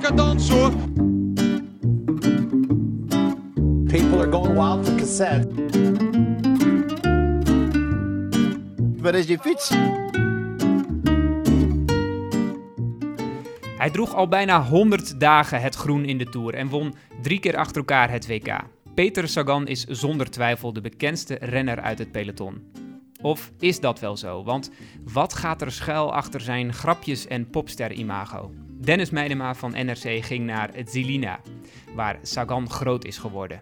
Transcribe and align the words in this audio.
decadence 0.00 0.52
hoor. 0.52 0.72
People 3.86 4.18
are 4.18 4.30
going 4.30 4.54
wild 4.54 4.86
for 4.86 4.94
cassette. 4.94 5.48
Waar 8.96 9.14
is 9.14 9.26
die 9.26 9.38
fiets? 9.38 9.72
Hij 13.76 13.90
droeg 13.90 14.14
al 14.14 14.28
bijna 14.28 14.62
100 14.62 15.20
dagen 15.20 15.60
het 15.60 15.74
groen 15.74 16.04
in 16.04 16.18
de 16.18 16.24
Tour 16.24 16.54
en 16.54 16.68
won 16.68 16.94
drie 17.22 17.40
keer 17.40 17.56
achter 17.56 17.76
elkaar 17.76 18.10
het 18.10 18.26
WK. 18.26 18.56
Peter 18.94 19.28
Sagan 19.28 19.66
is 19.66 19.84
zonder 19.84 20.30
twijfel 20.30 20.72
de 20.72 20.80
bekendste 20.80 21.38
renner 21.40 21.80
uit 21.80 21.98
het 21.98 22.12
peloton. 22.12 22.72
Of 23.20 23.52
is 23.58 23.80
dat 23.80 24.00
wel 24.00 24.16
zo? 24.16 24.44
Want 24.44 24.70
wat 25.04 25.34
gaat 25.34 25.62
er 25.62 25.72
schuil 25.72 26.12
achter 26.12 26.40
zijn 26.40 26.72
grapjes 26.72 27.26
en 27.26 27.50
popster-imago? 27.50 28.63
Dennis 28.84 29.10
Meidema 29.10 29.54
van 29.54 29.70
NRC 29.70 30.24
ging 30.24 30.46
naar 30.46 30.70
Zilina, 30.84 31.40
waar 31.94 32.18
Sagan 32.22 32.70
groot 32.70 33.04
is 33.04 33.18
geworden. 33.18 33.60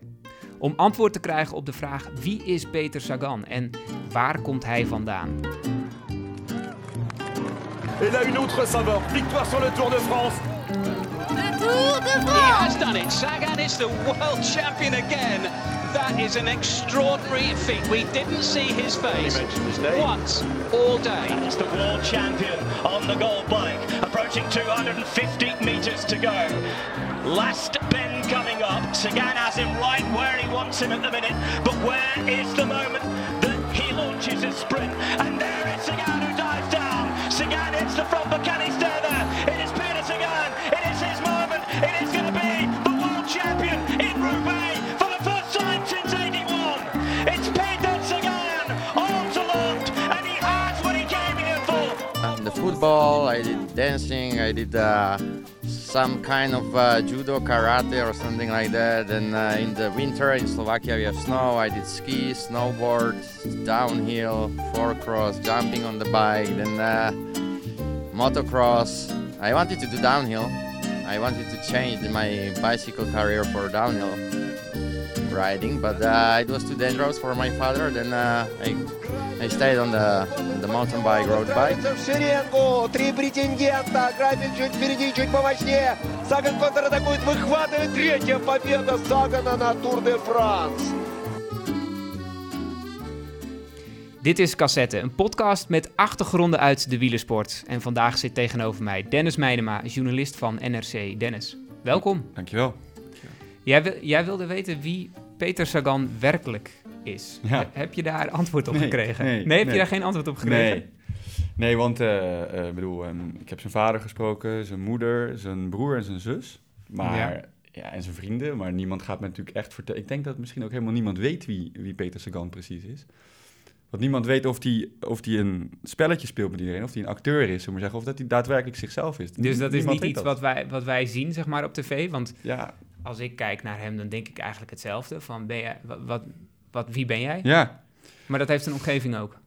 Om 0.59 0.73
antwoord 0.77 1.13
te 1.13 1.21
krijgen 1.21 1.57
op 1.57 1.67
de 1.67 1.73
vraag 1.73 2.09
wie 2.21 2.45
is 2.45 2.71
Peter 2.71 3.01
Sagan 3.01 3.45
en 3.45 3.71
waar 4.11 4.41
komt 4.41 4.65
hij 4.65 4.87
vandaan? 4.87 5.41
Et 8.01 8.13
là, 8.13 8.27
une 8.27 8.37
autre 8.37 8.67
saveur. 8.67 9.01
Victoire 9.01 9.47
sur 9.47 9.61
le 9.61 9.73
Tour 9.73 9.91
de 9.91 10.01
France. 10.01 10.37
Le 11.35 11.59
Tour 11.59 12.01
de 12.01 12.21
He 12.33 12.41
has 12.63 12.77
done 12.77 12.97
it. 12.97 13.11
Sagan 13.11 13.59
is 13.59 13.79
the 13.79 13.89
world 13.89 14.43
champion 14.55 14.95
again. 14.95 15.43
That 15.93 16.19
is 16.19 16.37
an 16.37 16.49
extraordinary 16.49 17.55
feat. 17.55 17.87
We 17.89 18.05
didn't 18.13 18.43
see 18.43 18.73
his 18.73 18.97
face 18.97 19.37
mentioned 19.37 19.67
his 19.67 19.79
name. 19.79 20.01
once 20.01 20.43
all 20.73 20.97
day. 20.99 21.27
It's 21.45 21.57
the 21.57 21.67
world 21.67 22.03
champion 22.03 22.59
on 22.87 23.07
the 23.07 23.15
gold 23.15 23.47
bike, 23.49 23.79
approaching 24.03 24.49
250 24.49 25.55
meters 25.65 26.05
to 26.07 26.17
go. 26.17 26.33
Last 27.25 27.77
bend 27.91 28.29
coming 28.31 28.63
up. 28.63 28.97
Sagan 28.97 29.37
has 29.37 29.55
him 29.55 29.69
right 29.79 30.03
where 30.17 30.37
he 30.39 30.49
wants 30.53 30.81
him 30.81 30.93
at 30.93 31.03
the 31.03 31.11
minute, 31.11 31.37
but 31.63 31.75
where 31.85 32.29
is 32.29 32.53
the 32.55 32.65
moment 32.65 33.05
that 33.43 33.59
he 33.75 33.93
launches 33.93 34.43
his 34.43 34.57
sprint? 34.57 34.93
And 35.21 35.39
there 35.39 35.77
is 35.77 35.83
Sagan 35.85 36.23
who 36.23 36.37
dives 36.37 36.73
down. 36.73 37.31
Sagan 37.31 37.75
hits 37.75 37.95
the 37.95 38.05
front, 38.07 38.31
but 38.31 38.43
can 38.45 38.61
he 38.63 38.73
stay 38.73 38.99
there? 39.03 39.22
Champion 43.33 43.81
in 43.99 44.15
Roubaix 44.21 44.79
for 45.01 45.09
the 45.09 45.25
first 45.25 45.59
time 45.59 45.87
since 45.87 46.13
81. 46.13 46.85
It's 47.33 47.49
Peter 47.49 47.95
Sagan, 48.05 48.69
and 50.13 50.27
he 50.27 50.37
has 50.45 50.85
what 50.85 50.95
he 50.95 51.05
came 51.05 51.37
here 51.39 51.61
for. 51.65 52.43
the 52.45 52.51
football, 52.51 53.29
I 53.29 53.41
did 53.41 53.75
dancing, 53.75 54.39
I 54.39 54.53
did 54.53 54.75
uh, 54.75 55.17
some 55.65 56.23
kind 56.23 56.55
of 56.55 56.77
uh, 56.77 57.01
judo, 57.01 57.41
karate, 57.41 58.07
or 58.07 58.13
something 58.13 58.51
like 58.51 58.71
that. 58.73 59.09
And 59.09 59.35
uh, 59.35 59.57
in 59.59 59.73
the 59.73 59.91
winter 59.93 60.33
in 60.33 60.47
Slovakia, 60.47 60.97
we 60.97 61.05
have 61.05 61.17
snow. 61.17 61.57
I 61.57 61.71
did 61.71 61.87
ski, 61.87 62.33
snowboard, 62.33 63.17
downhill, 63.65 64.53
four 64.75 64.95
cross, 64.97 65.39
jumping 65.39 65.85
on 65.85 65.99
the 65.99 66.11
bike, 66.13 66.49
then 66.49 66.79
uh, 66.79 67.13
motocross. 68.13 69.09
I 69.41 69.55
wanted 69.55 69.81
to 69.81 69.87
do 69.87 69.97
downhill. 70.03 70.51
I 71.13 71.19
wanted 71.19 71.51
to 71.51 71.59
change 71.71 72.01
my 72.09 72.55
bicycle 72.63 73.05
career 73.05 73.45
for 73.45 73.69
downhill 73.69 74.17
riding, 75.31 75.79
but 75.79 76.01
uh, 76.01 76.39
it 76.41 76.49
was 76.49 76.65
too 76.65 76.75
dangerous 76.75 77.19
for 77.19 77.35
my 77.35 77.51
father. 77.51 77.91
Then 77.91 78.15
uh, 78.15 78.49
I, 78.65 78.75
I 79.39 79.49
stayed 79.49 79.77
on 79.77 79.91
the, 79.91 80.27
the 80.63 80.69
mountain 80.69 81.03
bike, 81.03 81.27
road 81.27 81.49
bike. 81.49 81.77
В 81.77 82.07
шеренгу. 82.07 82.89
Три 82.91 83.13
претендента. 83.13 84.11
График 84.17 84.57
чуть 84.57 84.73
впереди, 84.75 85.13
чуть 85.13 85.31
помощнее. 85.31 85.99
Саган 86.27 86.59
контратакует, 86.59 87.23
выхватывает. 87.25 87.93
Третья 87.93 88.39
победа 88.39 88.97
Сагана 89.07 89.59
на 89.59 89.75
Тур 89.75 90.01
де 90.01 90.13
France. 90.13 91.12
Dit 94.23 94.39
is 94.39 94.57
Cassette, 94.57 94.99
een 94.99 95.15
podcast 95.15 95.69
met 95.69 95.97
achtergronden 95.97 96.61
uit 96.61 96.91
de 96.91 96.99
wielersport. 96.99 97.65
En 97.67 97.81
vandaag 97.81 98.19
zit 98.19 98.35
tegenover 98.35 98.83
mij 98.83 99.09
Dennis 99.09 99.37
Meidema, 99.37 99.85
journalist 99.85 100.37
van 100.37 100.55
NRC. 100.55 101.21
Dennis, 101.21 101.57
welkom. 101.83 102.25
Dankjewel. 102.35 102.75
Jij, 103.63 103.83
wil- 103.83 103.99
jij 104.01 104.25
wilde 104.25 104.47
weten 104.47 104.81
wie 104.81 105.11
Peter 105.37 105.67
Sagan 105.67 106.11
werkelijk 106.21 106.71
is. 107.03 107.41
Ja. 107.43 107.71
Heb 107.73 107.95
je 107.95 108.03
daar 108.03 108.31
antwoord 108.31 108.69
op 108.69 108.75
Nee, 108.75 108.83
gekregen? 108.83 109.25
nee, 109.25 109.59
heb 109.59 109.71
je 109.71 109.77
daar 109.77 109.87
geen 109.87 110.03
antwoord 110.03 110.29
op 110.29 110.37
gekregen? 110.37 110.77
Nee. 110.79 110.91
Nee, 111.57 111.77
want 111.77 112.01
ik 112.01 112.75
bedoel, 112.75 113.05
ehm, 113.05 113.29
ik 113.41 113.49
heb 113.49 113.61
zijn 113.61 113.73
vader 113.73 114.01
gesproken, 114.01 114.65
zijn 114.65 114.81
moeder, 114.81 115.39
zijn 115.39 115.69
broer 115.69 115.97
en 115.97 116.05
zijn 116.05 116.21
zus. 116.21 116.63
Maar, 116.91 117.17
Ja. 117.19 117.41
ja. 117.73 117.93
en 117.93 118.03
zijn 118.03 118.15
vrienden. 118.15 118.57
Maar 118.57 118.73
niemand 118.73 119.03
gaat 119.03 119.21
me 119.21 119.27
natuurlijk 119.27 119.57
echt 119.57 119.75
vertellen. 119.75 120.01
Ik 120.01 120.09
denk 120.09 120.25
dat 120.25 120.39
misschien 120.39 120.65
ook 120.65 120.71
helemaal 120.71 120.93
niemand 120.93 121.19
weet 121.19 121.47
wie, 121.47 121.71
wie 121.75 121.95
Peter 121.95 122.21
Sagan 122.21 122.49
precies 122.49 122.85
is. 122.85 123.07
Want 123.93 124.05
niemand 124.05 124.27
weet 124.27 124.47
of 124.47 124.63
hij 124.63 124.89
of 125.01 125.21
die 125.21 125.39
een 125.39 125.71
spelletje 125.83 126.27
speelt 126.27 126.51
met 126.51 126.61
iedereen, 126.61 126.83
of 126.83 126.93
hij 126.93 127.03
een 127.03 127.09
acteur 127.09 127.49
is, 127.49 127.67
maar 127.67 127.81
zeggen, 127.81 127.99
of 127.99 128.05
dat 128.05 128.19
hij 128.19 128.27
daadwerkelijk 128.27 128.77
zichzelf 128.77 129.19
is. 129.19 129.33
Dus 129.33 129.59
dat 129.59 129.73
is 129.73 129.85
niet 129.85 130.05
iets 130.05 130.15
dat. 130.15 130.25
wat 130.25 130.41
wij, 130.41 130.67
wat 130.69 130.85
wij 130.85 131.07
zien 131.07 131.33
zeg 131.33 131.47
maar, 131.47 131.65
op 131.65 131.73
tv. 131.75 132.11
Want 132.11 132.35
Ja, 132.41 132.75
als 133.03 133.19
ik 133.19 133.37
kijk 133.37 133.63
naar 133.63 133.79
hem, 133.81 133.97
dan 133.97 134.09
denk 134.09 134.29
ik 134.29 134.39
eigenlijk 134.39 134.71
hetzelfde. 134.71 135.21
Van, 135.21 135.47
ben 135.47 135.59
jij, 135.59 135.81
wat, 135.83 135.99
wat, 136.05 136.23
wat, 136.71 136.89
wie 136.91 137.05
ben 137.05 137.21
jij? 137.21 137.41
ja. 137.43 137.85
Maar 138.27 138.39
dat 138.39 138.49
heeft 138.49 138.67
een 138.67 138.73
omgeving 138.73 139.17
ook. 139.17 139.39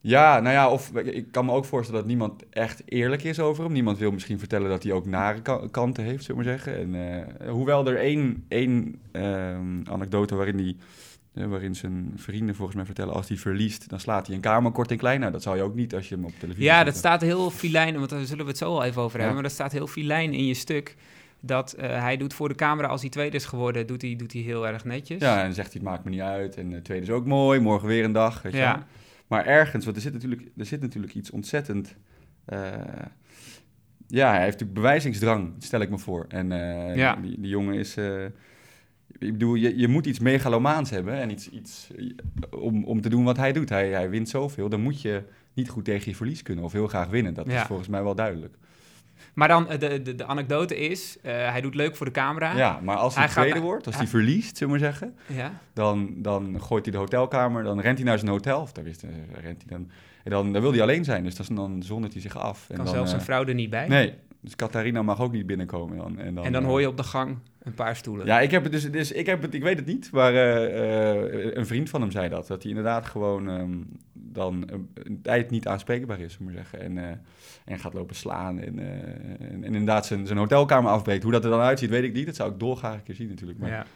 Ja, 0.00 0.40
nou 0.40 0.54
ja, 0.54 0.70
of 0.70 0.92
ik 0.96 1.32
kan 1.32 1.44
me 1.44 1.52
ook 1.52 1.64
voorstellen 1.64 2.00
dat 2.00 2.08
niemand 2.10 2.48
echt 2.50 2.82
eerlijk 2.84 3.22
is 3.22 3.40
over 3.40 3.64
hem. 3.64 3.72
Niemand 3.72 3.98
wil 3.98 4.10
misschien 4.12 4.38
vertellen 4.38 4.68
dat 4.70 4.82
hij 4.82 4.92
ook 4.92 5.06
nare 5.06 5.42
ka- 5.42 5.68
kanten 5.70 6.04
heeft, 6.04 6.24
zullen 6.24 6.42
we 6.42 6.48
maar 6.48 6.58
zeggen. 6.58 6.76
En, 6.94 6.94
eh, 7.40 7.50
hoewel 7.50 7.86
er 7.88 7.96
één, 7.98 8.44
één 8.48 9.00
ehm, 9.12 9.80
anekdote 9.84 10.34
waarin, 10.34 10.56
die, 10.56 10.76
eh, 10.78 10.84
waarin 11.44 11.74
zijn 11.74 12.12
vrienden 12.16 12.54
volgens 12.54 12.76
mij 12.76 12.86
vertellen... 12.86 13.14
als 13.14 13.28
hij 13.28 13.36
verliest, 13.36 13.88
dan 13.88 14.00
slaat 14.00 14.26
hij 14.26 14.36
een 14.36 14.42
kamer 14.42 14.72
kort 14.72 14.90
en 14.90 14.96
klein. 14.96 15.20
Nou, 15.20 15.32
dat 15.32 15.42
zou 15.42 15.56
je 15.56 15.62
ook 15.62 15.74
niet 15.74 15.94
als 15.94 16.08
je 16.08 16.14
hem 16.14 16.24
op 16.24 16.32
televisie 16.38 16.64
Ja, 16.64 16.84
dat 16.84 16.96
staat 16.96 17.20
heel 17.20 17.50
filijn, 17.50 17.98
want 17.98 18.10
daar 18.10 18.24
zullen 18.24 18.44
we 18.44 18.50
het 18.50 18.58
zo 18.60 18.72
wel 18.72 18.84
even 18.84 19.02
over 19.02 19.10
hebben. 19.18 19.26
Ja. 19.28 19.32
Maar 19.34 19.42
dat 19.42 19.52
staat 19.52 19.72
heel 19.72 19.86
filijn 19.86 20.32
in 20.32 20.46
je 20.46 20.54
stuk. 20.54 20.96
Dat 21.40 21.72
eh, 21.72 21.88
hij 22.00 22.16
doet 22.16 22.34
voor 22.34 22.48
de 22.48 22.54
camera, 22.54 22.88
als 22.88 23.00
hij 23.00 23.10
tweede 23.10 23.36
is 23.36 23.44
geworden, 23.44 23.86
doet 23.86 24.02
hij, 24.02 24.16
doet 24.16 24.32
hij 24.32 24.42
heel 24.42 24.66
erg 24.68 24.84
netjes. 24.84 25.20
Ja, 25.20 25.36
en 25.38 25.44
dan 25.44 25.54
zegt 25.54 25.72
hij, 25.72 25.80
het 25.82 25.90
maakt 25.90 26.04
me 26.04 26.10
niet 26.10 26.20
uit. 26.20 26.56
En 26.56 26.70
de 26.70 26.82
tweede 26.82 27.04
is 27.04 27.10
ook 27.10 27.26
mooi, 27.26 27.60
morgen 27.60 27.88
weer 27.88 28.04
een 28.04 28.12
dag. 28.12 28.42
Weet 28.42 28.52
je 28.52 28.58
Ja. 28.58 28.74
wel. 28.74 28.82
Maar 29.26 29.46
ergens, 29.46 29.84
want 29.84 29.96
er 29.96 30.02
zit 30.02 30.12
natuurlijk, 30.12 30.42
er 30.56 30.66
zit 30.66 30.80
natuurlijk 30.80 31.14
iets 31.14 31.30
ontzettend... 31.30 31.96
eh, 32.44 32.58
ja, 34.08 34.28
hij 34.28 34.38
heeft 34.40 34.52
natuurlijk 34.52 34.74
bewijzingsdrang, 34.80 35.52
stel 35.58 35.80
ik 35.80 35.90
me 35.90 35.98
voor. 35.98 36.24
En 36.28 36.52
eh, 36.52 36.96
Ja. 36.96 37.16
die, 37.16 37.40
die 37.40 37.50
jongen 37.50 37.74
is... 37.74 37.96
ik 39.18 39.32
bedoel, 39.32 39.54
je, 39.54 39.78
je 39.78 39.88
moet 39.88 40.06
iets 40.06 40.18
megalomaans 40.18 40.90
hebben 40.90 41.14
en 41.14 41.30
iets, 41.30 41.48
iets 41.50 41.88
eh, 41.96 42.60
om, 42.62 42.84
om 42.84 43.00
te 43.00 43.08
doen 43.08 43.24
wat 43.24 43.36
hij 43.36 43.52
doet. 43.52 43.68
Hij, 43.68 43.88
hij 43.90 44.10
wint 44.10 44.28
zoveel, 44.28 44.68
dan 44.68 44.80
moet 44.80 45.02
je 45.02 45.22
niet 45.54 45.68
goed 45.68 45.84
tegen 45.84 46.10
je 46.10 46.16
verlies 46.16 46.42
kunnen 46.42 46.64
of 46.64 46.72
heel 46.72 46.86
graag 46.86 47.08
winnen. 47.08 47.34
Dat 47.34 47.46
Ja. 47.46 47.60
is 47.60 47.66
volgens 47.66 47.88
mij 47.88 48.02
wel 48.02 48.14
duidelijk. 48.14 48.54
Maar 49.34 49.48
dan, 49.48 49.68
eh, 49.68 49.78
de, 49.78 50.02
de, 50.02 50.14
de 50.14 50.24
anekdote 50.26 50.76
is, 50.76 51.16
eh, 51.22 51.32
hij 51.32 51.60
doet 51.60 51.74
leuk 51.74 51.96
voor 51.96 52.06
de 52.06 52.12
camera. 52.12 52.56
Ja, 52.56 52.80
maar 52.82 52.96
als 52.96 53.14
hij, 53.14 53.24
Hij 53.24 53.32
gaat- 53.32 53.42
tweede 53.42 53.60
wordt, 53.60 53.86
als 53.86 53.94
hij- 53.94 54.04
hij 54.04 54.12
verliest, 54.12 54.56
zullen 54.56 54.74
we 54.74 54.80
maar 54.80 54.88
zeggen... 54.92 55.14
Ja. 55.26 55.52
Dan, 55.72 56.14
dan 56.16 56.62
gooit 56.62 56.84
hij 56.84 56.92
de 56.92 56.98
hotelkamer, 57.00 57.62
dan 57.62 57.80
rent 57.80 57.98
hij 57.98 58.06
naar 58.06 58.18
zijn 58.18 58.30
hotel. 58.30 58.60
Of 58.60 58.72
daar 58.72 58.84
wist, 58.84 59.02
rent 59.42 59.62
hij 59.68 59.78
dan. 59.78 59.90
En 60.24 60.30
dan, 60.30 60.52
dan 60.52 60.62
wil 60.62 60.72
hij 60.72 60.82
alleen 60.82 61.04
zijn, 61.04 61.24
dus 61.24 61.34
dat 61.34 61.48
is- 61.50 61.56
dan 61.56 61.82
zondert 61.82 62.12
hij 62.12 62.22
zich 62.22 62.38
af. 62.38 62.66
En 62.70 62.76
Kan 62.76 62.84
dan, 62.84 62.94
zelfs 62.94 63.12
een 63.12 63.20
vrouw 63.20 63.44
er 63.44 63.54
niet 63.54 63.70
bij. 63.70 63.88
Nee, 63.88 64.14
dus 64.46 64.56
Catharina 64.56 65.02
mag 65.02 65.20
ook 65.20 65.32
niet 65.32 65.46
binnenkomen. 65.46 65.96
Dan, 65.96 66.18
en, 66.18 66.34
dan, 66.34 66.44
en 66.44 66.52
dan 66.52 66.62
eh, 66.62 66.68
hoor 66.68 66.80
je 66.80 66.88
op 66.88 66.96
de 66.96 67.02
gang 67.02 67.38
een 67.62 67.74
paar 67.74 67.96
stoelen. 67.96 68.26
Ja, 68.26 68.40
ik 68.40 68.50
heb 68.50 68.62
het 68.62 68.72
dus, 68.72 68.90
dus 68.90 69.12
ik, 69.12 69.26
heb 69.26 69.42
het, 69.42 69.54
ik 69.54 69.62
weet 69.62 69.76
het 69.76 69.86
niet, 69.86 70.10
maar 70.12 70.34
eh, 70.34 71.44
eh, 71.44 71.50
een 71.56 71.66
vriend 71.66 71.90
van 71.90 72.00
hem 72.00 72.10
zei 72.10 72.28
dat. 72.28 72.46
Dat 72.46 72.60
hij 72.62 72.70
inderdaad 72.70 73.06
gewoon 73.06 73.48
ehm, 73.48 73.74
dan 74.12 74.68
een, 74.94 75.20
tijd 75.22 75.50
niet 75.50 75.66
aanspreekbaar 75.66 76.20
is, 76.20 76.38
we 76.38 76.44
maar 76.44 76.52
zeggen. 76.52 76.80
En, 76.80 77.20
en 77.64 77.78
gaat 77.78 77.94
lopen 77.94 78.16
slaan 78.16 78.58
en, 78.60 78.78
en, 78.78 79.48
en 79.50 79.64
inderdaad 79.64 80.06
zijn, 80.06 80.26
zijn 80.26 80.38
hotelkamer 80.38 80.90
afbreekt. 80.90 81.22
Hoe 81.22 81.32
dat 81.32 81.44
er 81.44 81.50
dan 81.50 81.60
uitziet, 81.60 81.90
weet 81.90 82.04
ik 82.04 82.12
niet. 82.12 82.26
Dat 82.26 82.36
zou 82.36 82.52
ik 82.52 82.58
dolgraag 82.58 82.94
een 82.94 83.02
keer 83.02 83.14
zien 83.14 83.28
natuurlijk. 83.28 83.58
Maar, 83.58 83.70
Ja. 83.70 83.86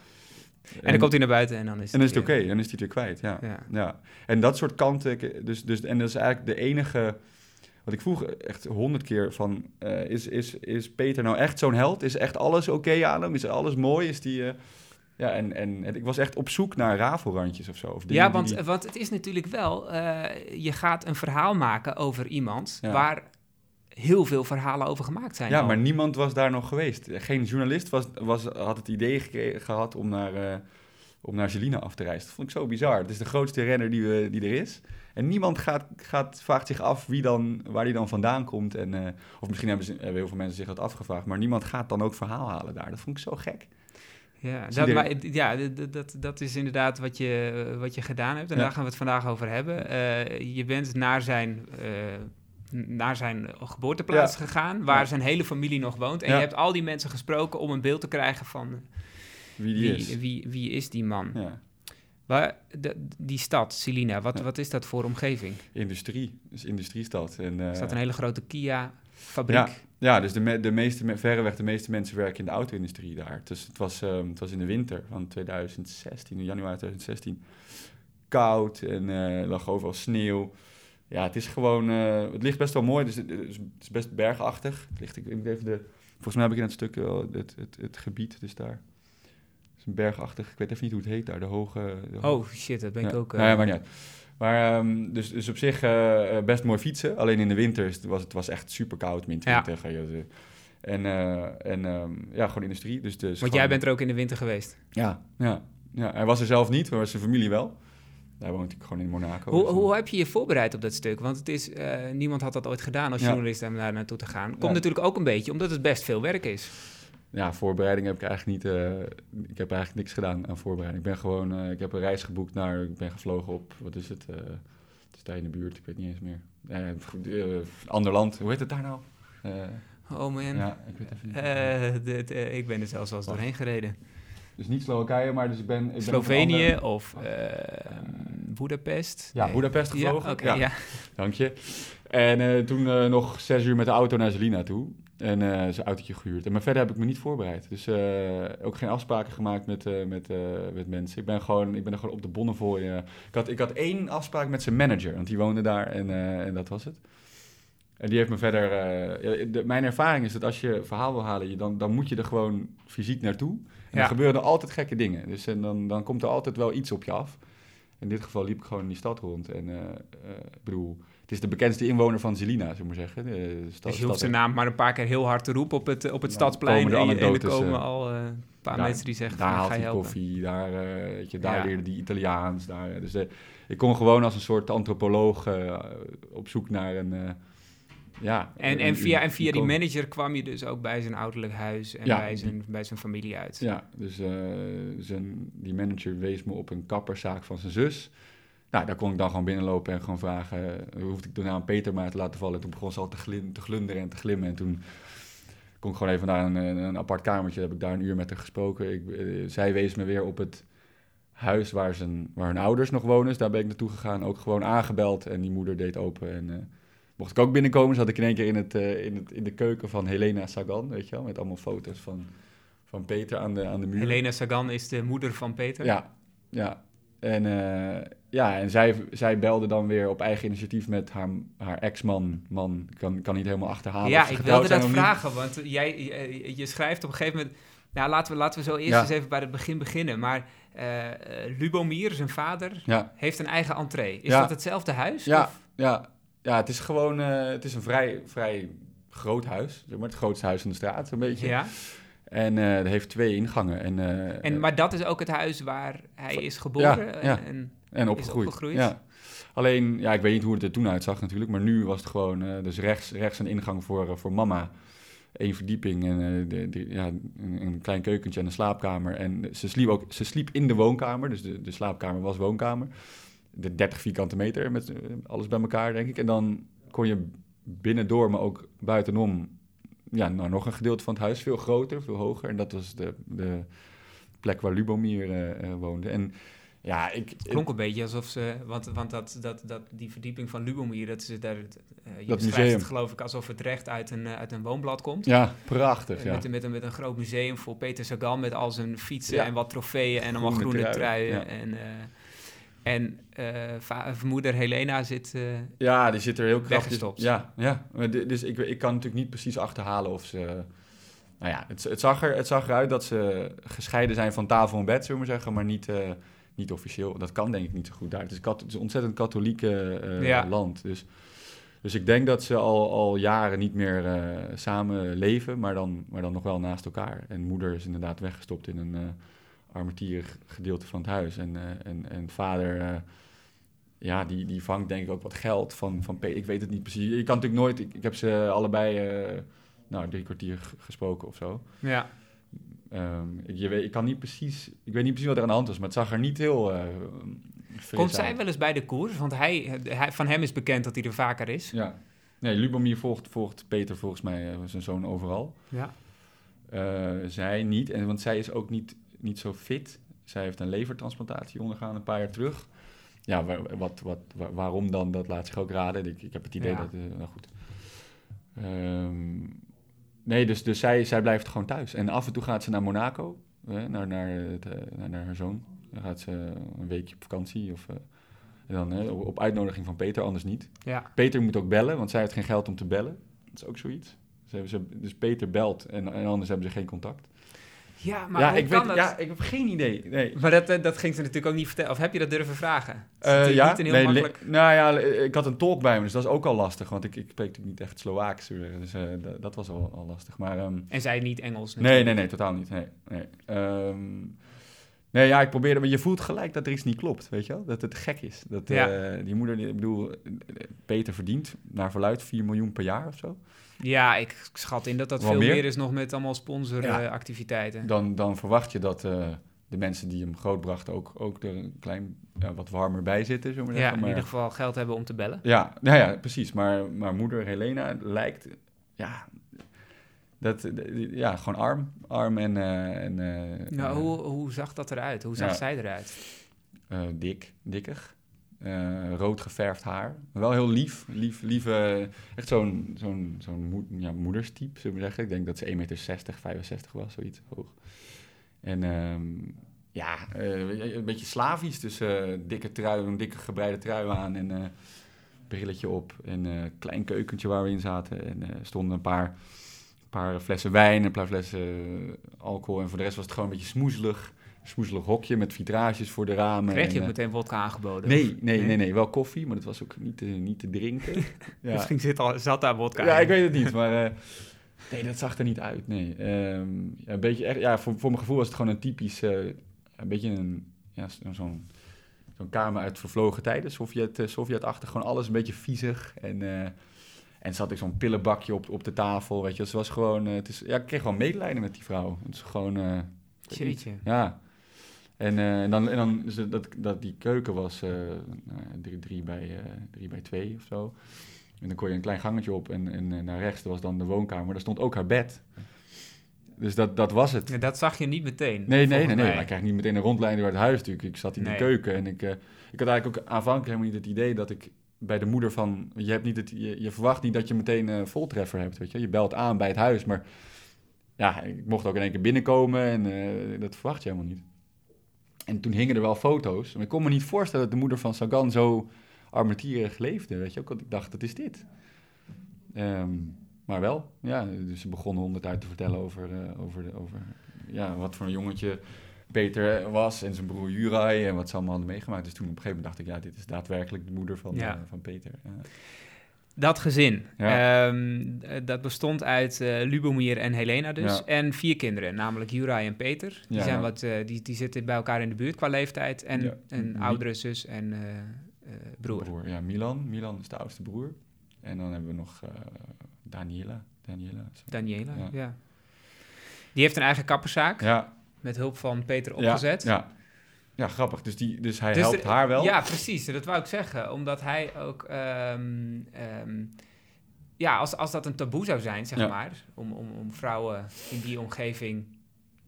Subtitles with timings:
[0.82, 2.58] En dan komt hij naar buiten en dan is en dan is het oké, dan
[2.58, 3.38] is hij het weer kwijt, ja.
[3.42, 3.58] Ja.
[3.70, 4.00] ja.
[4.26, 7.16] En dat soort kanten, ik- dus, dus, en dat is eigenlijk de enige...
[7.92, 12.02] Ik vroeg echt honderd keer van, eh, is, is, is Peter nou echt zo'n held?
[12.02, 13.34] Is echt alles oké aan hem?
[13.34, 14.08] Is alles mooi?
[14.08, 14.46] Is die...
[14.48, 14.54] eh,
[15.16, 17.86] ja, en, en, en ik was echt op zoek naar rafelrandjes of zo.
[17.86, 21.96] Of Ja, want, die- want het is natuurlijk wel, eh, je gaat een verhaal maken
[21.96, 22.92] over iemand Ja.
[22.92, 23.22] waar
[23.88, 25.50] heel veel verhalen over gemaakt zijn.
[25.50, 25.66] Ja, al.
[25.66, 27.08] maar niemand was daar nog geweest.
[27.12, 30.58] Geen journalist was, was, had het idee geke- gehad om naar, eh,
[31.20, 32.26] om naar af te reizen.
[32.26, 32.98] Dat vond ik zo bizar.
[32.98, 34.80] Het is de grootste renner die, we, die er is.
[35.20, 38.74] En niemand gaat, gaat, vraagt zich af wie dan, waar die dan vandaan komt.
[38.74, 41.26] En, eh, of misschien hebben, ze, hebben heel veel mensen zich dat afgevraagd.
[41.26, 42.90] Maar niemand gaat dan ook verhaal halen daar.
[42.90, 43.66] Dat vond ik zo gek.
[44.38, 45.56] Ja, dat, maar, ja
[45.90, 48.50] dat, dat, is inderdaad wat je, wat je gedaan hebt.
[48.50, 48.62] En Ja.
[48.62, 49.88] daar gaan we het vandaag over hebben.
[49.88, 51.86] Eh, je bent naar zijn, eh,
[52.86, 54.44] naar zijn geboorteplaats Ja.
[54.44, 55.04] gegaan, waar Ja.
[55.04, 56.22] zijn hele familie nog woont.
[56.22, 58.80] En je hebt al die mensen gesproken om een beeld te krijgen van
[59.56, 60.16] Wie die wie, is.
[60.18, 61.30] wie, wie is die man.
[61.34, 61.60] Ja.
[62.30, 64.44] Waar, de, die stad, Selina, wat, Ja.
[64.44, 65.54] wat is dat voor omgeving?
[65.72, 66.38] Industrie.
[66.50, 67.36] Dus industriestad.
[67.38, 69.56] En, eh, Er staat een hele grote Kia-fabriek.
[69.56, 69.68] Ja,
[69.98, 73.14] ja dus de, me- de meeste, me- verreweg de meeste mensen werken in de auto-industrie
[73.14, 73.40] daar.
[73.44, 77.42] Dus het was, ehm, het was in de winter van 2016, in januari 2016.
[78.28, 80.52] Koud en eh, er lag overal sneeuw.
[81.08, 83.48] Ja, het is gewoon, eh, het ligt best wel mooi, dus het, het
[83.80, 84.86] is, best bergachtig.
[84.90, 85.80] Het ligt, ik, even de,
[86.14, 88.80] volgens mij heb ik in het stuk wel het, het, het gebied, dus daar.
[89.80, 91.94] Is een bergachtig, ik weet even niet hoe het heet daar, de hoge...
[92.10, 93.16] De hoge- Oh shit, dat ben ik ja.
[93.16, 93.32] ook.
[93.32, 93.86] eh, Nou ja, maar niet uit.
[94.38, 97.16] Maar dus, dus op zich eh, eh, best mooi fietsen.
[97.16, 99.62] Alleen in de winter is was het was echt super koud, min Ja.
[99.62, 99.84] 20.
[99.84, 100.24] eh, je-
[100.80, 103.00] En, eh, en ehm, ja, gewoon industrie.
[103.00, 104.76] Dus, dus Want gewoon- jij bent er ook in de winter geweest.
[104.90, 105.62] Ja, ja,
[105.94, 107.76] ja, hij was er zelf niet, maar zijn familie wel.
[108.38, 109.50] Daar woont ik gewoon in Monaco.
[109.50, 111.20] Hoe, dus, hoe heb je je voorbereid op dat stuk?
[111.20, 113.26] Want het is, eh, niemand had dat ooit gedaan als Ja.
[113.26, 114.50] journalist om daar naartoe te gaan.
[114.50, 114.72] Komt Ja.
[114.72, 116.70] natuurlijk ook een beetje omdat het best veel werk is.
[117.32, 118.72] Ja, voorbereiding heb ik eigenlijk niet.
[118.72, 119.00] eh,
[119.50, 121.04] ik heb eigenlijk niks gedaan aan voorbereiding.
[121.04, 121.54] Ik ben gewoon.
[121.58, 122.82] eh, ik heb een reis geboekt naar.
[122.82, 123.74] Ik ben gevlogen op.
[123.78, 124.24] Wat is het?
[124.30, 125.76] eh, het is daar in de buurt.
[125.76, 126.40] Ik weet niet eens meer.
[127.86, 128.38] Ander land.
[128.38, 129.00] Hoe heet het daar nou?
[130.12, 131.28] Oh man, ja, ik weet even
[132.08, 132.30] niet.
[132.54, 133.96] Ik ben er zelfs wel eens doorheen gereden.
[134.54, 135.94] Dus niet Slowakije, maar dus ik ben.
[135.94, 137.96] Ik Slovenië of eh
[138.34, 139.30] Boedapest.
[139.34, 139.52] Ja, Nee.
[139.52, 140.26] Boedapest gevlogen.
[140.26, 140.54] Ja, oké, Ja.
[140.54, 140.70] ja.
[141.14, 141.52] Dank je.
[142.10, 144.88] En toen nog zes uur met de auto naar Zelina toe.
[145.20, 146.46] En eh zijn autootje gehuurd.
[146.46, 147.66] En maar verder heb ik me niet voorbereid.
[147.68, 150.28] Dus eh, ook geen afspraken gemaakt met, eh, met,
[150.74, 151.18] met mensen.
[151.18, 152.80] Ik ben, gewoon, ik ben er gewoon op de Bonnefoy.
[152.80, 156.10] ik, had, ik had één afspraak met zijn manager, want die woonde daar en,
[156.44, 156.96] en dat was het.
[157.96, 158.62] En die heeft me verder...
[159.40, 162.08] ja, de- mijn ervaring is dat als je verhaal wil halen, je, dan, dan moet
[162.08, 163.50] je er gewoon fysiek naartoe.
[163.50, 163.98] En Ja.
[163.98, 165.28] dan gebeuren er altijd gekke dingen.
[165.28, 167.38] Dus en dan, dan komt er altijd wel iets op je af.
[167.98, 169.48] In dit geval liep ik gewoon in die stad rond.
[169.48, 170.98] En ik bedoel,
[171.30, 173.24] het is de bekendste inwoner van Zelina, zullen we maar zeggen.
[173.24, 175.52] De, de stad, Dus je hoeft zijn naam maar een paar keer heel hard te
[175.52, 176.76] roepen op het, op het stadsplein.
[176.90, 179.66] komen En, er komen eh, al eh, een paar daar- mensen die zeggen Daar haalt
[179.68, 180.02] ga je hij helpen.
[180.02, 181.76] koffie, daar, eh, weet je, daar Ja.
[181.76, 182.66] die Italiaans.
[182.66, 183.24] Daar, eh, dus eh,
[183.68, 185.78] ik kon gewoon als een soort antropoloog eh,
[186.32, 187.12] op zoek naar een...
[187.12, 187.30] eh,
[188.20, 191.14] ja, En, een- en, via, en via die manager kwam je dus ook bij zijn
[191.14, 193.58] ouderlijk huis en Ja, bij, die- zijn, bij zijn familie uit.
[193.60, 194.28] Ja, dus eh,
[194.98, 198.10] zijn, die manager wees me op een kapperszaak van zijn zus.
[198.70, 200.92] Nou, daar kon ik dan gewoon binnenlopen en gewoon vragen...
[200.94, 202.54] eh, hoefde ik daarna aan Peter maar te laten vallen.
[202.54, 204.48] En toen begon ze al te, glin, te glunderen en te glimmen.
[204.48, 204.82] En toen
[205.78, 207.60] kon ik gewoon even naar een, een, een apart kamertje.
[207.60, 208.92] heb ik daar een uur met haar gesproken.
[208.92, 210.64] Ik, eh, zij wees me weer op het
[211.32, 213.26] huis waar, zijn, waar hun ouders nog wonen.
[213.26, 214.24] Dus daar ben ik naartoe gegaan.
[214.24, 216.32] Ook gewoon aangebeld en die moeder deed open.
[216.32, 216.56] En eh,
[217.16, 219.44] mocht ik ook binnenkomen, zat ik in één keer in, het, eh, in, het, in
[219.44, 220.88] de keuken van Helena Sagan.
[220.88, 222.26] Weet je wel, met allemaal foto's van,
[222.84, 223.98] van Peter aan de, aan de muur.
[223.98, 225.84] Helena Sagan is de moeder van Peter.
[225.84, 226.14] Ja,
[226.48, 226.82] ja.
[227.18, 231.28] En, eh, ja, en zij, zij belde dan weer op eigen initiatief met haar,
[231.58, 232.42] haar ex-man.
[232.48, 234.10] Man, kan, kan niet helemaal achterhalen.
[234.10, 234.90] Ja, ik wilde dat niet.
[234.90, 237.56] vragen, want jij, je, je schrijft op een gegeven moment...
[237.92, 239.00] Nou, laten we, laten we zo eerst Ja.
[239.00, 240.18] eens even bij het begin beginnen.
[240.18, 241.14] Maar eh, eh,
[241.58, 244.20] Lubomir, zijn vader, Ja, heeft een eigen entree.
[244.20, 244.40] Is Ja.
[244.40, 245.24] dat hetzelfde huis?
[245.24, 246.08] ja, Of- ja,
[246.42, 248.68] ja, het is gewoon eh, het is een vrij, vrij
[249.10, 249.84] groot huis.
[249.88, 251.46] Zeg maar, het grootste huis van de straat, zo'n beetje.
[251.46, 251.66] ja.
[252.24, 253.80] En eh het heeft twee ingangen.
[253.82, 257.22] En, eh, En, maar dat is ook het huis waar hij is geboren?
[257.22, 257.38] En- ja.
[257.90, 258.46] En, opgegroeid.
[258.46, 258.76] opgegroeid.
[258.76, 259.02] Ja.
[259.54, 262.08] Alleen, ja, ik weet niet hoe het er toen uitzag natuurlijk, maar nu was het
[262.10, 264.70] gewoon, eh, dus rechts, rechts een ingang voor, eh, voor mama,
[265.32, 269.14] één verdieping en eh, de, de- ja, een, klein keukentje en een slaapkamer.
[269.14, 272.88] En ze sliep ook, ze sliep in de woonkamer, dus de, de slaapkamer was woonkamer.
[273.50, 274.92] De 30 vierkante meter met
[275.26, 276.18] alles bij elkaar, denk ik.
[276.18, 277.26] En dan kon je
[277.62, 279.48] binnendoor, maar ook buitenom,
[280.10, 282.48] ja, nou, nog een gedeelte van het huis, veel groter, veel hoger.
[282.48, 283.60] En dat was de, de
[284.40, 286.08] plek waar Lubomir woonde.
[286.08, 286.32] En
[286.82, 287.30] ja, ik...
[287.30, 288.54] Het klonk een beetje alsof ze...
[288.66, 291.56] Want, want dat, dat, dat, die verdieping van Lubomir, dat is daar...
[291.56, 291.62] eh,
[292.20, 292.74] je Dat beschrijft museum.
[292.78, 295.24] het geloof ik alsof het recht uit een, eh, uit een woonblad komt.
[295.26, 296.32] Ja, prachtig, Eh, ja.
[296.32, 299.36] Met, een- met, een, met een groot museum voor Peter Sagan met al zijn fietsen
[299.36, 299.44] Ja.
[299.44, 301.68] en wat trofeeën en allemaal Groene groene truien, truien.
[301.70, 301.78] ja.
[301.78, 301.78] En,
[302.82, 303.20] en
[304.24, 305.34] moeder Helena zit...
[305.78, 307.12] Ja, die zit er heel krachtig.
[307.14, 307.86] Ja, ja.
[308.08, 310.62] Dus ik, ik kan natuurlijk niet precies achterhalen of ze...
[311.38, 314.78] Nou ja, het, het, zag er, het zag eruit dat ze gescheiden zijn van tafel
[314.78, 315.88] en bed, zullen we maar zeggen, maar niet,
[316.60, 317.18] niet officieel.
[317.18, 318.20] Dat kan denk ik niet zo goed daar.
[318.22, 320.48] Het is, kat- het is een ontzettend katholieke eh, Ja.
[320.48, 320.82] land.
[320.82, 321.04] Dus,
[321.80, 326.04] dus ik denk dat ze al, al jaren niet meer eh, samen leven, maar dan,
[326.08, 327.24] maar dan nog wel naast elkaar.
[327.28, 329.00] En moeder is inderdaad weggestopt in een eh,
[329.72, 331.36] armetierig gedeelte van het huis.
[331.38, 333.02] En, en, en vader,
[333.98, 336.36] ja, die, die vangt denk ik ook wat geld van, van Peter.
[336.36, 337.08] Ik weet het niet precies.
[337.16, 337.80] Je kan natuurlijk nooit...
[337.80, 339.42] Ik, ik heb ze allebei,
[339.88, 341.60] nou, drie kwartier gesproken of zo.
[341.78, 342.10] Ja.
[342.90, 344.70] Ehm, ik, je weet, ik kan niet precies...
[344.84, 346.38] Ik weet niet precies wat er aan de hand was, maar het zag er niet
[346.38, 346.72] heel...
[347.76, 348.36] fris Komt zij uit.
[348.36, 349.16] wel eens bij de koers?
[349.16, 351.70] Want hij, hij, van hem is bekend dat hij er vaker is.
[351.70, 351.98] Ja.
[352.38, 355.54] Nee, Lubomir volgt, volgt Peter volgens mij, eh, zijn zoon, overal.
[355.68, 355.94] Ja.
[356.70, 359.98] Eh, zij niet, en, want zij is ook niet, niet zo fit.
[360.24, 362.68] Zij heeft een levertransplantatie ondergaan een paar jaar terug.
[363.22, 366.06] Ja, wa- wat, wat, wa- waarom dan, dat laat zich ook raden.
[366.06, 366.76] Ik, ik heb het idee Ja.
[366.78, 366.92] dat...
[366.92, 367.48] nou goed.
[368.56, 369.38] Ehm,
[370.30, 371.94] nee, dus, dus zij, zij blijft gewoon thuis.
[371.94, 375.24] En af en toe gaat ze naar Monaco, eh, naar, naar, het, eh, naar, naar
[375.24, 375.62] haar zoon.
[375.92, 376.30] Dan gaat ze
[376.78, 377.72] een weekje op vakantie.
[377.72, 377.96] Of, eh,
[378.66, 380.68] en dan eh, op uitnodiging van Peter, anders niet.
[380.84, 381.10] Ja.
[381.14, 383.18] Peter moet ook bellen, want zij heeft geen geld om te bellen.
[383.44, 384.16] Dat is ook zoiets.
[384.66, 387.28] Ze, dus Peter belt en, en anders hebben ze geen contact.
[388.02, 388.96] Ja, maar ja, hoe ik kan weet, dat?
[388.96, 390.04] ja, ik heb geen idee.
[390.04, 390.34] Nee.
[390.40, 391.90] Maar dat, eh, dat ging ze natuurlijk ook niet vertellen.
[391.90, 392.94] Of heb je dat durven vragen?
[393.18, 394.38] Eh, natuurlijk ja, niet een heel nee, makkelijk...
[394.46, 396.88] nou ja, le- ik had een tolk bij me, dus dat is ook al lastig.
[396.88, 398.48] Want ik, ik spreek natuurlijk niet echt Slovaaks.
[398.78, 400.38] Dus eh, dat, dat was al, al lastig.
[400.38, 402.04] Maar ehm, En zij niet Engels nee, natuurlijk.
[402.04, 402.70] nee, nee, totaal niet.
[402.70, 403.24] Nee, nee.
[403.46, 403.96] Ehm,
[405.10, 407.52] nee, ja, ik probeerde, maar je voelt gelijk dat er iets niet klopt, weet je
[407.52, 407.64] wel?
[407.64, 408.42] Dat het gek is.
[408.48, 408.88] Dat Ja.
[408.88, 410.10] eh, die moeder, ik bedoel,
[410.86, 413.36] Peter verdient naar verluid 4 miljoen per jaar of zo.
[413.82, 415.54] Ja, ik schat in dat dat veel meer?
[415.54, 415.64] meer?
[415.64, 416.36] is nog met allemaal Ja.
[416.36, 417.86] sponsoractiviteiten.
[417.86, 419.28] dan, dan verwacht je dat eh,
[419.68, 423.54] de mensen die hem grootbrachten ook, ook er een klein ja, wat warmer bij zitten,
[423.54, 423.94] we maar ja, zeggen.
[423.94, 425.40] in Maar, ieder geval geld hebben om te bellen.
[425.42, 426.52] ja, nou ja, precies.
[426.52, 428.48] Maar, maar moeder Helena lijkt,
[428.94, 429.28] ja,
[430.40, 430.68] dat,
[431.10, 431.92] ja gewoon arm.
[432.08, 435.22] Arm en, eh, en eh, Nou, eh, hoe, hoe zag dat eruit?
[435.22, 435.54] Hoe zag Ja.
[435.54, 436.38] zij eruit?
[437.14, 438.16] dik, dikkig.
[438.58, 440.16] Eh, rood geverfd haar.
[440.32, 441.04] Wel heel lief.
[441.08, 445.22] lief lieve, echt zo'n zo'n zo'n ja, moederstype, zullen we zeggen.
[445.24, 447.66] Ik denk dat ze 1,60 meter, 65 was, zoiets hoog.
[448.60, 449.22] En ehm,
[449.90, 451.80] ja, een beetje slavisch.
[451.80, 451.98] Dus
[452.46, 454.72] dikke trui, een dikke gebreide trui aan en
[455.48, 456.14] brilletje op.
[456.24, 458.24] En eh klein keukentje waar we in zaten.
[458.26, 459.36] En stonden een paar,
[460.10, 462.80] paar flessen wijn, een paar flessen eh, alcohol.
[462.80, 464.32] En voor de rest was het gewoon een beetje smoezelig.
[464.64, 466.74] Smoezelig hokje met vitrages voor de ramen.
[466.74, 468.08] Kreeg je en, ook eh, meteen wodka aangeboden?
[468.08, 468.66] Nee, nee, Nee?
[468.66, 471.14] nee, nee, wel koffie, maar dat was ook niet te, niet te drinken.
[471.60, 471.72] ja.
[471.72, 473.22] Misschien zit, al, zat daar wodka ja, in.
[473.22, 474.10] ik weet het niet, maar eh,
[474.90, 475.88] nee, dat zag er niet uit.
[475.88, 478.78] Nee, Ehm, ja, een beetje echt, ja, voor, voor mijn gevoel was het gewoon een
[478.80, 479.30] typisch, eh,
[479.96, 481.66] een beetje een, ja, zo- zo'n
[482.36, 486.70] zo'n kamer uit vervlogen tijden, Sovjet, eh, Sovjetachtig, gewoon alles een beetje viezig en eh,
[487.40, 489.66] en zat ik zo'n pillenbakje op, op de tafel, weet je.
[489.66, 492.18] Ze was gewoon, eh, het is, ja, ik kreeg gewoon medelijden met die vrouw.
[492.24, 492.98] Het is gewoon, eh.
[493.40, 493.90] Jeetje.
[494.04, 494.40] Ja.
[495.16, 499.60] En, eh, en dan, en dan dus dat, dat die keuken was ja, drie, bij,
[499.90, 500.94] drie bij twee of zo.
[501.60, 503.98] En dan kon je een klein gangetje op en, en naar rechts dat was dan
[503.98, 504.52] de woonkamer.
[504.52, 505.42] Daar stond ook haar bed.
[506.56, 507.48] Dus dat, dat was het.
[507.48, 508.64] Ja, dat zag je niet meteen.
[508.66, 509.16] Nee, nee, nee.
[509.16, 511.08] Maar ik krijg niet meteen een rondleiding door het huis natuurlijk.
[511.08, 511.52] Ik zat in Nee.
[511.52, 512.22] de keuken en ik,
[512.72, 514.70] ik had eigenlijk ook aanvankelijk helemaal niet het idee dat ik
[515.02, 515.92] bij de moeder van...
[515.96, 518.90] Je, hebt niet het, je, je verwacht niet dat je meteen een voltreffer hebt, weet
[518.90, 519.00] je.
[519.00, 520.26] Je belt aan bij het huis, maar
[521.16, 524.42] ja, ik mocht ook in één keer binnenkomen en eh, dat verwacht je helemaal niet.
[525.44, 526.72] En toen hingen er wel foto's.
[526.72, 528.90] Maar ik kon me niet voorstellen dat de moeder van Sagan zo
[529.30, 530.68] armetierig leefde, weet je ook.
[530.68, 531.64] Want ik dacht, dat is dit.
[532.74, 533.10] Ehm,
[533.64, 534.44] maar wel, ja.
[534.44, 537.22] Dus ze begon honderd uit te vertellen over, eh, over, de, over
[537.66, 538.80] ja, wat voor een jongetje
[539.32, 542.24] Peter was en zijn broer Juraj en wat ze allemaal hadden meegemaakt.
[542.24, 544.54] Dus toen op een gegeven moment dacht ik, ja, dit is daadwerkelijk de moeder van,
[544.54, 544.74] Ja.
[544.74, 545.30] eh, van Peter.
[545.44, 545.50] Ja.
[546.54, 547.86] Dat gezin, Ja.
[547.88, 551.24] ehm, eh, dat bestond uit eh, Lubomir en Helena dus.
[551.24, 553.42] En vier kinderen, namelijk Juraj en Peter.
[553.48, 556.22] Die, zijn wat, die, die zitten bij elkaar in de buurt qua leeftijd.
[556.24, 559.48] En een Mi- oudere zus en eh, broer.
[559.48, 560.08] Ja, Milan.
[560.08, 561.12] Milan is de oudste broer.
[561.60, 562.40] En dan hebben we nog
[563.22, 563.84] Daniela.
[564.06, 564.50] Daniela.
[564.68, 565.28] Daniela, ja.
[565.32, 565.54] Ja.
[566.72, 569.82] Die heeft een eigen kapperszaak Ja, met hulp van Peter opgezet.
[569.82, 570.12] Ja,
[570.74, 571.22] ja, grappig.
[571.22, 572.64] Dus, die, dus hij Dus helpt er- haar wel.
[572.64, 573.24] Ja, precies.
[573.26, 574.12] Dat wou ik zeggen.
[574.12, 575.02] Omdat hij ook...
[575.02, 576.64] ehm, ehm,
[577.56, 579.26] ja, als, als dat een taboe zou zijn, zeg Ja.
[579.28, 579.64] maar...
[579.74, 582.04] Om, om, om vrouwen in die omgeving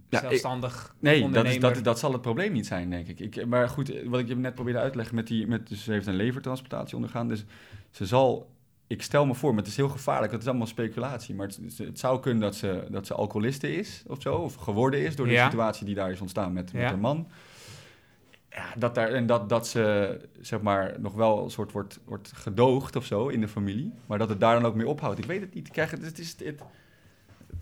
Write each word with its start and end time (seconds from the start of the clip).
Ja, 0.08 0.18
ik- 0.18 0.24
zelfstandig 0.28 0.94
Nee, 0.98 1.30
dat, 1.30 1.44
is, 1.44 1.58
dat, 1.60 1.84
dat 1.84 1.98
zal 1.98 2.12
het 2.12 2.22
probleem 2.22 2.52
niet 2.52 2.66
zijn, 2.66 2.90
denk 2.90 3.06
ik. 3.08 3.20
ik. 3.20 3.46
Maar 3.46 3.68
goed, 3.68 3.90
eh, 3.90 4.08
wat 4.08 4.20
ik 4.20 4.28
je 4.28 4.36
net 4.36 4.54
probeerde 4.54 4.78
uit 4.78 4.90
te 4.90 4.96
leggen, 4.98 5.14
met 5.16 5.26
die, 5.26 5.46
met, 5.46 5.68
dus 5.68 5.84
ze 5.84 5.92
heeft 5.92 6.06
een 6.06 6.14
levertransplantatie 6.14 6.96
ondergaan. 6.96 7.28
Dus 7.28 7.44
ze 7.90 8.06
zal, 8.06 8.51
ik 8.92 9.02
stel 9.02 9.26
me 9.26 9.34
voor, 9.34 9.50
maar 9.50 9.58
het 9.62 9.70
is 9.70 9.76
heel 9.76 9.88
gevaarlijk, 9.88 10.32
het 10.32 10.40
is 10.42 10.48
allemaal 10.48 10.66
speculatie. 10.66 11.34
Maar 11.34 11.46
het, 11.46 11.78
het 11.78 11.98
zou 11.98 12.20
kunnen 12.20 12.40
dat 12.40 12.54
ze, 12.54 12.86
dat 12.90 13.06
ze 13.06 13.14
alcoholiste 13.14 13.74
is 13.76 14.02
of 14.06 14.22
zo, 14.22 14.34
of 14.34 14.54
geworden 14.54 15.00
is 15.00 15.16
door 15.16 15.26
de 15.26 15.32
Ja. 15.32 15.44
situatie 15.44 15.86
die 15.86 15.94
daar 15.94 16.10
is 16.10 16.20
ontstaan 16.20 16.52
met, 16.52 16.72
met 16.72 16.82
Ja. 16.82 16.88
haar 16.88 16.98
man. 16.98 17.28
Ja, 18.50 18.64
dat 18.78 18.94
daar, 18.94 19.08
en 19.08 19.26
dat, 19.26 19.48
dat 19.48 19.68
ze, 19.68 20.18
zeg 20.40 20.60
maar, 20.60 20.94
nog 21.00 21.14
wel 21.14 21.44
een 21.44 21.50
soort 21.50 21.72
wordt, 21.72 22.00
wordt 22.04 22.32
gedoogd 22.34 22.96
of 22.96 23.04
zo 23.04 23.28
in 23.28 23.40
de 23.40 23.48
familie. 23.48 23.92
Maar 24.06 24.18
dat 24.18 24.28
het 24.28 24.40
daar 24.40 24.54
dan 24.54 24.64
ook 24.64 24.74
mee 24.74 24.88
ophoudt. 24.88 25.18
Ik 25.18 25.24
weet 25.24 25.40
het 25.40 25.54
niet. 25.54 25.70
Krijg 25.70 25.90
het, 25.90 26.04
het, 26.04 26.18
is, 26.18 26.30
het, 26.38 26.40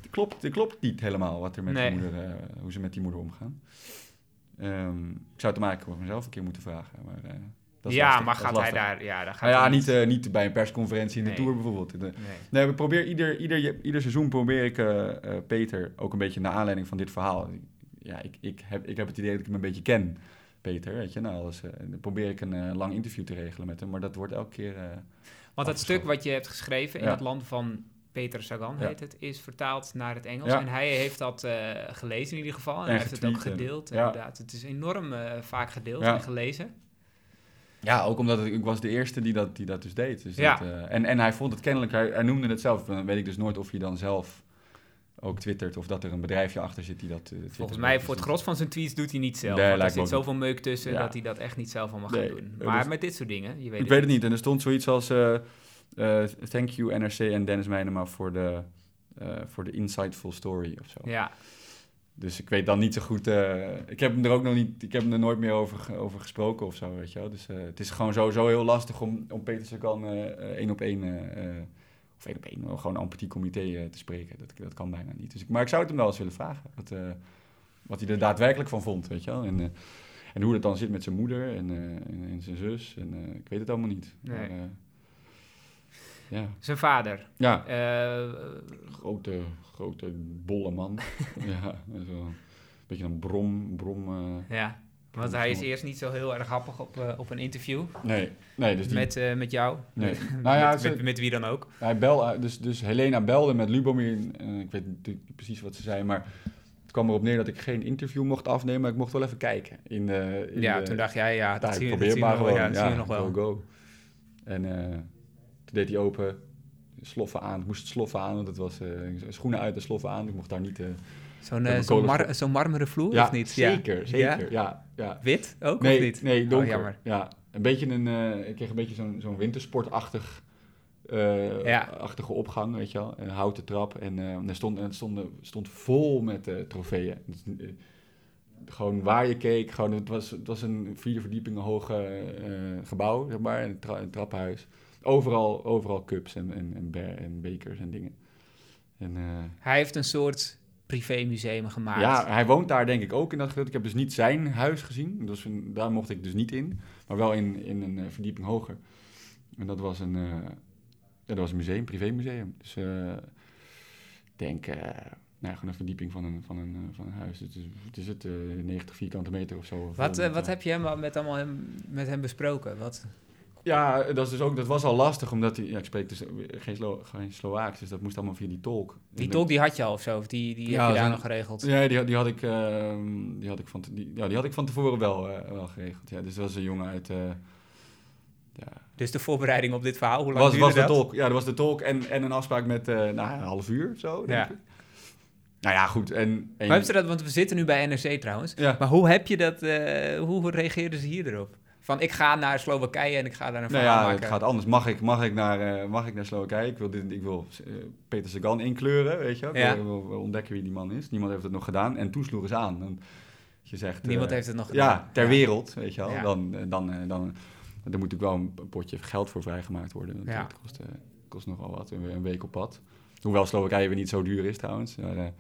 het 0.00 0.10
klopt, 0.10 0.42
het 0.42 0.52
klopt 0.52 0.80
niet 0.80 1.00
helemaal 1.00 1.40
wat 1.40 1.56
er 1.56 1.62
met 1.62 1.72
Nee. 1.74 1.90
die 1.90 2.00
moeder, 2.00 2.24
eh, 2.24 2.32
hoe 2.60 2.72
ze 2.72 2.80
met 2.80 2.92
die 2.92 3.02
moeder 3.02 3.20
omgaan. 3.20 3.60
Ehm, 4.58 5.10
ik 5.10 5.16
zou 5.40 5.52
het 5.52 5.62
maken 5.62 5.84
voor 5.84 5.96
mezelf 5.98 6.24
een 6.24 6.30
keer 6.30 6.42
moeten 6.42 6.62
vragen. 6.62 6.98
Maar, 7.04 7.14
is 7.24 7.30
ja, 7.82 8.06
lastig, 8.06 8.24
maar 8.24 8.34
gaat 8.36 8.56
hij 8.58 8.70
daar... 8.70 9.04
Ja, 9.04 9.24
daar 9.24 9.32
gaat 9.34 9.40
Nou 9.42 9.52
ja, 9.52 9.60
hij 9.60 9.70
niet, 9.70 9.88
eh, 9.88 10.06
niet 10.06 10.32
bij 10.32 10.44
een 10.46 10.52
persconferentie 10.52 11.18
in 11.18 11.24
de 11.24 11.30
Nee. 11.30 11.38
Tour 11.38 11.54
bijvoorbeeld. 11.54 11.98
Nee. 11.98 12.12
Nee, 12.50 12.66
we 12.66 12.74
proberen 12.74 13.06
ieder, 13.08 13.38
ieder, 13.38 13.80
ieder 13.82 14.00
seizoen 14.00 14.28
probeer 14.28 14.64
ik 14.64 14.78
eh, 14.78 15.08
eh, 15.08 15.42
Peter 15.46 15.92
ook 15.96 16.12
een 16.12 16.18
beetje 16.18 16.40
naar 16.40 16.52
aanleiding 16.52 16.88
van 16.88 16.96
dit 16.96 17.10
verhaal. 17.10 17.48
ja, 17.98 18.22
ik, 18.22 18.36
ik, 18.40 18.60
heb, 18.64 18.86
ik 18.86 18.96
heb 18.96 19.06
het 19.06 19.18
idee 19.18 19.30
dat 19.30 19.40
ik 19.40 19.46
hem 19.46 19.54
een 19.54 19.60
beetje 19.60 19.82
ken, 19.82 20.18
Peter. 20.60 20.94
Weet 20.94 21.12
je, 21.12 21.20
nou, 21.20 21.52
dan 21.62 22.00
probeer 22.00 22.28
ik 22.28 22.40
een 22.40 22.76
lang 22.76 22.92
interview 22.94 23.24
te 23.24 23.34
regelen 23.34 23.66
met 23.66 23.80
hem, 23.80 23.90
maar 23.90 24.00
dat 24.00 24.14
wordt 24.14 24.32
elke 24.32 24.50
keer. 24.50 24.74
Want 25.54 25.66
dat 25.66 25.78
stuk 25.78 26.04
wat 26.04 26.22
je 26.22 26.30
hebt 26.30 26.48
geschreven 26.48 27.00
in 27.00 27.06
Ja. 27.06 27.12
het 27.12 27.20
land 27.20 27.42
van 27.46 27.84
Peter 28.12 28.42
Sagan, 28.42 28.76
Ja. 28.80 28.86
heet 28.86 29.00
het, 29.00 29.16
is 29.18 29.40
vertaald 29.40 29.90
naar 29.94 30.14
het 30.14 30.26
Engels. 30.26 30.48
Ja. 30.52 30.60
En 30.60 30.68
hij 30.68 30.88
heeft 30.88 31.18
dat 31.18 31.46
gelezen 31.90 32.32
in 32.32 32.38
ieder 32.38 32.54
geval. 32.54 32.74
En, 32.74 32.80
En 32.80 32.86
hij 32.86 32.98
heeft 32.98 33.10
het 33.10 33.24
ook 33.24 33.34
en- 33.34 33.40
gedeeld. 33.40 33.88
ja. 33.88 34.06
Inderdaad. 34.06 34.38
Het 34.38 34.52
is 34.52 34.62
enorm 34.62 35.14
vaak 35.40 35.70
gedeeld 35.70 36.02
en 36.02 36.20
gelezen. 36.22 36.74
Ja, 37.80 38.02
ook 38.02 38.18
omdat 38.18 38.44
ik, 38.46 38.52
ik 38.52 38.64
was 38.64 38.80
de 38.80 38.88
eerste 38.88 39.20
die 39.20 39.32
dat, 39.32 39.56
die 39.56 39.66
dat 39.66 39.82
dus 39.82 39.94
deed. 39.94 40.22
Dus 40.22 40.36
Ja. 40.36 40.56
dat, 40.56 40.68
eh, 40.68 40.94
en, 40.94 41.04
en 41.04 41.18
hij 41.18 41.32
vond 41.32 41.52
het 41.52 41.62
kennelijk, 41.62 41.92
hij, 41.92 42.06
hij 42.10 42.22
noemde 42.22 42.48
het 42.48 42.60
zelf. 42.60 42.84
Dan 42.84 43.06
weet 43.06 43.16
ik 43.18 43.24
dus 43.24 43.36
nooit 43.36 43.58
of 43.58 43.70
hij 43.70 43.80
dan 43.80 43.96
zelf 43.96 44.42
ook 45.22 45.38
twittert 45.40 45.76
of 45.76 45.86
dat 45.86 46.04
er 46.04 46.12
een 46.12 46.20
bedrijfje 46.20 46.60
achter 46.60 46.82
zit 46.84 47.00
die 47.00 47.08
dat. 47.08 47.24
twittert. 47.24 47.56
Volgens 47.56 47.78
mij, 47.78 48.00
voor 48.00 48.14
het 48.14 48.22
gros 48.24 48.42
van 48.42 48.56
zijn 48.56 48.68
tweets 48.68 48.94
doet 48.94 49.10
hij 49.10 49.20
niet 49.20 49.38
zelf. 49.38 49.56
Nee, 49.58 49.66
er 49.72 49.90
zit 49.90 50.08
zoveel 50.08 50.34
meuk 50.34 50.60
tussen 50.60 50.92
Ja. 50.92 50.98
dat 51.00 51.12
hij 51.12 51.22
dat 51.22 51.38
echt 51.38 51.56
niet 51.56 51.70
zelf 51.70 51.90
allemaal 51.90 52.10
Nee, 52.10 52.28
gaat 52.28 52.36
doen. 52.36 52.54
Maar 52.64 52.78
dus- 52.78 52.88
met 52.88 53.00
dit 53.00 53.14
soort 53.14 53.28
dingen, 53.28 53.62
je 53.62 53.70
weet 53.70 53.80
Ik 53.80 53.88
weet 53.88 54.00
het 54.00 54.08
niet. 54.08 54.24
En 54.24 54.32
er 54.32 54.38
stond 54.38 54.62
zoiets 54.62 54.88
als... 54.88 55.10
eh, 55.10 55.34
thank 56.48 56.68
you 56.68 56.98
NRC 56.98 57.18
en 57.18 57.44
Dennis 57.44 57.66
Meijnema 57.66 58.06
voor 58.06 58.32
de, 58.32 58.60
voor 59.46 59.64
de 59.64 59.70
insightful 59.70 60.32
story 60.32 60.78
of 60.80 60.88
zo. 60.88 61.10
Ja, 61.10 61.30
Dus 62.20 62.40
ik 62.40 62.48
weet 62.48 62.66
dan 62.66 62.78
niet 62.78 62.94
zo 62.94 63.00
goed... 63.00 63.26
eh, 63.26 63.76
ik 63.86 64.00
heb 64.00 64.14
hem 64.14 64.24
er 64.24 64.30
ook 64.30 64.42
nog 64.42 64.54
niet... 64.54 64.82
Ik 64.82 64.92
heb 64.92 65.02
hem 65.02 65.12
er 65.12 65.18
nooit 65.18 65.38
meer 65.38 65.52
over, 65.52 65.96
over 65.96 66.20
gesproken 66.20 66.66
of 66.66 66.74
zo, 66.74 66.94
weet 66.94 67.12
je 67.12 67.18
wel. 67.18 67.30
Dus 67.30 67.46
eh, 67.48 67.56
het 67.56 67.80
is 67.80 67.90
gewoon 67.90 68.12
sowieso 68.12 68.46
heel 68.46 68.64
lastig 68.64 69.00
om, 69.00 69.26
om 69.30 69.42
Peter 69.42 69.66
Sagan 69.66 70.06
eh, 70.06 70.22
één 70.38 70.70
op 70.70 70.80
één... 70.80 71.02
of 72.16 72.26
één 72.26 72.36
op 72.36 72.44
één, 72.44 72.78
gewoon 72.78 73.00
een 73.00 73.08
petit 73.08 73.28
comité 73.28 73.60
eh, 73.60 73.84
te 73.84 73.98
spreken. 73.98 74.38
Dat, 74.38 74.52
dat 74.54 74.74
kan 74.74 74.90
bijna 74.90 75.10
niet. 75.16 75.32
Dus 75.32 75.42
ik, 75.42 75.48
maar 75.48 75.62
ik 75.62 75.68
zou 75.68 75.80
het 75.80 75.90
hem 75.90 75.98
wel 75.98 76.08
eens 76.08 76.18
willen 76.18 76.32
vragen. 76.32 76.70
Wat, 76.74 76.92
wat 77.82 78.00
hij 78.00 78.08
er 78.08 78.18
daadwerkelijk 78.18 78.68
van 78.68 78.82
vond, 78.82 79.08
weet 79.08 79.24
je 79.24 79.30
wel. 79.30 79.44
En, 79.44 79.72
en 80.34 80.42
hoe 80.42 80.52
het 80.52 80.62
dan 80.62 80.76
zit 80.76 80.90
met 80.90 81.02
zijn 81.02 81.16
moeder 81.16 81.56
en, 81.56 81.70
en, 81.70 82.28
en 82.30 82.42
zijn 82.42 82.56
zus. 82.56 82.96
En 82.98 83.34
ik 83.34 83.48
weet 83.48 83.60
het 83.60 83.70
allemaal 83.70 83.88
niet. 83.88 84.14
Nee. 84.20 84.48
Maar, 84.48 84.70
ja, 86.30 86.46
zijn 86.58 86.76
vader. 86.78 87.26
ja. 87.36 87.64
Eh, 87.66 88.28
grote, 88.92 89.38
grote 89.74 90.10
bolle 90.44 90.70
man. 90.70 90.98
ja, 91.46 91.74
zo 92.06 92.12
een 92.20 92.34
beetje 92.86 93.04
een 93.04 93.18
brom, 93.18 93.76
brom. 93.76 94.08
eh, 94.48 94.56
ja, 94.56 94.80
want 95.12 95.32
hij 95.32 95.50
is 95.50 95.60
eerst 95.60 95.84
niet 95.84 95.98
zo 95.98 96.10
heel 96.10 96.34
erg 96.34 96.46
happig 96.48 96.80
op, 96.80 96.96
eh, 96.98 97.12
op 97.18 97.30
een 97.30 97.38
interview 97.38 97.82
nee, 98.02 98.30
nee, 98.54 98.76
dus 98.76 98.86
die, 98.88 98.94
met, 98.96 99.20
met 99.36 99.50
jou. 99.50 99.76
nee. 99.92 100.14
nou 100.42 100.56
ja, 100.58 100.70
met, 100.70 100.80
ze- 100.80 100.88
met, 100.88 101.02
met 101.02 101.18
wie 101.18 101.30
dan 101.30 101.44
ook. 101.44 101.66
hij 101.78 101.98
bel, 101.98 102.40
dus, 102.40 102.58
dus 102.60 102.80
Helena 102.80 103.20
belde 103.20 103.54
met 103.54 103.68
Lubomir. 103.68 104.18
ik 104.60 104.70
weet 104.70 104.84
niet 105.06 105.18
precies 105.36 105.60
wat 105.60 105.74
ze 105.74 105.82
zei, 105.82 106.02
maar 106.02 106.26
het 106.82 106.90
kwam 106.92 107.08
erop 107.08 107.22
neer 107.22 107.36
dat 107.36 107.48
ik 107.48 107.58
geen 107.60 107.82
interview 107.82 108.22
mocht 108.24 108.48
afnemen, 108.48 108.80
maar 108.80 108.90
ik 108.90 108.96
mocht 108.96 109.12
wel 109.12 109.22
even 109.22 109.36
kijken. 109.36 109.76
In 109.86 110.06
de, 110.06 110.50
in 110.54 110.60
Ja, 110.60 110.78
de- 110.78 110.84
toen 110.84 110.96
dacht 110.96 111.14
jij, 111.14 111.36
ja, 111.36 111.58
dat 111.58 111.70
ik 111.70 111.76
zie 111.76 111.84
je, 111.84 111.90
dat 111.90 111.98
probeer 111.98 112.18
maar 112.18 112.30
nog, 112.38 112.38
gewoon. 112.46 112.60
ja, 112.60 112.68
dat 112.68 112.76
zie 112.76 112.88
je 112.88 112.94
nog 112.94 113.06
wel. 113.06 113.24
Go, 113.26 113.32
go. 113.32 113.64
En 114.44 114.64
toen 115.70 115.78
deed 115.84 115.88
hij 115.88 115.98
open, 115.98 116.38
sloffen 117.00 117.40
aan. 117.40 117.60
Ik 117.60 117.66
moest 117.66 117.86
sloffen 117.86 118.20
aan, 118.20 118.34
want 118.34 118.46
het 118.46 118.56
was 118.56 118.80
eh, 118.80 118.88
schoenen 119.28 119.60
uit 119.60 119.74
en 119.74 119.82
sloffen 119.82 120.10
aan. 120.10 120.28
Ik 120.28 120.34
mocht 120.34 120.48
daar 120.48 120.60
niet... 120.60 120.80
eh, 120.80 120.86
Zo'n 121.40 121.66
eh, 121.66 121.80
zo'n 121.80 122.04
mar 122.04 122.34
zo'n 122.34 122.50
marmeren 122.50 122.88
vloer, 122.88 123.12
ja, 123.12 123.24
of 123.24 123.32
niet? 123.32 123.48
zeker, 123.48 123.98
Ja? 123.98 124.06
zeker. 124.06 124.52
Ja, 124.52 124.86
ja. 124.96 125.18
Wit 125.22 125.56
ook, 125.60 125.82
Nee, 125.82 125.96
of 125.98 126.04
niet? 126.04 126.22
nee, 126.22 126.46
donker. 126.46 126.66
Oh, 126.66 126.72
jammer. 126.72 126.98
Ja, 127.02 127.30
een 127.50 127.62
beetje 127.62 127.86
een, 127.88 128.06
ik 128.48 128.56
kreeg 128.56 128.68
een 128.68 128.74
beetje 128.74 128.94
zo'n 128.94 129.16
zo'n 129.20 129.36
wintersportachtig, 129.36 130.42
achtige 131.98 132.32
opgang, 132.32 132.74
weet 132.76 132.90
je 132.90 132.98
wel. 132.98 133.14
Een 133.18 133.28
houten 133.28 133.64
trap 133.64 133.94
en 133.96 134.18
er 134.18 134.54
stond, 134.54 134.78
en 134.78 134.94
stond, 134.94 135.20
stond 135.40 135.68
vol 135.68 136.20
met 136.20 136.50
trofeeën. 136.68 137.16
Dus, 137.26 137.44
gewoon 138.66 139.02
waar 139.02 139.26
je 139.26 139.36
keek, 139.36 139.70
gewoon, 139.70 139.92
het, 139.92 140.08
was, 140.08 140.30
het 140.30 140.46
was 140.46 140.62
een 140.62 140.92
vierde 140.96 141.20
verdiepingen 141.20 141.62
hoog 141.62 141.90
eh, 141.90 141.98
gebouw, 142.84 143.28
zeg 143.28 143.38
maar, 143.38 143.64
een, 143.64 143.78
tra- 143.78 144.00
een 144.00 144.10
trappenhuis. 144.10 144.66
Overal, 145.02 145.64
overal 145.64 146.04
cups 146.04 146.34
en, 146.34 146.52
en, 146.52 146.74
en, 146.74 147.18
en 147.18 147.40
bekers 147.40 147.78
en 147.78 147.90
dingen. 147.90 148.14
En, 148.98 149.16
eh, 149.16 149.22
Hij 149.58 149.76
heeft 149.76 149.96
een 149.96 150.04
soort 150.04 150.58
privémuseum 150.86 151.68
gemaakt. 151.68 152.00
ja, 152.00 152.26
hij 152.26 152.46
woont 152.46 152.68
daar 152.68 152.86
denk 152.86 153.02
ik 153.02 153.12
ook 153.12 153.32
in 153.32 153.38
dat 153.38 153.48
gedeelte. 153.48 153.68
Ik 153.68 153.74
heb 153.74 153.84
dus 153.84 153.94
niet 153.94 154.12
zijn 154.12 154.46
huis 154.46 154.82
gezien. 154.82 155.26
Dus 155.26 155.46
daar 155.64 155.92
mocht 155.92 156.10
ik 156.10 156.22
dus 156.22 156.34
niet 156.34 156.52
in. 156.52 156.80
Maar 157.08 157.16
wel 157.16 157.32
in, 157.32 157.62
in 157.64 157.82
een 157.82 157.98
eh, 157.98 158.04
verdieping 158.08 158.46
hoger. 158.46 158.76
En 159.58 159.66
dat 159.66 159.80
was 159.80 160.00
een, 160.00 160.16
ja, 160.16 160.42
dat 161.26 161.38
was 161.38 161.50
een 161.50 161.56
museum, 161.56 161.84
privémuseum. 161.84 162.54
Dus 162.58 162.76
ik 162.76 164.36
denk, 164.36 164.66
nou, 165.40 165.52
ja, 165.52 165.58
gewoon 165.58 165.68
een 165.68 165.76
verdieping 165.76 166.12
van 166.12 166.24
een, 166.24 166.42
van 166.46 166.58
een, 166.58 166.90
van 166.92 167.06
een 167.06 167.12
huis. 167.12 167.40
Het 167.40 167.54
is, 167.54 167.62
het 167.86 167.96
is 167.96 168.06
het, 168.06 168.24
eh, 168.24 168.32
90 168.62 168.96
vierkante 168.96 169.30
meter 169.30 169.56
of 169.56 169.64
zo. 169.64 169.92
Wat, 169.96 170.16
wat 170.16 170.46
heb 170.46 170.62
je 170.62 170.70
hem, 170.70 171.00
met, 171.00 171.16
allemaal 171.16 171.34
hem, 171.36 171.74
met 171.88 172.06
hem 172.06 172.20
besproken? 172.20 172.78
Wat? 172.78 173.06
Ja, 173.62 174.02
dat, 174.12 174.24
is 174.26 174.30
dus 174.32 174.40
ook, 174.40 174.56
dat 174.56 174.66
was 174.66 174.84
al 174.84 174.94
lastig, 174.96 175.32
omdat 175.32 175.56
hij, 175.56 175.66
ja, 175.66 175.78
ik 175.78 175.84
spreek 175.84 176.08
dus 176.08 176.22
geen, 176.58 176.76
Slo, 176.76 177.00
geen 177.04 177.32
Slovaaks, 177.32 177.78
dus 177.78 177.88
dat 177.88 178.00
moest 178.00 178.16
allemaal 178.16 178.34
via 178.34 178.48
die 178.48 178.60
tolk. 178.60 178.98
Die 179.14 179.28
tolk 179.28 179.48
die 179.48 179.60
had 179.60 179.76
je 179.76 179.82
al 179.84 179.92
of 179.92 180.02
zo? 180.02 180.18
Of 180.18 180.26
die, 180.26 180.54
die 180.54 180.70
Ja, 180.70 180.86
heb 180.86 180.94
je 180.94 181.00
daar 181.00 181.10
nog 181.10 181.20
geregeld? 181.20 181.62
Ja, 181.66 181.88
die, 181.88 182.04
die, 182.04 182.16
had 182.16 182.26
ik, 182.26 182.42
ehm, 182.42 183.38
die, 183.38 183.48
had 183.48 183.58
ik 183.58 183.68
van, 183.68 183.80
te- 183.80 183.94
die, 183.94 184.12
ja, 184.14 184.26
die 184.26 184.36
had 184.36 184.44
ik 184.44 184.52
van 184.52 184.66
tevoren 184.66 184.98
wel, 184.98 185.28
eh, 185.30 185.50
wel 185.52 185.66
geregeld. 185.66 186.10
Ja, 186.10 186.20
dus 186.20 186.34
dat 186.34 186.44
was 186.44 186.54
een 186.54 186.62
jongen 186.62 186.86
uit... 186.86 187.10
eh, 187.10 187.16
ja, 188.52 188.66
Dus 188.94 189.10
de 189.10 189.18
voorbereiding 189.18 189.74
op 189.74 189.82
dit 189.82 189.96
verhaal, 189.98 190.22
hoe 190.24 190.32
lang 190.32 190.44
was, 190.44 190.58
was 190.58 190.74
de 190.74 190.78
dat? 190.80 190.88
tolk. 190.88 191.14
Ja, 191.14 191.22
dat 191.24 191.32
was 191.32 191.44
de 191.44 191.54
tolk 191.54 191.80
en, 191.80 192.10
en 192.10 192.22
een 192.22 192.32
afspraak 192.32 192.66
met 192.66 192.88
eh, 192.88 192.94
nou, 192.96 193.32
een 193.32 193.40
half 193.40 193.68
uur 193.68 193.94
zo, 193.98 194.16
denk 194.26 194.38
Ja. 194.38 194.50
ik. 194.50 194.56
Nou 195.60 195.74
ja, 195.74 195.86
goed. 195.86 196.10
En, 196.10 196.54
en, 196.56 196.68
Maar 196.68 196.86
dat, 196.92 197.06
want 197.06 197.22
we 197.22 197.30
zitten 197.30 197.56
nu 197.56 197.64
bij 197.64 197.86
NRC 197.86 198.20
trouwens. 198.20 198.52
Ja. 198.56 198.76
Maar 198.78 198.88
hoe 198.88 199.08
heb 199.08 199.26
je 199.26 199.36
dat, 199.36 199.60
hoe 200.26 200.50
reageerden 200.50 200.98
ze 201.00 201.06
hier 201.06 201.26
erop? 201.26 201.56
Van 201.82 202.00
ik 202.00 202.10
ga 202.12 202.34
naar 202.34 202.58
Slowakije 202.58 203.16
en 203.16 203.26
ik 203.26 203.32
ga 203.34 203.50
daar 203.50 203.62
een 203.62 203.70
nou 203.70 203.82
verhaal 203.82 203.98
ja, 204.00 204.02
maken. 204.06 204.20
het 204.20 204.28
gaat 204.30 204.42
anders. 204.42 204.66
Mag 204.66 204.86
ik, 204.86 205.00
mag 205.00 205.24
ik, 205.24 205.34
naar, 205.34 205.60
eh, 205.82 205.88
mag 205.88 206.06
ik 206.06 206.14
naar 206.14 206.26
Slowakije? 206.26 206.66
Ik 206.66 206.78
wil, 206.78 206.90
dit, 206.90 207.10
ik 207.10 207.22
wil 207.22 207.46
eh, 207.66 207.72
Peter 208.08 208.30
Sagan 208.30 208.60
inkleuren, 208.60 209.18
weet 209.18 209.38
je 209.38 209.46
wel. 209.46 209.54
Ik 209.54 209.60
Ja. 209.60 209.74
wil, 209.82 210.00
ontdekken 210.00 210.52
wie 210.52 210.62
die 210.62 210.72
man 210.72 210.92
is. 210.92 211.10
Niemand 211.10 211.30
heeft 211.32 211.42
het 211.44 211.52
nog 211.52 211.64
gedaan. 211.64 211.96
En 211.96 212.10
toen 212.10 212.24
sloegen 212.24 212.48
ze 212.48 212.56
aan. 212.56 212.78
Dan, 212.78 213.00
je 213.62 213.76
zegt, 213.76 214.06
Niemand 214.06 214.28
eh, 214.28 214.34
heeft 214.34 214.46
het 214.46 214.56
nog 214.56 214.66
gedaan. 214.66 214.88
Ja, 214.88 215.08
ter 215.12 215.22
Ja. 215.22 215.28
wereld, 215.28 215.74
weet 215.74 215.94
je 215.94 216.00
wel. 216.00 216.10
Ja. 216.10 216.22
Dan, 216.22 216.50
dan, 216.68 217.08
dan, 217.08 217.22
er 217.84 217.98
moet 217.98 218.10
natuurlijk 218.10 218.20
wel 218.20 218.32
een 218.34 218.54
potje 218.68 218.98
geld 218.98 219.30
voor 219.30 219.42
vrijgemaakt 219.42 219.92
worden. 219.92 220.14
Want 220.16 220.28
Ja. 220.28 220.46
Kost, 220.62 220.78
kost 221.28 221.46
nogal 221.46 221.70
wat, 221.70 221.90
een, 221.90 222.04
een 222.14 222.22
week 222.22 222.42
op 222.44 222.50
pad. 222.50 222.80
Hoewel 223.22 223.46
Slowakije 223.46 223.86
weer 223.88 223.96
niet 223.96 224.08
zo 224.08 224.22
duur 224.22 224.44
is 224.44 224.56
trouwens. 224.58 224.96
Maar, 224.96 225.32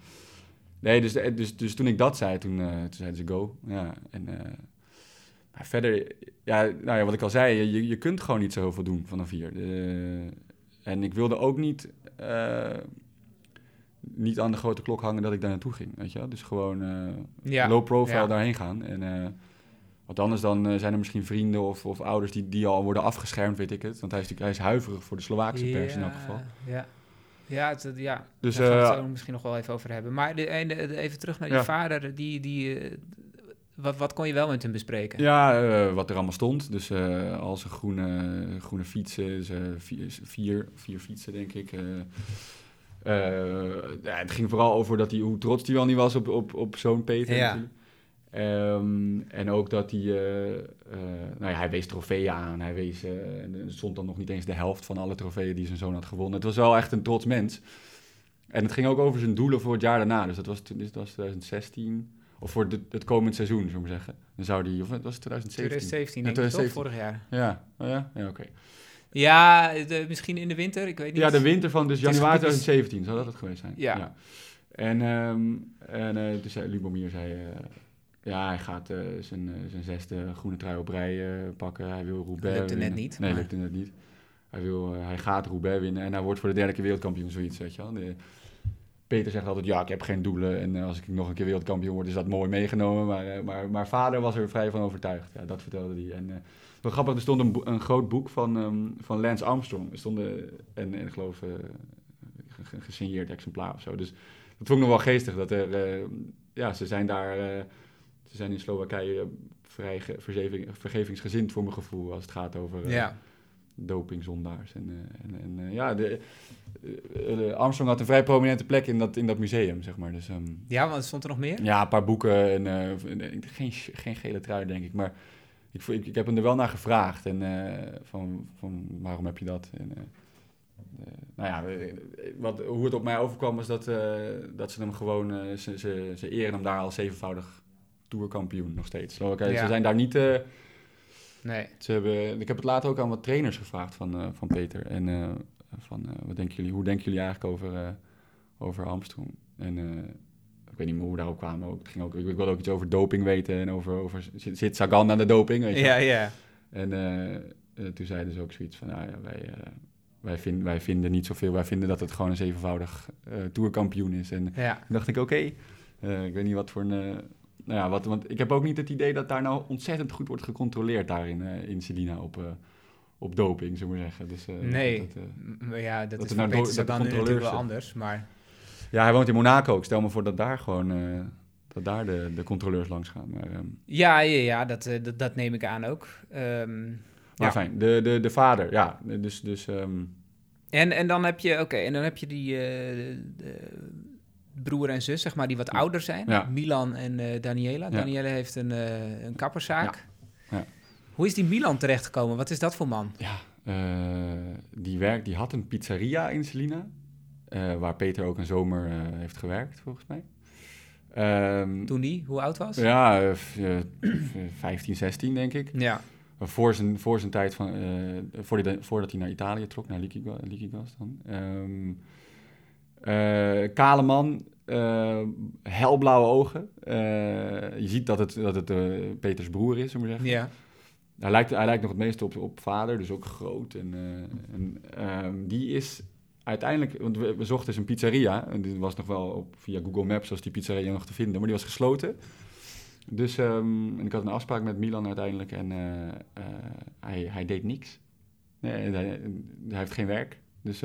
nee, 0.80 1.00
dus, 1.00 1.12
dus, 1.12 1.56
dus 1.56 1.74
toen 1.74 1.86
ik 1.86 1.98
dat 1.98 2.16
zei, 2.16 2.38
toen, 2.38 2.56
toen 2.56 2.88
zeiden 2.90 3.16
ze 3.16 3.26
go. 3.26 3.56
Ja, 3.66 3.94
en, 4.10 4.28
maar 5.54 5.66
verder, 5.66 6.12
ja, 6.44 6.62
nou 6.62 6.98
ja, 6.98 7.04
wat 7.04 7.14
ik 7.14 7.22
al 7.22 7.30
zei, 7.30 7.54
je, 7.56 7.86
je 7.88 7.96
kunt 7.96 8.20
gewoon 8.20 8.40
niet 8.40 8.52
zo 8.52 8.60
heel 8.60 8.72
veel 8.72 8.82
doen 8.84 9.04
vanaf 9.06 9.30
hier. 9.30 9.52
En 10.82 11.02
ik 11.02 11.14
wilde 11.14 11.38
ook 11.38 11.58
niet, 11.58 11.88
eh, 12.16 12.70
niet 14.00 14.40
aan 14.40 14.50
de 14.50 14.56
grote 14.56 14.82
klok 14.82 15.00
hangen 15.00 15.22
dat 15.22 15.32
ik 15.32 15.40
daar 15.40 15.50
naartoe 15.50 15.72
ging, 15.72 15.92
weet 15.96 16.12
je. 16.12 16.28
Dus 16.28 16.42
gewoon 16.42 16.82
eh, 16.82 17.52
Ja, 17.52 17.68
low 17.68 17.84
profile 17.84 18.18
ja. 18.20 18.26
daarheen 18.26 18.54
gaan. 18.54 18.82
En, 18.84 19.02
eh, 19.02 19.26
want 20.06 20.18
anders 20.18 20.40
dan 20.40 20.78
zijn 20.78 20.92
er 20.92 20.98
misschien 20.98 21.24
vrienden 21.24 21.60
of, 21.62 21.86
of 21.86 22.00
ouders 22.00 22.32
die, 22.32 22.48
die 22.48 22.66
al 22.66 22.84
worden 22.84 23.02
afgeschermd, 23.02 23.58
weet 23.58 23.70
ik 23.70 23.82
het. 23.82 24.00
Want 24.00 24.12
hij 24.12 24.20
is, 24.20 24.38
hij 24.38 24.50
is 24.50 24.58
huiverig 24.58 25.04
voor 25.04 25.16
de 25.16 25.22
Slovaakse 25.22 25.64
pers 25.64 25.94
in 25.94 26.02
elk 26.02 26.12
geval. 26.12 26.40
Ja, 26.66 26.86
ja, 27.46 27.68
het, 27.68 27.92
ja. 27.96 28.26
Dus, 28.40 28.56
daar 28.56 28.84
gaan 28.86 28.94
we 28.96 29.02
het 29.02 29.10
misschien 29.10 29.32
nog 29.32 29.42
wel 29.42 29.56
even 29.56 29.74
over 29.74 29.92
hebben. 29.92 30.12
Maar 30.12 30.34
de, 30.34 30.46
en 30.46 30.68
de- 30.68 30.74
de- 30.86 30.96
even 30.96 31.18
terug 31.18 31.38
naar 31.38 31.48
Ja. 31.48 31.64
vader. 31.64 32.14
Die, 32.14 32.40
die, 32.40 32.78
wat, 33.80 33.96
wat 33.96 34.12
kon 34.12 34.26
je 34.26 34.32
wel 34.32 34.48
met 34.48 34.62
hem 34.62 34.72
bespreken? 34.72 35.22
Ja, 35.22 35.62
eh, 35.62 35.92
wat 35.94 36.08
er 36.08 36.14
allemaal 36.14 36.32
stond. 36.32 36.72
Dus 36.72 36.90
eh 36.90 37.40
al 37.40 37.56
zijn 37.56 37.72
groene, 37.72 38.46
groene 38.60 38.84
fietsen, 38.84 39.44
vier, 39.78 40.18
vier, 40.22 40.68
vier 40.74 40.98
fietsen 40.98 41.32
denk 41.32 41.52
ik. 41.52 41.72
eh. 41.72 41.80
Eh, 43.02 43.82
ja, 44.02 44.16
het 44.16 44.30
ging 44.30 44.48
vooral 44.50 44.72
over 44.74 44.96
dat 44.96 45.10
hij, 45.10 45.20
hoe 45.20 45.38
trots 45.38 45.66
hij 45.66 45.74
wel 45.74 45.84
niet 45.84 45.96
was 45.96 46.14
op, 46.14 46.28
op, 46.28 46.54
op 46.54 46.76
zo'n 46.76 47.04
Peter. 47.04 47.36
Ja. 47.36 47.58
Ehm, 48.30 49.20
en 49.28 49.50
ook 49.50 49.70
dat 49.70 49.90
hij, 49.90 50.00
eh, 50.00 50.54
eh, 50.58 50.62
nou 51.38 51.52
ja, 51.52 51.58
hij 51.58 51.70
wees 51.70 51.86
trofeeën 51.86 52.30
aan. 52.30 52.60
Hij 52.60 52.74
wees, 52.74 53.04
en 53.04 53.54
er 53.66 53.72
stond 53.72 53.96
dan 53.96 54.06
nog 54.06 54.16
niet 54.18 54.28
eens 54.30 54.44
de 54.44 54.52
helft 54.52 54.84
van 54.86 54.96
alle 54.98 55.14
trofeeën 55.14 55.54
die 55.56 55.66
zijn 55.66 55.78
zoon 55.78 55.94
had 55.94 56.04
gewonnen. 56.06 56.34
Het 56.34 56.44
was 56.44 56.56
wel 56.56 56.76
echt 56.76 56.92
een 56.92 57.02
trots 57.02 57.24
mens. 57.24 57.60
En 58.48 58.62
het 58.62 58.72
ging 58.72 58.86
ook 58.86 58.98
over 58.98 59.20
zijn 59.20 59.34
doelen 59.34 59.60
voor 59.60 59.72
het 59.72 59.82
jaar 59.82 59.98
daarna. 59.98 60.26
Dus 60.26 60.36
dat 60.36 60.46
was, 60.46 60.60
toen- 60.60 60.78
dit 60.78 60.94
was 60.94 61.10
2016, 61.10 62.10
of 62.42 62.50
voor 62.50 62.68
de- 62.68 62.80
het 62.90 63.04
komend 63.04 63.34
seizoen, 63.34 63.58
zullen 63.58 63.74
we 63.74 63.80
maar 63.80 63.90
zeggen. 63.90 64.14
Dan 64.36 64.44
zou 64.44 64.62
die, 64.62 64.82
of 64.82 64.90
het 64.90 65.02
was 65.02 65.18
2017? 65.18 65.78
2017 65.78 66.24
Ja, 66.24 66.32
denk 66.32 66.38
ik 66.38 66.52
toch, 66.52 66.60
2017. 66.60 66.82
vorig 66.82 66.94
jaar. 66.96 67.40
Ja, 67.40 67.64
oh 67.78 67.88
ja? 67.88 68.10
Ja, 68.22 68.28
oké. 68.28 68.44
Ja, 69.12 69.72
de, 69.84 70.04
misschien 70.08 70.36
in 70.36 70.48
de 70.48 70.54
winter, 70.54 70.88
ik 70.88 70.98
weet 70.98 71.12
niet. 71.12 71.22
Ja, 71.22 71.30
de 71.30 71.40
winter 71.40 71.70
van 71.70 71.88
dus 71.88 72.00
januari 72.00 72.38
goed, 72.38 72.40
dus- 72.48 72.62
2017, 72.62 73.04
zou 73.04 73.16
dat 73.16 73.26
het 73.26 73.34
geweest 73.34 73.60
zijn? 73.60 73.72
Ja. 73.76 74.14
En, 74.74 75.02
ehm 75.02 75.40
en 75.86 76.40
dus 76.42 76.52
zei 76.52 76.68
Lubomir 76.68 77.10
zei, 77.10 77.32
eh, 77.32 77.38
ja, 78.22 78.48
hij 78.48 78.58
gaat 78.58 78.90
eh, 78.90 78.96
zijn, 79.20 79.50
zijn 79.68 79.82
zesde 79.82 80.32
groene 80.34 80.56
trui 80.56 80.76
op 80.78 80.88
rij 80.88 81.42
pakken. 81.56 81.88
Hij 81.90 82.04
wil 82.04 82.24
Roubaix 82.24 82.58
Lukte 82.58 82.74
net 82.76 82.94
niet, 82.94 83.18
Nee, 83.18 83.30
maar- 83.30 83.38
lukte 83.38 83.56
net 83.56 83.72
niet. 83.72 83.90
Hij, 84.50 84.62
wil, 84.62 84.92
hij 84.92 85.18
gaat 85.18 85.46
Roubaix 85.46 85.80
winnen 85.80 86.02
en 86.02 86.12
hij 86.12 86.22
wordt 86.22 86.40
voor 86.40 86.48
de 86.48 86.54
derde 86.54 86.72
keer 86.72 86.82
wereldkampioen, 86.82 87.30
zoiets, 87.30 87.58
weet 87.58 87.74
je 87.74 87.82
wel. 87.82 87.92
De- 87.92 88.14
Peter 89.10 89.30
zegt 89.32 89.46
altijd, 89.46 89.66
ja, 89.66 89.80
ik 89.80 89.88
heb 89.88 90.02
geen 90.02 90.22
doelen. 90.22 90.60
En 90.60 90.76
eh, 90.76 90.84
als 90.86 90.98
ik 90.98 91.08
nog 91.08 91.28
een 91.28 91.34
keer 91.34 91.44
wereldkampioen 91.44 91.94
word, 91.94 92.06
is 92.06 92.14
dat 92.14 92.26
mooi 92.28 92.48
meegenomen. 92.48 93.06
Maar, 93.06 93.26
eh, 93.26 93.42
maar, 93.42 93.70
maar 93.70 93.88
vader 93.88 94.20
was 94.20 94.36
er 94.36 94.48
vrij 94.48 94.70
van 94.70 94.80
overtuigd. 94.80 95.32
Ja, 95.34 95.44
dat 95.44 95.62
vertelde 95.62 95.94
hij. 96.02 96.10
En 96.12 96.30
eh, 96.30 96.36
wel 96.80 96.92
grappig, 96.92 97.14
er 97.14 97.20
stond 97.20 97.40
een, 97.40 97.60
een 97.72 97.80
groot 97.80 98.08
boek 98.08 98.28
van, 98.28 98.56
ehm, 98.56 98.76
van 99.04 99.20
Lance 99.20 99.44
Armstrong. 99.44 99.92
Er 99.92 99.98
stond 99.98 100.18
eh, 100.18 100.24
en, 100.74 100.94
en 100.94 101.06
ik 101.06 101.12
geloof 101.12 101.38
ge- 101.38 101.70
ge- 102.62 102.80
gesigneerd 102.80 103.30
exemplaar 103.30 103.74
of 103.74 103.80
zo. 103.80 103.94
Dus 103.96 104.08
dat 104.58 104.66
vond 104.66 104.70
ik 104.70 104.78
nog 104.78 104.88
wel 104.88 104.98
geestig. 105.12 105.36
Dat 105.36 105.50
er, 105.50 106.00
ja, 106.52 106.72
ze 106.72 106.86
zijn 106.86 107.06
daar, 107.06 107.36
ze 108.24 108.36
zijn 108.36 108.52
in 108.52 108.60
Slowakije 108.60 109.26
vrij 109.62 110.00
vergevingsgezind 110.72 111.52
voor 111.52 111.62
mijn 111.62 111.74
gevoel. 111.74 112.12
Als 112.12 112.22
het 112.22 112.30
gaat 112.32 112.56
over 112.56 112.88
Ja. 112.90 113.16
dopingzondaars. 113.74 114.74
En, 114.74 115.08
en, 115.22 115.58
en 115.58 115.72
ja, 115.72 115.94
de, 115.94 116.20
Armstrong 117.56 117.90
had 117.90 118.00
een 118.00 118.06
vrij 118.06 118.22
prominente 118.22 118.64
plek 118.64 118.86
in 118.86 118.98
dat, 118.98 119.16
in 119.16 119.26
dat 119.26 119.38
museum, 119.38 119.82
zeg 119.82 119.96
maar. 119.96 120.12
Dus, 120.12 120.28
ehm, 120.28 120.42
Ja, 120.68 120.88
want 120.88 121.04
stond 121.04 121.22
er 121.22 121.28
nog 121.28 121.38
meer? 121.38 121.62
ja, 121.62 121.82
een 121.82 121.88
paar 121.88 122.04
boeken 122.04 122.50
en 122.52 122.66
eh, 122.66 123.30
geen, 123.46 123.72
geen 123.72 124.16
gele 124.16 124.40
trui, 124.40 124.66
denk 124.66 124.84
ik. 124.84 124.92
Maar 124.92 125.12
ik, 125.72 125.86
ik, 125.86 126.06
ik 126.06 126.14
heb 126.14 126.26
hem 126.26 126.36
er 126.36 126.42
wel 126.42 126.54
naar 126.54 126.68
gevraagd. 126.68 127.26
En 127.26 127.42
eh, 127.42 127.92
van, 128.02 128.48
van 128.58 128.86
waarom 129.00 129.26
heb 129.26 129.38
je 129.38 129.44
dat? 129.44 129.70
En, 129.78 129.92
eh, 129.96 130.02
eh, 131.06 131.12
nou 131.34 131.48
ja, 131.48 131.64
eh, 131.84 131.94
wat, 132.38 132.60
hoe 132.60 132.84
het 132.84 132.94
op 132.94 133.02
mij 133.02 133.18
overkwam 133.18 133.56
was 133.56 133.66
dat, 133.66 133.88
eh, 133.88 134.12
dat 134.56 134.70
ze 134.72 134.80
hem 134.80 134.92
gewoon... 134.92 135.32
eh, 135.34 135.56
ze, 135.56 135.78
ze, 135.78 136.12
ze 136.16 136.28
eren 136.28 136.52
hem 136.54 136.62
daar 136.62 136.78
als 136.78 136.94
zevenvoudig 136.94 137.62
tourkampioen 138.08 138.74
nog 138.74 138.86
steeds. 138.86 139.16
Ja. 139.18 139.36
Ze 139.38 139.66
zijn 139.66 139.82
daar 139.82 139.94
niet... 139.94 140.14
eh, 140.14 140.34
Nee. 141.42 141.66
ze 141.78 141.92
hebben, 141.92 142.40
ik 142.40 142.48
heb 142.48 142.56
het 142.56 142.64
later 142.66 142.90
ook 142.90 142.98
aan 142.98 143.08
wat 143.08 143.22
trainers 143.22 143.56
gevraagd 143.56 143.94
van, 143.94 144.20
eh, 144.20 144.26
van 144.32 144.48
Peter. 144.48 144.86
En 144.86 145.08
eh, 145.08 145.28
van, 145.78 146.06
eh, 146.08 146.12
wat 146.26 146.36
denken 146.36 146.56
jullie, 146.56 146.72
hoe 146.72 146.84
denken 146.84 147.04
jullie 147.04 147.20
eigenlijk 147.20 147.52
over, 147.52 147.74
eh, 147.74 147.88
over 148.58 148.86
Armstrong? 148.86 149.34
En 149.58 149.78
eh, 149.78 149.84
ik 150.70 150.76
weet 150.76 150.86
niet 150.86 150.94
meer 150.94 151.02
hoe 151.02 151.10
we 151.12 151.16
daarop 151.16 151.38
kwamen. 151.38 151.68
Ook, 151.68 151.78
het 151.78 151.88
ging 151.88 152.04
ook, 152.04 152.14
ik 152.14 152.24
wilde 152.24 152.50
ook 152.50 152.58
iets 152.58 152.68
over 152.68 152.88
doping 152.88 153.24
weten 153.24 153.54
en 153.54 153.70
over, 153.70 153.92
over 153.92 154.28
zit, 154.34 154.58
zit 154.58 154.76
Sagan 154.76 155.10
aan 155.10 155.18
de 155.18 155.24
doping? 155.24 155.64
Weet 155.64 155.76
je? 155.76 155.82
Ja, 155.84 155.96
ja. 155.96 156.30
En 156.70 156.90
toen 157.94 158.06
zeiden 158.06 158.34
ze 158.34 158.40
ook 158.40 158.52
zoiets 158.52 158.76
van, 158.76 158.88
nou 158.88 159.10
ja, 159.10 159.20
wij, 159.22 159.50
wij, 160.20 160.38
vind, 160.38 160.62
wij 160.62 160.80
vinden 160.80 161.10
niet 161.10 161.26
zoveel. 161.26 161.52
Wij 161.52 161.64
vinden 161.64 161.88
dat 161.88 162.00
het 162.00 162.10
gewoon 162.10 162.30
een 162.30 162.36
zevenvoudig 162.36 163.10
eh 163.24 163.44
tourkampioen 163.52 164.12
is. 164.12 164.30
En 164.30 164.52
Ja. 164.56 164.74
toen 164.74 164.84
dacht 164.88 165.08
ik, 165.08 165.16
oké, 165.16 165.34
ik 165.36 165.54
weet 166.34 166.44
niet 166.44 166.54
wat 166.54 166.70
voor 166.70 166.82
een... 166.82 166.88
nou 166.88 167.20
ja, 167.64 167.88
wat, 167.88 168.04
want 168.04 168.30
ik 168.30 168.38
heb 168.38 168.52
ook 168.52 168.62
niet 168.64 168.76
het 168.76 168.90
idee 168.90 169.12
dat 169.12 169.28
daar 169.28 169.42
nou 169.42 169.62
ontzettend 169.68 170.12
goed 170.12 170.28
wordt 170.28 170.42
gecontroleerd 170.42 171.08
daar 171.08 171.28
in, 171.28 171.42
in 171.42 171.82
Selina 171.82 172.18
op, 172.18 172.56
op 173.22 173.36
doping, 173.36 173.78
zullen 173.78 173.92
we 173.94 174.00
zeggen. 174.00 174.28
Dus, 174.28 174.46
eh, 174.46 174.54
Nee. 174.54 174.98
dat, 174.98 175.22
eh, 175.72 175.82
ja, 175.82 176.06
dat, 176.06 176.18
dat 176.18 176.30
is 176.30 176.36
nou 176.36 176.48
nu 176.48 176.56
natuurlijk 176.56 177.40
wel 177.40 177.50
anders. 177.50 177.92
Maar 177.92 178.26
ja, 178.90 179.02
hij 179.02 179.12
woont 179.12 179.28
in 179.28 179.34
Monaco. 179.34 179.76
Ik 179.76 179.84
stel 179.84 180.00
me 180.00 180.08
voor 180.08 180.24
dat 180.24 180.36
daar 180.36 180.58
gewoon 180.58 180.90
eh, 180.90 181.20
dat 181.68 181.84
daar 181.84 182.06
de, 182.06 182.30
de 182.34 182.42
controleurs 182.42 182.88
langs 182.88 183.08
gaan. 183.08 183.28
Maar, 183.30 183.50
ehm, 183.50 183.64
ja, 183.84 184.20
ja, 184.20 184.38
ja 184.38 184.64
dat, 184.64 184.90
dat, 185.02 185.18
dat 185.18 185.34
neem 185.34 185.54
ik 185.54 185.64
aan 185.64 185.84
ook. 185.84 186.08
Ehm, 186.30 186.84
maar 186.88 186.94
Ja. 187.36 187.52
fijn, 187.52 187.78
de, 187.78 188.00
de, 188.02 188.20
de 188.20 188.30
vader, 188.30 188.72
ja. 188.72 188.98
Dus, 189.02 189.40
dus 189.40 189.66
ehm, 189.66 190.04
en, 190.70 190.92
en 190.92 191.06
dan 191.06 191.24
heb 191.24 191.40
je, 191.40 191.60
oké, 191.60 191.76
en 191.76 191.92
dan 191.92 192.02
heb 192.02 192.16
je 192.16 192.26
die 192.26 192.56
de 192.56 193.68
broer 194.62 194.88
en 194.90 195.02
zus, 195.02 195.22
zeg 195.22 195.34
maar, 195.34 195.48
die 195.48 195.56
wat 195.56 195.70
ouder 195.70 196.00
zijn. 196.00 196.24
Ja. 196.28 196.48
Milan 196.50 196.94
en 196.94 197.40
Daniela. 197.40 197.90
Daniela 197.90 198.28
heeft 198.28 198.54
een, 198.54 198.70
een 199.26 199.34
kapperszaak. 199.36 200.06
Ja. 200.50 200.64
Hoe 201.20 201.28
is 201.28 201.34
die 201.34 201.44
Milan 201.44 201.76
terechtgekomen? 201.78 202.36
Wat 202.36 202.50
is 202.50 202.58
dat 202.58 202.74
voor 202.76 202.88
man? 202.88 203.12
ja, 203.18 203.36
eh, 203.64 204.56
die, 204.76 204.98
werkt, 204.98 205.24
die 205.24 205.34
had 205.36 205.52
een 205.52 205.66
pizzeria 205.66 206.30
in 206.30 206.44
Selina. 206.44 206.86
eh, 207.48 207.74
waar 207.74 207.94
Peter 207.96 208.24
ook 208.24 208.38
een 208.38 208.46
zomer 208.46 208.86
eh, 208.86 208.92
heeft 209.18 209.36
gewerkt, 209.36 209.80
volgens 209.80 210.04
mij. 210.06 210.22
Ehm, 211.14 211.84
Toen 211.84 212.00
die, 212.00 212.24
hoe 212.26 212.40
oud 212.42 212.56
was? 212.58 212.76
Ja, 212.76 213.20
eh, 213.22 213.32
f- 213.34 213.56
eh, 213.58 213.76
15, 214.58 214.96
16 214.96 215.34
denk 215.34 215.52
ik. 215.54 215.70
Ja. 215.72 216.00
Maar 216.38 216.48
Voor 216.48 216.74
zijn, 216.74 216.98
voor 216.98 217.18
zijn 217.18 217.30
tijd, 217.30 217.54
van, 217.54 217.72
voor 218.40 218.62
die- 218.62 218.76
voordat 218.80 219.10
hij 219.10 219.20
naar 219.20 219.30
Italië 219.30 219.66
trok, 219.66 219.88
naar 219.88 219.98
Liquigas 220.42 220.96
dan. 220.98 221.18
Ehm, 221.26 221.92
eh, 223.00 223.68
kale 223.74 224.02
man, 224.02 224.44
eh, 224.64 225.22
helblauwe 225.62 226.26
ogen. 226.26 226.68
Je 227.82 227.88
ziet 227.88 228.06
dat 228.06 228.18
het, 228.18 228.34
dat 228.34 228.54
het 228.54 228.70
Peters 229.20 229.50
broer 229.50 229.78
is, 229.78 229.90
zullen 229.90 230.06
we 230.06 230.12
zeggen. 230.12 230.30
Ja. 230.30 230.48
Hij 231.20 231.30
lijkt, 231.30 231.50
hij 231.50 231.64
lijkt 231.64 231.82
nog 231.82 231.90
het 231.90 232.00
meeste 232.00 232.24
op, 232.24 232.36
op 232.36 232.60
vader, 232.60 232.98
dus 232.98 233.10
ook 233.10 233.24
groot. 233.24 233.74
En, 233.74 233.94
eh, 233.94 234.54
en 234.54 234.76
ehm, 234.96 235.46
die 235.46 235.70
is 235.70 236.02
uiteindelijk, 236.42 236.98
want 236.98 237.16
we, 237.16 237.36
we 237.36 237.44
zochten 237.44 237.72
zijn 237.72 237.84
pizzeria. 237.84 238.48
En 238.48 238.62
dit 238.62 238.78
was 238.78 238.94
nog 238.94 239.06
wel 239.06 239.26
op, 239.28 239.54
via 239.58 239.80
Google 239.84 240.04
Maps 240.04 240.28
was 240.28 240.40
die 240.40 240.52
pizzeria 240.52 240.92
nog 240.92 241.06
te 241.06 241.12
vinden, 241.12 241.34
maar 241.34 241.48
die 241.48 241.52
was 241.52 241.64
gesloten. 241.64 242.16
Dus 243.10 243.38
ehm, 243.38 243.98
en 243.98 244.06
ik 244.06 244.12
had 244.12 244.22
een 244.22 244.28
afspraak 244.28 244.62
met 244.62 244.78
Milan 244.78 245.06
uiteindelijk 245.06 245.52
en 245.52 245.72
eh, 245.72 246.08
eh, 246.08 246.44
hij, 247.00 247.28
hij 247.30 247.44
deed 247.44 247.62
niks. 247.64 247.98
Nee, 248.60 248.72
hij, 248.72 249.20
hij 249.68 249.78
heeft 249.78 249.92
geen 249.92 250.06
werk. 250.06 250.38
Dus 250.62 250.82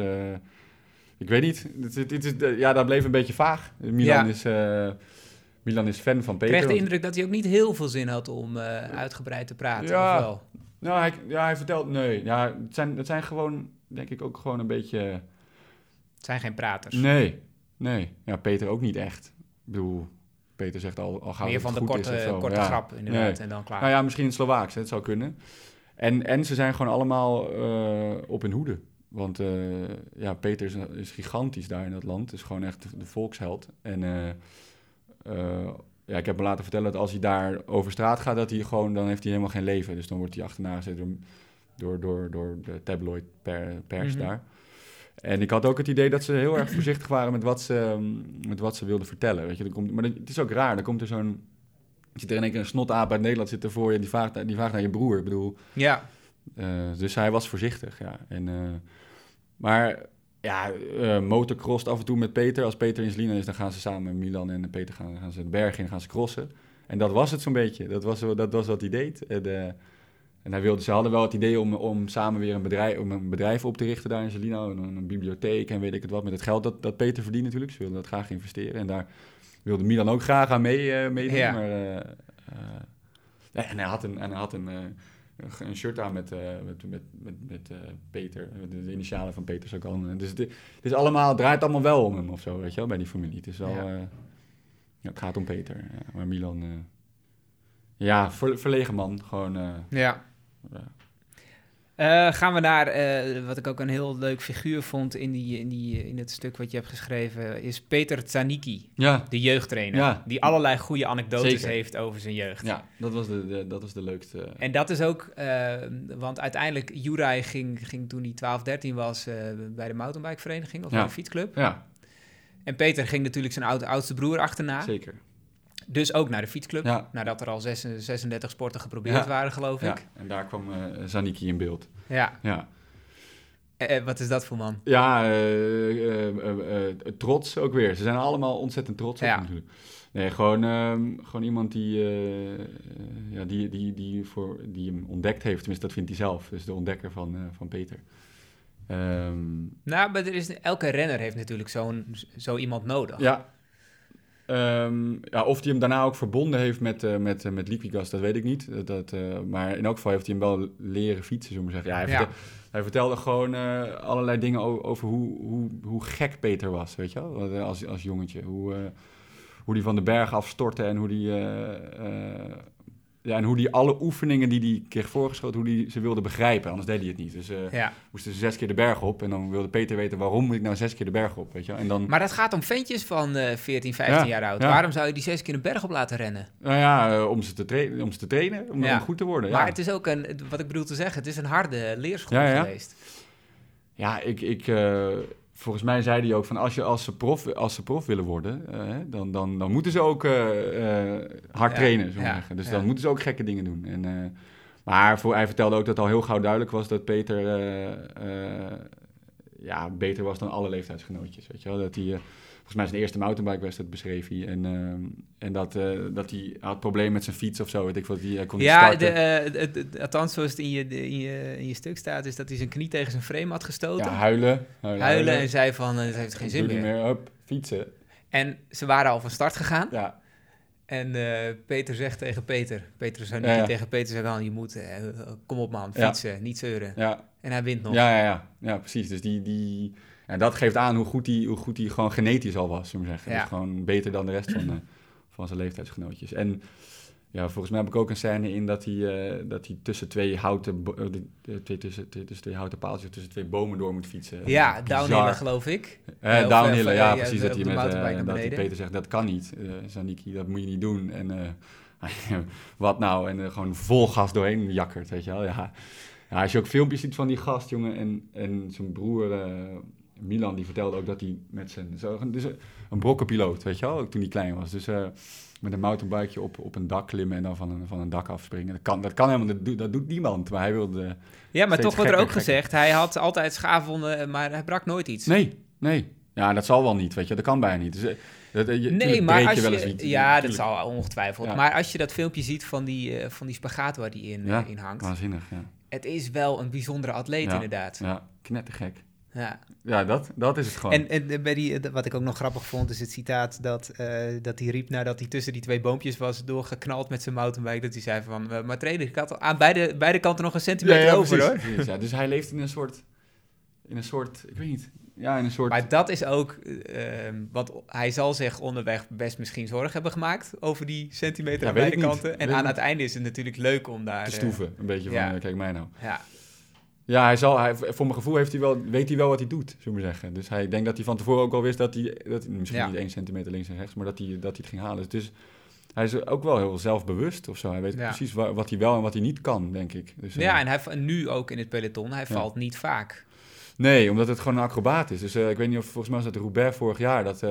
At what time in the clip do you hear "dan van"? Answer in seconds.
277.43-277.69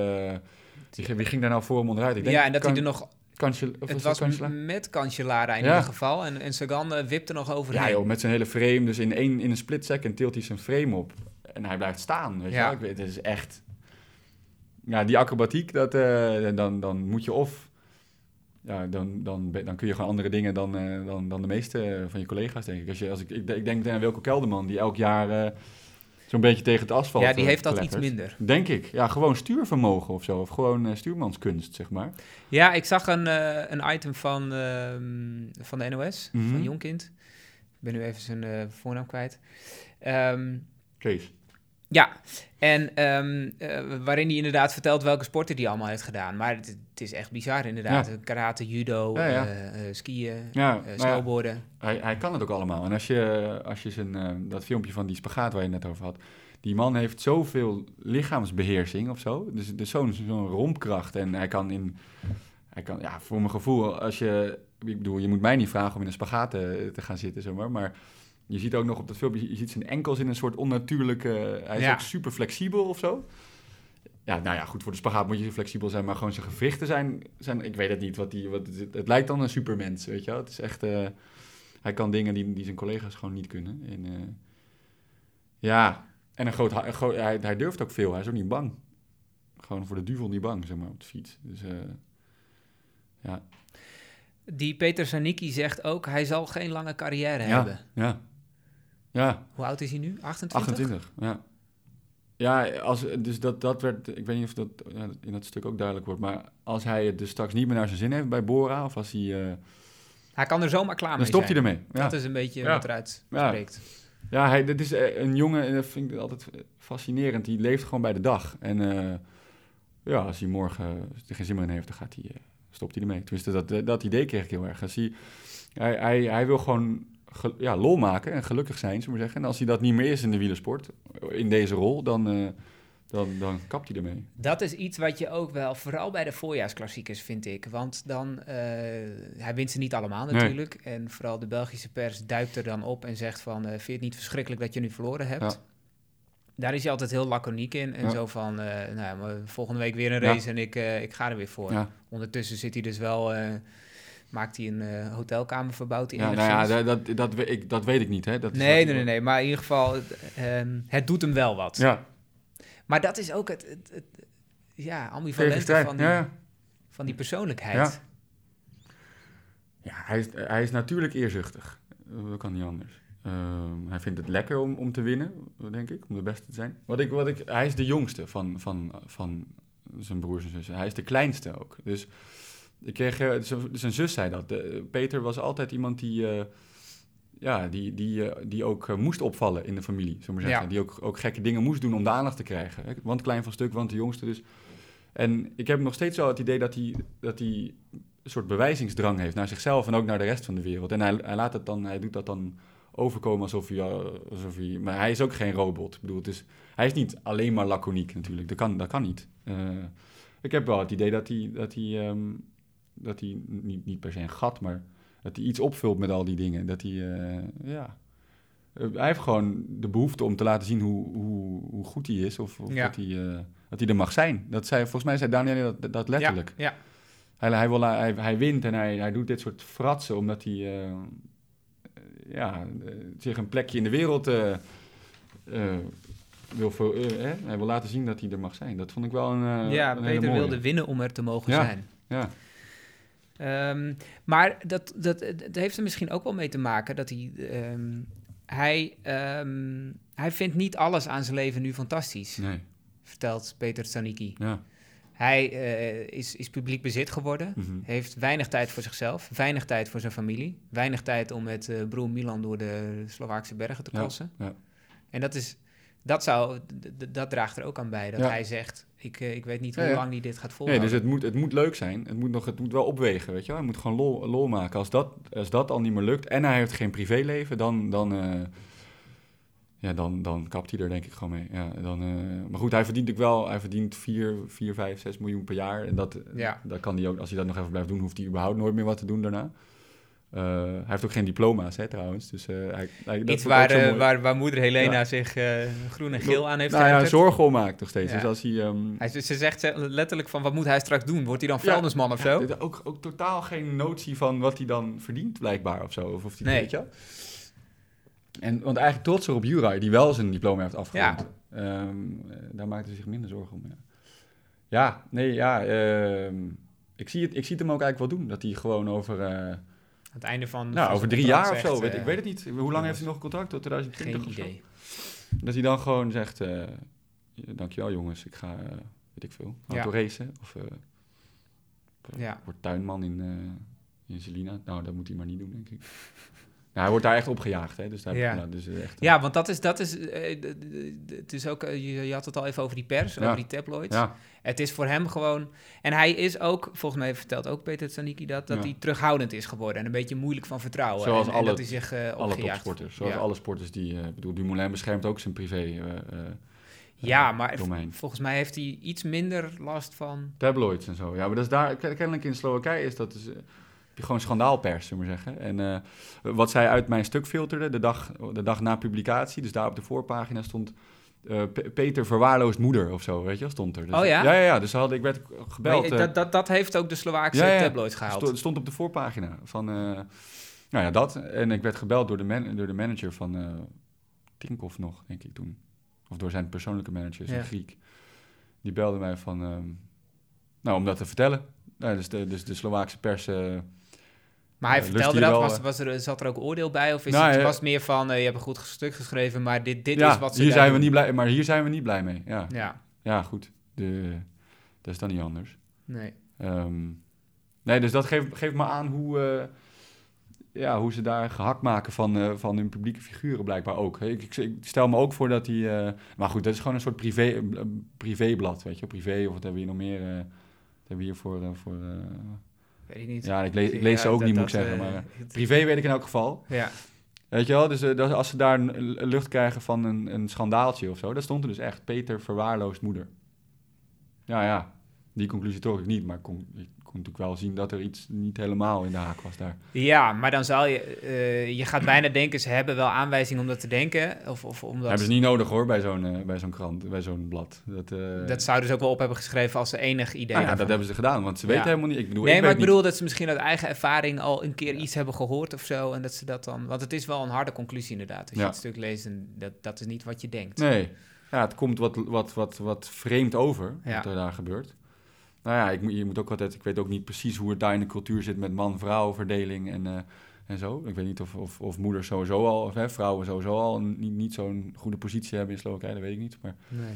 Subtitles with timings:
[0.94, 2.16] wie, ging- wie ging daar nou voor hem onderuit?
[2.16, 3.08] Ik denk ja, en dat kan, hij er nog...
[3.36, 4.20] Kansel, of Het was
[4.50, 5.68] met Cancellara in Ja.
[5.68, 6.24] ieder geval.
[6.26, 7.82] En, en Sagan eh, wipte nog overheen.
[7.82, 8.84] Ja joh, met zijn hele frame.
[8.84, 11.12] Dus in, één, in een split second tilt hij zijn frame op.
[11.52, 12.70] En hij blijft staan, weet Ja.
[12.70, 13.62] Ik weet, het is echt...
[14.86, 17.68] Ja, die acrobatiek, dat, eh, dan, dan moet je of...
[18.60, 22.04] Ja, dan, dan, dan kun je gewoon andere dingen dan, eh, dan, dan de meeste
[22.08, 22.88] van je collega's, denk ik.
[22.88, 25.50] Als je, als ik, ik, ik denk meteen aan Wilco Kelderman, die elk jaar eh,
[26.26, 28.02] zo'n beetje tegen het asfalt ja, die eh, heeft dat iets klettert.
[28.16, 28.36] minder.
[28.38, 28.86] Denk ik.
[28.86, 30.38] Ja, gewoon stuurvermogen of zo.
[30.38, 32.12] Of gewoon eh, stuurmanskunst, zeg maar.
[32.48, 36.50] Ja, ik zag een, eh, een item van, ehm, van de NOS, Mhm.
[36.50, 37.02] van Jonkind.
[37.64, 39.38] Ik ben nu even zijn eh, voornaam kwijt.
[39.98, 40.56] Ehm,
[40.98, 41.32] Kees.
[41.94, 42.12] Ja,
[42.58, 46.36] en ehm, eh, waarin hij inderdaad vertelt welke sporten hij allemaal heeft gedaan.
[46.36, 48.18] Maar het, het is echt bizar inderdaad.
[48.24, 49.46] Karate, judo, Ja, ja.
[49.46, 50.98] eh, eh, skiën, nou ja.
[50.98, 51.62] snowboarden.
[51.78, 52.84] Hij, hij kan het ook allemaal.
[52.84, 55.90] En als je, als je zijn, dat filmpje van die spagaat waar je het net
[55.90, 56.16] over had...
[56.60, 59.48] Die man heeft zoveel lichaamsbeheersing of zo.
[59.52, 61.16] Dus, dus zo'n zo'n rompkracht.
[61.16, 61.96] En hij kan in...
[62.68, 64.58] Hij kan, ja, voor mijn gevoel, als je...
[64.78, 67.42] Ik bedoel, je moet mij niet vragen om in een spagaat te, te gaan zitten,
[67.42, 67.70] zeg maar.
[67.70, 67.92] Maar
[68.54, 69.48] je ziet ook nog op dat filmpje...
[69.48, 71.62] Je ziet zijn enkels in een soort onnatuurlijke...
[71.64, 71.92] Hij is Ja.
[71.92, 73.24] ook super flexibel of zo.
[74.24, 76.86] Ja, nou ja, goed, voor de spagaat moet je flexibel zijn, maar gewoon zijn gewrichten
[76.86, 80.06] zijn, zijn ik weet het niet, wat die, wat, het, het lijkt dan een supermens,
[80.06, 80.40] weet je wel.
[80.40, 81.06] Het is echt, eh,
[81.80, 83.82] hij kan dingen die, die zijn collega's gewoon niet kunnen.
[83.88, 84.12] En, eh,
[85.58, 88.32] ja, en een groot, ha- een groot hij, hij durft ook veel, hij is ook
[88.34, 88.72] niet bang.
[89.60, 91.38] gewoon voor de duvel niet bang, zeg maar, op de fiets.
[91.42, 91.70] Dus eh,
[93.20, 93.42] ja.
[94.44, 97.78] Die Peter Sanicki zegt ook, hij zal geen lange carrière ja, hebben.
[97.94, 98.20] ja,
[99.14, 100.16] ja, Hoe oud is hij nu?
[100.20, 100.58] 28?
[100.74, 101.40] 28, ja.
[102.36, 105.64] Ja, als, dus dat, dat werd, ik weet niet of dat ja, in dat stuk
[105.64, 108.28] ook duidelijk wordt, maar als hij het dus straks niet meer naar zijn zin heeft
[108.28, 109.52] bij Bora, of als hij, eh,
[110.32, 111.66] Hij kan er zomaar klaar mee dan stopt hij zijn.
[111.66, 111.84] ermee.
[111.92, 112.02] Ja.
[112.02, 112.68] Dat is een beetje Ja.
[112.74, 113.48] wat eruit Ja.
[113.48, 113.80] spreekt.
[114.30, 116.48] Ja, hij, dit is eh, een jongen, en dat vind ik altijd
[116.78, 117.44] fascinerend.
[117.44, 118.56] Die leeft gewoon bij de dag.
[118.60, 119.14] En eh,
[120.04, 120.84] ja, als hij morgen
[121.28, 122.30] er geen zin meer in heeft, dan gaat hij,
[122.70, 123.22] stopt hij ermee.
[123.22, 124.82] Tenminste, dat, dat idee kreeg ik heel erg.
[124.82, 125.12] Als hij,
[125.72, 127.04] hij, hij, hij wil gewoon ge-
[127.58, 129.40] ja, lol maken en gelukkig zijn, zullen we zeggen.
[129.40, 130.88] En als hij dat niet meer is in de wielersport,
[131.28, 132.48] in deze rol, dan, eh,
[133.06, 134.24] dan, dan kapt hij ermee.
[134.34, 137.66] Dat is iets wat je ook wel, vooral bij de voorjaarsklassiekers vind ik.
[137.70, 138.54] Want dan, eh,
[139.38, 140.34] hij wint ze niet allemaal Nee.
[140.34, 140.74] natuurlijk.
[140.74, 143.92] En vooral de Belgische pers duikt er dan op en zegt van, eh, vind je
[143.92, 145.42] het niet verschrikkelijk dat je nu verloren hebt?
[145.52, 145.56] Ja.
[146.56, 147.94] Daar is hij altijd heel laconiek in.
[147.94, 148.10] En Ja.
[148.10, 151.48] zo van, nou ja, volgende week weer een race en ik, ik ga er weer
[151.48, 151.88] voor.
[152.08, 153.32] Ondertussen zit hij dus wel,
[154.34, 157.70] maakt hij een eh, hotelkamer, verbouwt hij Ja, nou ja, dat, dat, dat, we- ik,
[157.70, 158.24] dat weet ik niet.
[158.24, 158.38] Hè.
[158.38, 161.32] Dat is Nee, nee, nee, nee, maar in ieder geval, het, ehm, het doet hem
[161.32, 161.76] wel wat.
[161.76, 162.04] Ja,
[162.86, 164.04] Maar dat is ook het, het, het
[164.74, 166.28] ja, ambivalente van die, Ja,
[166.90, 167.76] van die persoonlijkheid.
[167.76, 167.90] Ja.
[169.82, 171.80] Ja, hij is, hij is natuurlijk eerzuchtig.
[172.30, 173.02] Dat kan niet anders.
[173.22, 175.32] Ehm, hij vindt het lekker om, om te winnen,
[175.70, 176.76] denk ik, om de beste te zijn.
[176.84, 179.46] Wat ik, wat ik, hij is de jongste van, van, van
[179.98, 180.74] zijn broers en zussen.
[180.74, 181.76] Hij is de kleinste ook.
[181.84, 182.06] Dus
[182.84, 184.54] ik kreeg, eh, zijn, zijn zus zei dat.
[184.90, 186.44] Peter was altijd iemand die, eh,
[187.38, 190.62] ja, die, die, eh, die ook moest opvallen in de familie, zullen we maar zeggen.
[190.62, 190.68] Ja.
[190.68, 192.84] Die ook, ook gekke dingen moest doen om de aandacht te krijgen.
[192.84, 192.92] hè.
[193.02, 194.42] Want klein van stuk, want de jongste dus.
[195.12, 197.74] En ik heb nog steeds wel het idee dat hij, dat hij
[198.22, 200.92] een soort bewijzingsdrang heeft naar zichzelf en ook naar de rest van de wereld.
[200.92, 202.58] En hij, hij, laat het dan, hij doet dat dan
[202.90, 203.82] overkomen alsof hij,
[204.30, 204.78] alsof hij...
[204.78, 205.94] Maar hij is ook geen robot.
[205.94, 206.44] Ik bedoel, het is,
[206.74, 208.48] hij is niet alleen maar laconiek natuurlijk.
[208.48, 209.28] Dat kan, dat kan niet.
[210.40, 212.30] Ik heb wel het idee dat hij, dat hij, ehm,
[212.94, 214.82] dat hij niet, niet per se een gat, maar
[215.22, 216.66] dat hij iets opvult met al die dingen.
[216.66, 217.96] Dat hij, eh, ja...
[218.72, 222.16] Eh, hij heeft gewoon de behoefte om te laten zien hoe, hoe, hoe goed hij
[222.16, 222.38] is.
[222.38, 222.86] Of, of Ja.
[222.86, 224.46] dat, hij, eh, dat hij er mag zijn.
[224.50, 226.52] Dat zei, volgens mij zei Daniel dat, dat letterlijk.
[226.56, 226.76] Ja, ja.
[227.36, 230.88] Hij, hij, wil, hij, hij wint en hij, hij doet dit soort fratsen omdat hij
[232.28, 232.66] ja,
[233.18, 234.28] zich een plekje in de wereld
[236.56, 237.34] wil, eh, hè?
[237.44, 238.76] Hij wil laten zien dat hij er mag zijn.
[238.76, 241.86] Dat vond ik wel een, ja, een Peter wilde winnen om er te mogen zijn.
[242.08, 242.28] Ja,
[243.36, 243.94] Ehm,
[244.24, 247.32] maar dat, dat, dat heeft er misschien ook wel mee te maken dat hij...
[247.36, 248.00] ehm,
[248.46, 252.60] hij, ehm, hij vindt niet alles aan zijn leven nu fantastisch, nee,
[253.02, 254.34] vertelt Peter Zanicki.
[254.38, 254.62] ja.
[255.12, 257.78] Hij eh, is, is publiek bezit geworden, mhm.
[257.82, 261.82] heeft weinig tijd voor zichzelf, weinig tijd voor zijn familie, weinig tijd om met eh
[261.88, 264.30] broer Milan door de Slovaakse bergen te Ja, crossen.
[264.38, 264.54] ja.
[265.10, 265.56] En dat, is,
[266.06, 266.58] dat, zou,
[267.08, 268.26] dat draagt er ook aan bij, dat Ja.
[268.28, 269.94] hij zegt, ik, eh, ik weet niet hoe ja.
[269.94, 270.88] lang hij dit gaat Nee, volhouden.
[270.88, 272.04] dus het moet, het moet leuk zijn.
[272.06, 273.56] Het moet, nog, het moet wel opwegen, weet je wel.
[273.56, 274.78] Hij moet gewoon lol, lol maken.
[274.78, 278.12] Als dat, als dat al niet meer lukt en hij heeft geen privéleven, dan, dan,
[278.14, 278.40] eh,
[279.78, 281.46] ja, dan, dan kapt hij er denk ik gewoon mee.
[281.52, 285.18] Ja, dan, eh, maar goed, hij verdient ook wel, hij verdient 4, 4, 5, 6
[285.18, 285.84] miljoen per jaar.
[285.84, 286.60] En dat, Ja.
[286.64, 288.74] dat kan hij ook, als hij dat nog even blijft doen, hoeft hij überhaupt nooit
[288.74, 289.50] meer wat te doen daarna.
[290.34, 292.30] Eh, hij heeft ook geen diploma's, hè, trouwens.
[292.30, 295.04] Dus, eh, hij, hij, dat Iets waar, eh, waar, waar moeder Helena Ja.
[295.04, 295.34] zich
[295.90, 298.12] groen en geel aan heeft nou ja, zorgen om maakt nog steeds.
[298.12, 298.16] Ja.
[298.18, 298.60] Dus als hij...
[298.60, 301.24] ehm, Hij, ze zegt ze- letterlijk van, wat moet hij straks doen?
[301.24, 302.46] Wordt hij dan vuilnisman of zo?
[302.58, 306.06] Ook, ook totaal geen notie van wat hij dan verdient, blijkbaar, of zo.
[306.06, 306.60] Of, of die, Nee.
[306.60, 306.82] weet je.
[308.40, 311.26] En, want eigenlijk trots op Juraj, die wel zijn diploma heeft afgerond.
[311.50, 313.76] Ehm, eh, daar maakte hij zich minder zorgen om, ja.
[314.68, 315.64] Ja, nee, ja.
[315.64, 316.34] ehm,
[316.96, 318.28] ik, zie het, ik zie het hem ook eigenlijk wel doen.
[318.28, 319.18] Dat hij gewoon over,
[320.14, 320.70] Aan het einde van...
[320.70, 322.44] nou, over drie jaar of zo, weet, eh, ik weet het niet.
[322.58, 323.50] Hoe lang heeft hij nog contract?
[323.50, 324.40] Tot 2020 Geen of zo?
[324.42, 324.62] idee.
[325.44, 326.62] Dat hij dan gewoon zegt, eh,
[327.34, 328.70] dankjewel jongens, ik ga, eh,
[329.14, 329.74] weet ik veel, Ja.
[329.74, 330.34] autoracen.
[330.40, 330.62] Of eh,
[332.18, 332.40] Ja.
[332.44, 333.20] wordt tuinman in,
[334.06, 334.60] in Selina.
[334.64, 335.80] Nou, dat moet hij maar niet doen, denk ik.
[336.74, 337.88] Hij wordt daar echt opgejaagd, hè.
[337.88, 338.34] Dus, daar, Ja.
[338.34, 341.62] nou, dus eh, echt, Ja, want dat is, dat is eh, d- het is ook,
[341.62, 343.96] eh, je, had het al even over die pers, over die tabloids.
[343.96, 345.48] ja, Het is voor hem gewoon,
[345.82, 349.46] en hij is ook, volgens mij vertelt ook Peter Tsaniki dat, dat hij terughoudend is
[349.46, 351.02] geworden en een beetje moeilijk van vertrouwen.
[351.04, 352.94] Zoals en, en alle- dat hij zich eh alle topsporters.
[352.96, 353.98] Zoals alle sporters die...
[354.00, 355.94] eh, Ik bedoel, Dumoulin beschermt ook zijn privé eh, eh,
[356.96, 357.92] Ja, eh, maar domein.
[357.92, 360.32] volgens mij heeft hij iets minder last van...
[360.36, 361.16] Tabloids en zo.
[361.16, 361.76] Ja, maar dat is daar...
[361.76, 363.12] ken- Kennelijk in Slowakije is dat...
[363.12, 363.34] Dus, eh,
[363.94, 365.38] heb je gewoon schandaalpers, zullen we maar zeggen.
[365.42, 369.52] En eh, wat zij uit mijn stuk filterde, de dag, de dag na publicatie, dus
[369.52, 370.72] daar op de voorpagina stond...
[371.28, 373.86] eh, Pe- Peter verwaarloosd moeder of zo, weet je stond er.
[373.86, 374.22] Dus, Oh ja?
[374.22, 374.58] Ja, ja, ja.
[374.58, 375.84] Dus hadden, ik werd gebeld.
[375.90, 378.22] Eh, dat, dat, dat heeft ook de Slovaakse Ja, tabloids gehaald.
[378.26, 380.06] Sto- stond op de voorpagina van, nou
[380.70, 381.16] ja, dat.
[381.16, 383.48] En ik werd gebeld door de, man, door de manager van eh
[384.38, 385.58] Tinkoff nog, denk ik toen.
[386.08, 387.42] Of door zijn persoonlijke manager, Ja.
[387.42, 387.76] Griek.
[388.60, 389.68] die belde mij van, ehm,
[390.60, 391.44] nou, om dat te vertellen.
[391.78, 393.28] Nou, dus, de, dus de Slovaakse pers...
[394.64, 395.62] eh, Maar hij vertelde dat, wel, was, eh.
[395.62, 396.94] was er, zat er ook oordeel bij?
[396.94, 397.42] Of is Nou, het, ja.
[397.42, 400.18] was het meer van, eh, je hebt een goed stuk geschreven, maar dit, dit is
[400.18, 402.22] wat ze hier zijn we niet blij, maar hier zijn we niet blij mee.
[402.26, 403.50] Ja, Ja, ja goed.
[403.74, 404.16] De,
[404.80, 405.56] dat is dan niet anders.
[405.84, 406.12] nee.
[406.38, 406.84] Ehm,
[407.62, 409.44] nee, dus dat geeft, geeft me aan hoe, eh,
[410.62, 414.00] ja, hoe ze daar gehakt maken van, eh, van hun publieke figuren blijkbaar ook.
[414.00, 415.70] Ik, ik, ik stel me ook voor dat die...
[415.70, 417.60] eh, maar goed, dat is gewoon een soort privé, eh,
[417.96, 418.86] privéblad, weet je.
[418.86, 420.00] Privé, of wat hebben we hier nog meer...
[420.00, 420.24] eh, wat
[420.86, 421.42] hebben we hier voor...
[421.42, 421.88] eh, voor eh,
[422.86, 423.24] Weet ik niet.
[423.24, 424.72] ja, ik lees, ik lees ze ook dat- niet, moet ik zeggen.
[424.72, 426.44] eh, Maar eh, privé weet ik in elk geval.
[426.48, 426.70] Ja,
[427.28, 428.70] Weet je wel, dus eh, dat, als ze daar een,
[429.06, 431.12] lucht krijgen van een, een schandaaltje of zo...
[431.14, 431.84] dat stond er dus echt.
[431.84, 433.08] Peter verwaarloost moeder.
[434.24, 434.72] Ja, ja.
[435.12, 436.16] Die conclusie trok ik niet, maar
[436.56, 436.68] ik
[436.98, 439.56] natuurlijk wel zien dat er iets niet helemaal in de haak was daar.
[439.70, 440.80] ja maar dan zal je...
[440.80, 444.16] eh, je gaat bijna denken, ze hebben wel aanwijzing om dat te denken.
[444.28, 444.88] Of, of omdat...
[444.88, 447.62] Hebben ze niet nodig hoor, bij zo'n eh, bij zo'n krant, bij zo'n blad.
[447.64, 450.38] Dat, eh, Dat zouden ze ook wel op hebben geschreven als ze enig idee ja,
[450.38, 451.52] daarvan dat hebben ze gedaan, want ze Ja.
[451.52, 451.98] weten helemaal niet.
[451.98, 454.54] Ik bedoel, Nee, ik maar ik bedoel dat ze misschien uit eigen ervaring al een
[454.54, 455.92] keer iets hebben gehoord of zo.
[455.92, 456.66] En dat ze dat dan.
[456.66, 458.28] Want het is wel een harde conclusie, inderdaad.
[458.30, 458.40] Als Ja.
[458.40, 460.58] je het stuk leest, en dat, dat is niet wat je denkt.
[460.58, 460.88] Nee,
[461.30, 464.74] ja, het komt wat, wat, wat, wat vreemd over, wat er daar gebeurt.
[465.44, 467.74] Nou ja, ik, je moet ook altijd, ik weet ook niet precies hoe het daar
[467.74, 469.98] in de cultuur zit met man-vrouw verdeling en, eh,
[470.46, 470.82] en zo.
[470.86, 474.12] Ik weet niet of, of, of moeders sowieso al, of hè, vrouwen sowieso al niet,
[474.12, 476.38] niet zo'n goede positie hebben in Slowakije, dat weet ik niet.
[476.40, 476.94] Maar, Nee.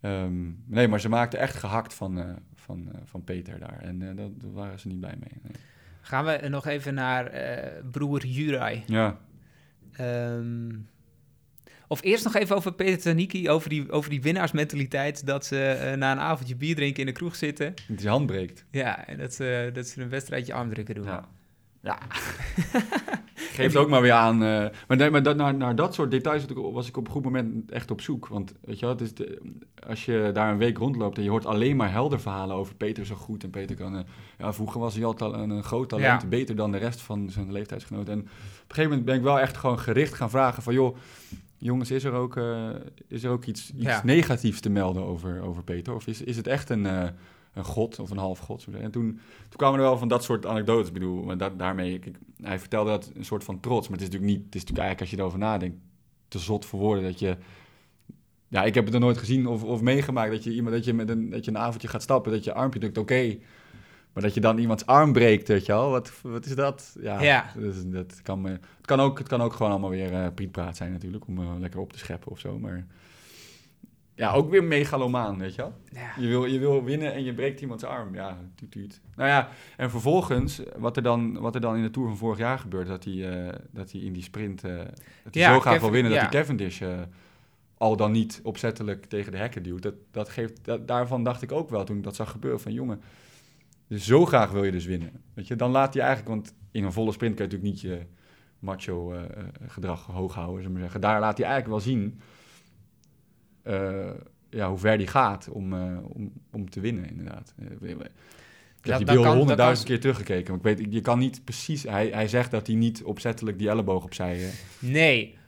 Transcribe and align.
ehm, 0.00 0.50
nee, 0.64 0.88
maar 0.88 1.00
ze 1.00 1.08
maakten 1.08 1.38
echt 1.38 1.56
gehakt 1.56 1.94
van, 1.94 2.18
eh, 2.18 2.30
van, 2.54 2.88
eh, 2.92 2.98
van 3.04 3.24
Peter 3.24 3.58
daar 3.58 3.78
en 3.80 3.98
dat, 4.16 4.40
daar 4.40 4.52
waren 4.52 4.78
ze 4.80 4.88
niet 4.88 5.00
blij 5.00 5.16
mee. 5.20 5.40
nee. 5.42 5.52
Gaan 6.00 6.24
we 6.24 6.48
nog 6.48 6.66
even 6.66 6.94
naar 6.94 7.32
broer 7.90 8.26
Juraj. 8.26 8.82
Ja, 8.86 9.18
Ehm, 9.92 10.70
of 11.92 12.02
eerst 12.02 12.24
nog 12.24 12.34
even 12.34 12.56
over 12.56 12.72
Peter 12.72 13.00
Taniki, 13.00 13.50
over 13.50 13.68
die, 13.68 13.90
over 13.90 14.10
die 14.10 14.22
winnaarsmentaliteit. 14.22 15.26
Dat 15.26 15.46
ze 15.46 15.64
eh, 15.64 15.96
na 15.96 16.12
een 16.12 16.18
avondje 16.18 16.56
bier 16.56 16.74
drinken 16.74 17.00
in 17.00 17.06
de 17.06 17.12
kroeg 17.12 17.36
zitten. 17.36 17.74
dat 17.88 17.98
die 17.98 18.08
hand 18.08 18.26
breekt. 18.26 18.64
Ja, 18.70 19.06
en 19.06 19.18
dat 19.18 19.34
ze, 19.34 19.70
dat 19.72 19.86
ze 19.86 20.02
een 20.02 20.08
wedstrijdje 20.08 20.54
armdrukken 20.54 20.94
doen. 20.94 21.04
Ja. 21.04 21.28
ja. 21.82 21.98
Geeft 23.34 23.76
ook 23.76 23.88
maar 23.88 24.02
weer 24.02 24.12
aan. 24.12 24.34
eh, 24.42 24.66
maar 24.88 24.96
nee, 24.96 25.10
maar 25.10 25.22
dat, 25.22 25.36
naar, 25.36 25.54
naar 25.54 25.74
dat 25.76 25.94
soort 25.94 26.10
details 26.10 26.44
was 26.54 26.88
ik 26.88 26.96
op 26.96 27.06
een 27.06 27.12
goed 27.12 27.24
moment 27.24 27.70
echt 27.70 27.90
op 27.90 28.00
zoek. 28.00 28.26
Want 28.28 28.52
weet 28.60 28.78
je 28.78 28.86
wel, 28.86 28.94
het 28.94 29.00
is 29.04 29.14
de, 29.14 29.40
als 29.88 30.04
je 30.04 30.30
daar 30.32 30.50
een 30.52 30.58
week 30.58 30.78
rondloopt 30.78 31.16
en 31.16 31.22
je 31.24 31.30
hoort 31.30 31.46
alleen 31.46 31.76
maar 31.76 31.90
helder 31.92 32.20
verhalen 32.20 32.56
over 32.56 32.74
Peter 32.74 33.06
zo 33.06 33.14
goed. 33.14 33.42
En 33.44 33.50
Peter 33.50 33.76
kan. 33.76 33.96
eh, 33.96 34.02
ja, 34.38 34.52
vroeger 34.52 34.80
was 34.80 34.94
hij 34.94 35.04
al 35.04 35.34
een, 35.34 35.50
een 35.50 35.64
groot 35.64 35.88
talent, 35.88 36.22
Ja. 36.22 36.28
beter 36.28 36.56
dan 36.56 36.72
de 36.72 36.78
rest 36.78 37.00
van 37.00 37.30
zijn 37.30 37.52
leeftijdsgenoten. 37.52 38.12
En 38.12 38.18
op 38.20 38.26
een 38.26 38.30
gegeven 38.68 38.88
moment 38.90 39.04
ben 39.04 39.16
ik 39.16 39.22
wel 39.22 39.40
echt 39.40 39.56
gewoon 39.56 39.78
gericht 39.78 40.14
gaan 40.14 40.30
vragen 40.30 40.62
van 40.62 40.74
joh. 40.74 40.96
Jongens, 41.62 41.90
is 41.90 42.04
er 42.04 42.12
ook, 42.12 42.36
eh, 42.36 42.70
is 43.08 43.24
er 43.24 43.30
ook 43.30 43.44
iets, 43.44 43.72
iets 43.74 43.84
Ja. 43.84 44.00
negatiefs 44.04 44.60
te 44.60 44.70
melden 44.70 45.02
over, 45.02 45.40
over 45.42 45.62
Peter? 45.64 45.94
Of 45.94 46.06
is, 46.06 46.22
is 46.22 46.36
het 46.36 46.46
echt 46.46 46.70
een, 46.70 46.86
eh, 46.86 47.08
een 47.54 47.64
god 47.64 47.98
of 47.98 48.10
een 48.10 48.16
half 48.16 48.38
god? 48.38 48.66
En 48.80 48.90
toen, 48.90 49.06
toen 49.48 49.56
kwamen 49.56 49.78
er 49.78 49.84
wel 49.84 49.98
van 49.98 50.08
dat 50.08 50.24
soort 50.24 50.46
anekdotes. 50.46 50.86
Ik 50.86 50.92
bedoel, 50.92 51.22
maar 51.22 51.36
dat, 51.38 51.58
daarmee, 51.58 51.98
kijk, 51.98 52.18
hij 52.40 52.58
vertelde 52.58 52.90
dat 52.90 53.10
een 53.14 53.24
soort 53.24 53.44
van 53.44 53.60
trots. 53.60 53.88
Maar 53.88 53.98
het 53.98 54.06
is 54.06 54.12
natuurlijk 54.12 54.38
niet, 54.38 54.46
het 54.46 54.54
is 54.54 54.60
natuurlijk 54.60 54.88
eigenlijk 54.88 55.00
als 55.00 55.10
je 55.10 55.16
erover 55.16 55.38
nadenkt, 55.38 55.76
te 56.28 56.38
zot 56.38 56.64
voor 56.64 56.78
woorden 56.78 57.04
dat 57.04 57.18
je... 57.18 57.36
Ja, 58.48 58.62
ik 58.64 58.74
heb 58.74 58.84
het 58.84 58.94
er 58.94 59.00
nooit 59.00 59.18
gezien 59.18 59.46
of, 59.46 59.64
of 59.64 59.80
meegemaakt 59.80 60.30
dat 60.30 60.44
je, 60.44 60.54
iemand, 60.54 60.74
dat, 60.74 60.84
je 60.84 60.92
met 60.94 61.08
een, 61.08 61.30
dat 61.30 61.44
je 61.44 61.50
een 61.50 61.58
avondje 61.58 61.88
gaat 61.88 62.02
stappen, 62.02 62.32
dat 62.32 62.44
je 62.44 62.52
armpje 62.54 62.80
drukt, 62.80 62.98
oké. 62.98 63.38
Maar 64.12 64.22
dat 64.22 64.34
je 64.34 64.40
dan 64.40 64.58
iemands 64.58 64.86
arm 64.86 65.12
breekt, 65.12 65.48
weet 65.48 65.66
je 65.66 65.72
wel, 65.72 65.90
wat, 65.90 66.12
wat 66.22 66.46
is 66.46 66.54
dat? 66.54 66.96
Ja, 67.00 67.22
Ja. 67.22 67.52
Dat, 67.84 68.22
kan 68.22 68.40
me, 68.40 68.50
het, 68.50 68.86
kan 68.86 69.00
ook, 69.00 69.18
het 69.18 69.28
kan 69.28 69.42
ook 69.42 69.52
gewoon 69.52 69.72
allemaal 69.72 69.90
weer 69.90 70.12
eh 70.12 70.26
prietpraat 70.34 70.76
zijn 70.76 70.92
natuurlijk, 70.92 71.26
om 71.26 71.38
eh, 71.38 71.50
lekker 71.58 71.80
op 71.80 71.92
te 71.92 71.98
scheppen 71.98 72.30
of 72.30 72.38
zo. 72.38 72.58
Maar 72.58 72.86
ja, 74.14 74.32
ook 74.32 74.50
weer 74.50 74.64
megalomaan, 74.64 75.38
weet 75.38 75.54
je 75.54 75.62
wel. 75.62 75.72
Ja. 75.92 76.12
Je 76.18 76.28
wil, 76.28 76.44
je 76.44 76.58
wil 76.58 76.84
winnen 76.84 77.12
en 77.12 77.24
je 77.24 77.34
breekt 77.34 77.60
iemands 77.60 77.84
arm. 77.84 78.14
Ja, 78.14 78.38
tuut, 78.54 78.70
tuut. 78.70 79.00
Nou 79.16 79.28
ja, 79.28 79.48
en 79.76 79.90
vervolgens, 79.90 80.60
wat 80.76 80.96
er 80.96 81.02
dan, 81.02 81.38
wat 81.38 81.54
er 81.54 81.60
dan 81.60 81.76
in 81.76 81.82
de 81.82 81.90
Tour 81.90 82.08
van 82.08 82.16
vorig 82.16 82.38
jaar 82.38 82.58
gebeurt, 82.58 82.86
dat 82.86 83.04
hij, 83.04 83.46
eh, 83.46 83.54
dat 83.70 83.92
hij 83.92 84.00
in 84.00 84.12
die 84.12 84.22
sprint, 84.22 84.60
dat 84.62 85.34
Ja, 85.34 85.52
zo 85.54 85.60
graag 85.60 85.80
wil 85.80 85.90
winnen, 85.90 86.12
ja. 86.12 86.20
dat 86.22 86.32
hij 86.32 86.40
Cavendish 86.40 86.82
al 87.82 87.96
dan 87.96 88.12
niet 88.12 88.40
opzettelijk 88.42 89.04
tegen 89.04 89.32
de 89.32 89.38
hekken 89.38 89.62
duwt. 89.62 89.82
Dat, 89.82 89.94
dat 90.10 90.28
geeft, 90.28 90.64
dat, 90.64 90.88
daarvan 90.88 91.24
dacht 91.24 91.42
ik 91.42 91.52
ook 91.52 91.70
wel 91.70 91.84
toen 91.84 91.96
ik 91.96 92.02
dat 92.02 92.16
zag 92.16 92.30
gebeuren, 92.30 92.60
van 92.60 92.72
jongen, 92.72 93.00
dus 93.92 94.06
zo 94.06 94.26
graag 94.26 94.50
wil 94.50 94.64
je 94.64 94.70
dus 94.70 94.84
winnen. 94.84 95.10
Weet 95.34 95.46
je, 95.46 95.56
dan 95.56 95.70
laat 95.70 95.94
hij 95.94 96.02
eigenlijk, 96.02 96.34
want 96.34 96.54
in 96.70 96.84
een 96.84 96.92
volle 96.92 97.12
sprint 97.12 97.34
kan 97.34 97.46
je 97.46 97.52
natuurlijk 97.52 97.82
niet 97.82 97.90
je 97.92 98.06
macho 98.58 99.12
eh, 99.12 99.22
eh, 99.22 99.44
gedrag 99.66 100.06
hoog 100.06 100.34
houden, 100.34 100.54
zullen 100.56 100.66
we 100.66 100.72
maar 100.72 100.82
zeggen. 100.82 101.00
Daar 101.00 101.20
laat 101.20 101.38
hij 101.38 101.46
eigenlijk 101.46 101.84
wel 101.84 101.92
zien 101.94 102.20
eh, 103.62 104.10
ja, 104.50 104.68
hoe 104.68 104.78
ver 104.78 104.98
die 104.98 105.06
gaat 105.06 105.48
om, 105.48 105.72
om, 106.02 106.32
om 106.52 106.70
te 106.70 106.80
winnen, 106.80 107.08
inderdaad. 107.08 107.54
Ik 107.58 107.68
heb 107.68 108.10
Dat- 108.80 108.96
die 108.96 109.06
beelden 109.06 109.36
honderdduizend 109.36 109.88
keer 109.88 110.00
teruggekeken. 110.00 110.56
Maar 110.56 110.70
ik 110.72 110.78
weet, 110.78 110.92
je 110.92 111.00
kan 111.00 111.18
niet 111.18 111.44
precies... 111.44 111.82
Hij, 111.82 112.08
hij 112.08 112.28
zegt 112.28 112.50
dat 112.50 112.66
hij 112.66 112.76
niet 112.76 113.02
opzettelijk 113.02 113.58
die 113.58 113.68
elleboog 113.68 114.04
opzij... 114.04 114.50
Nee. 114.78 115.38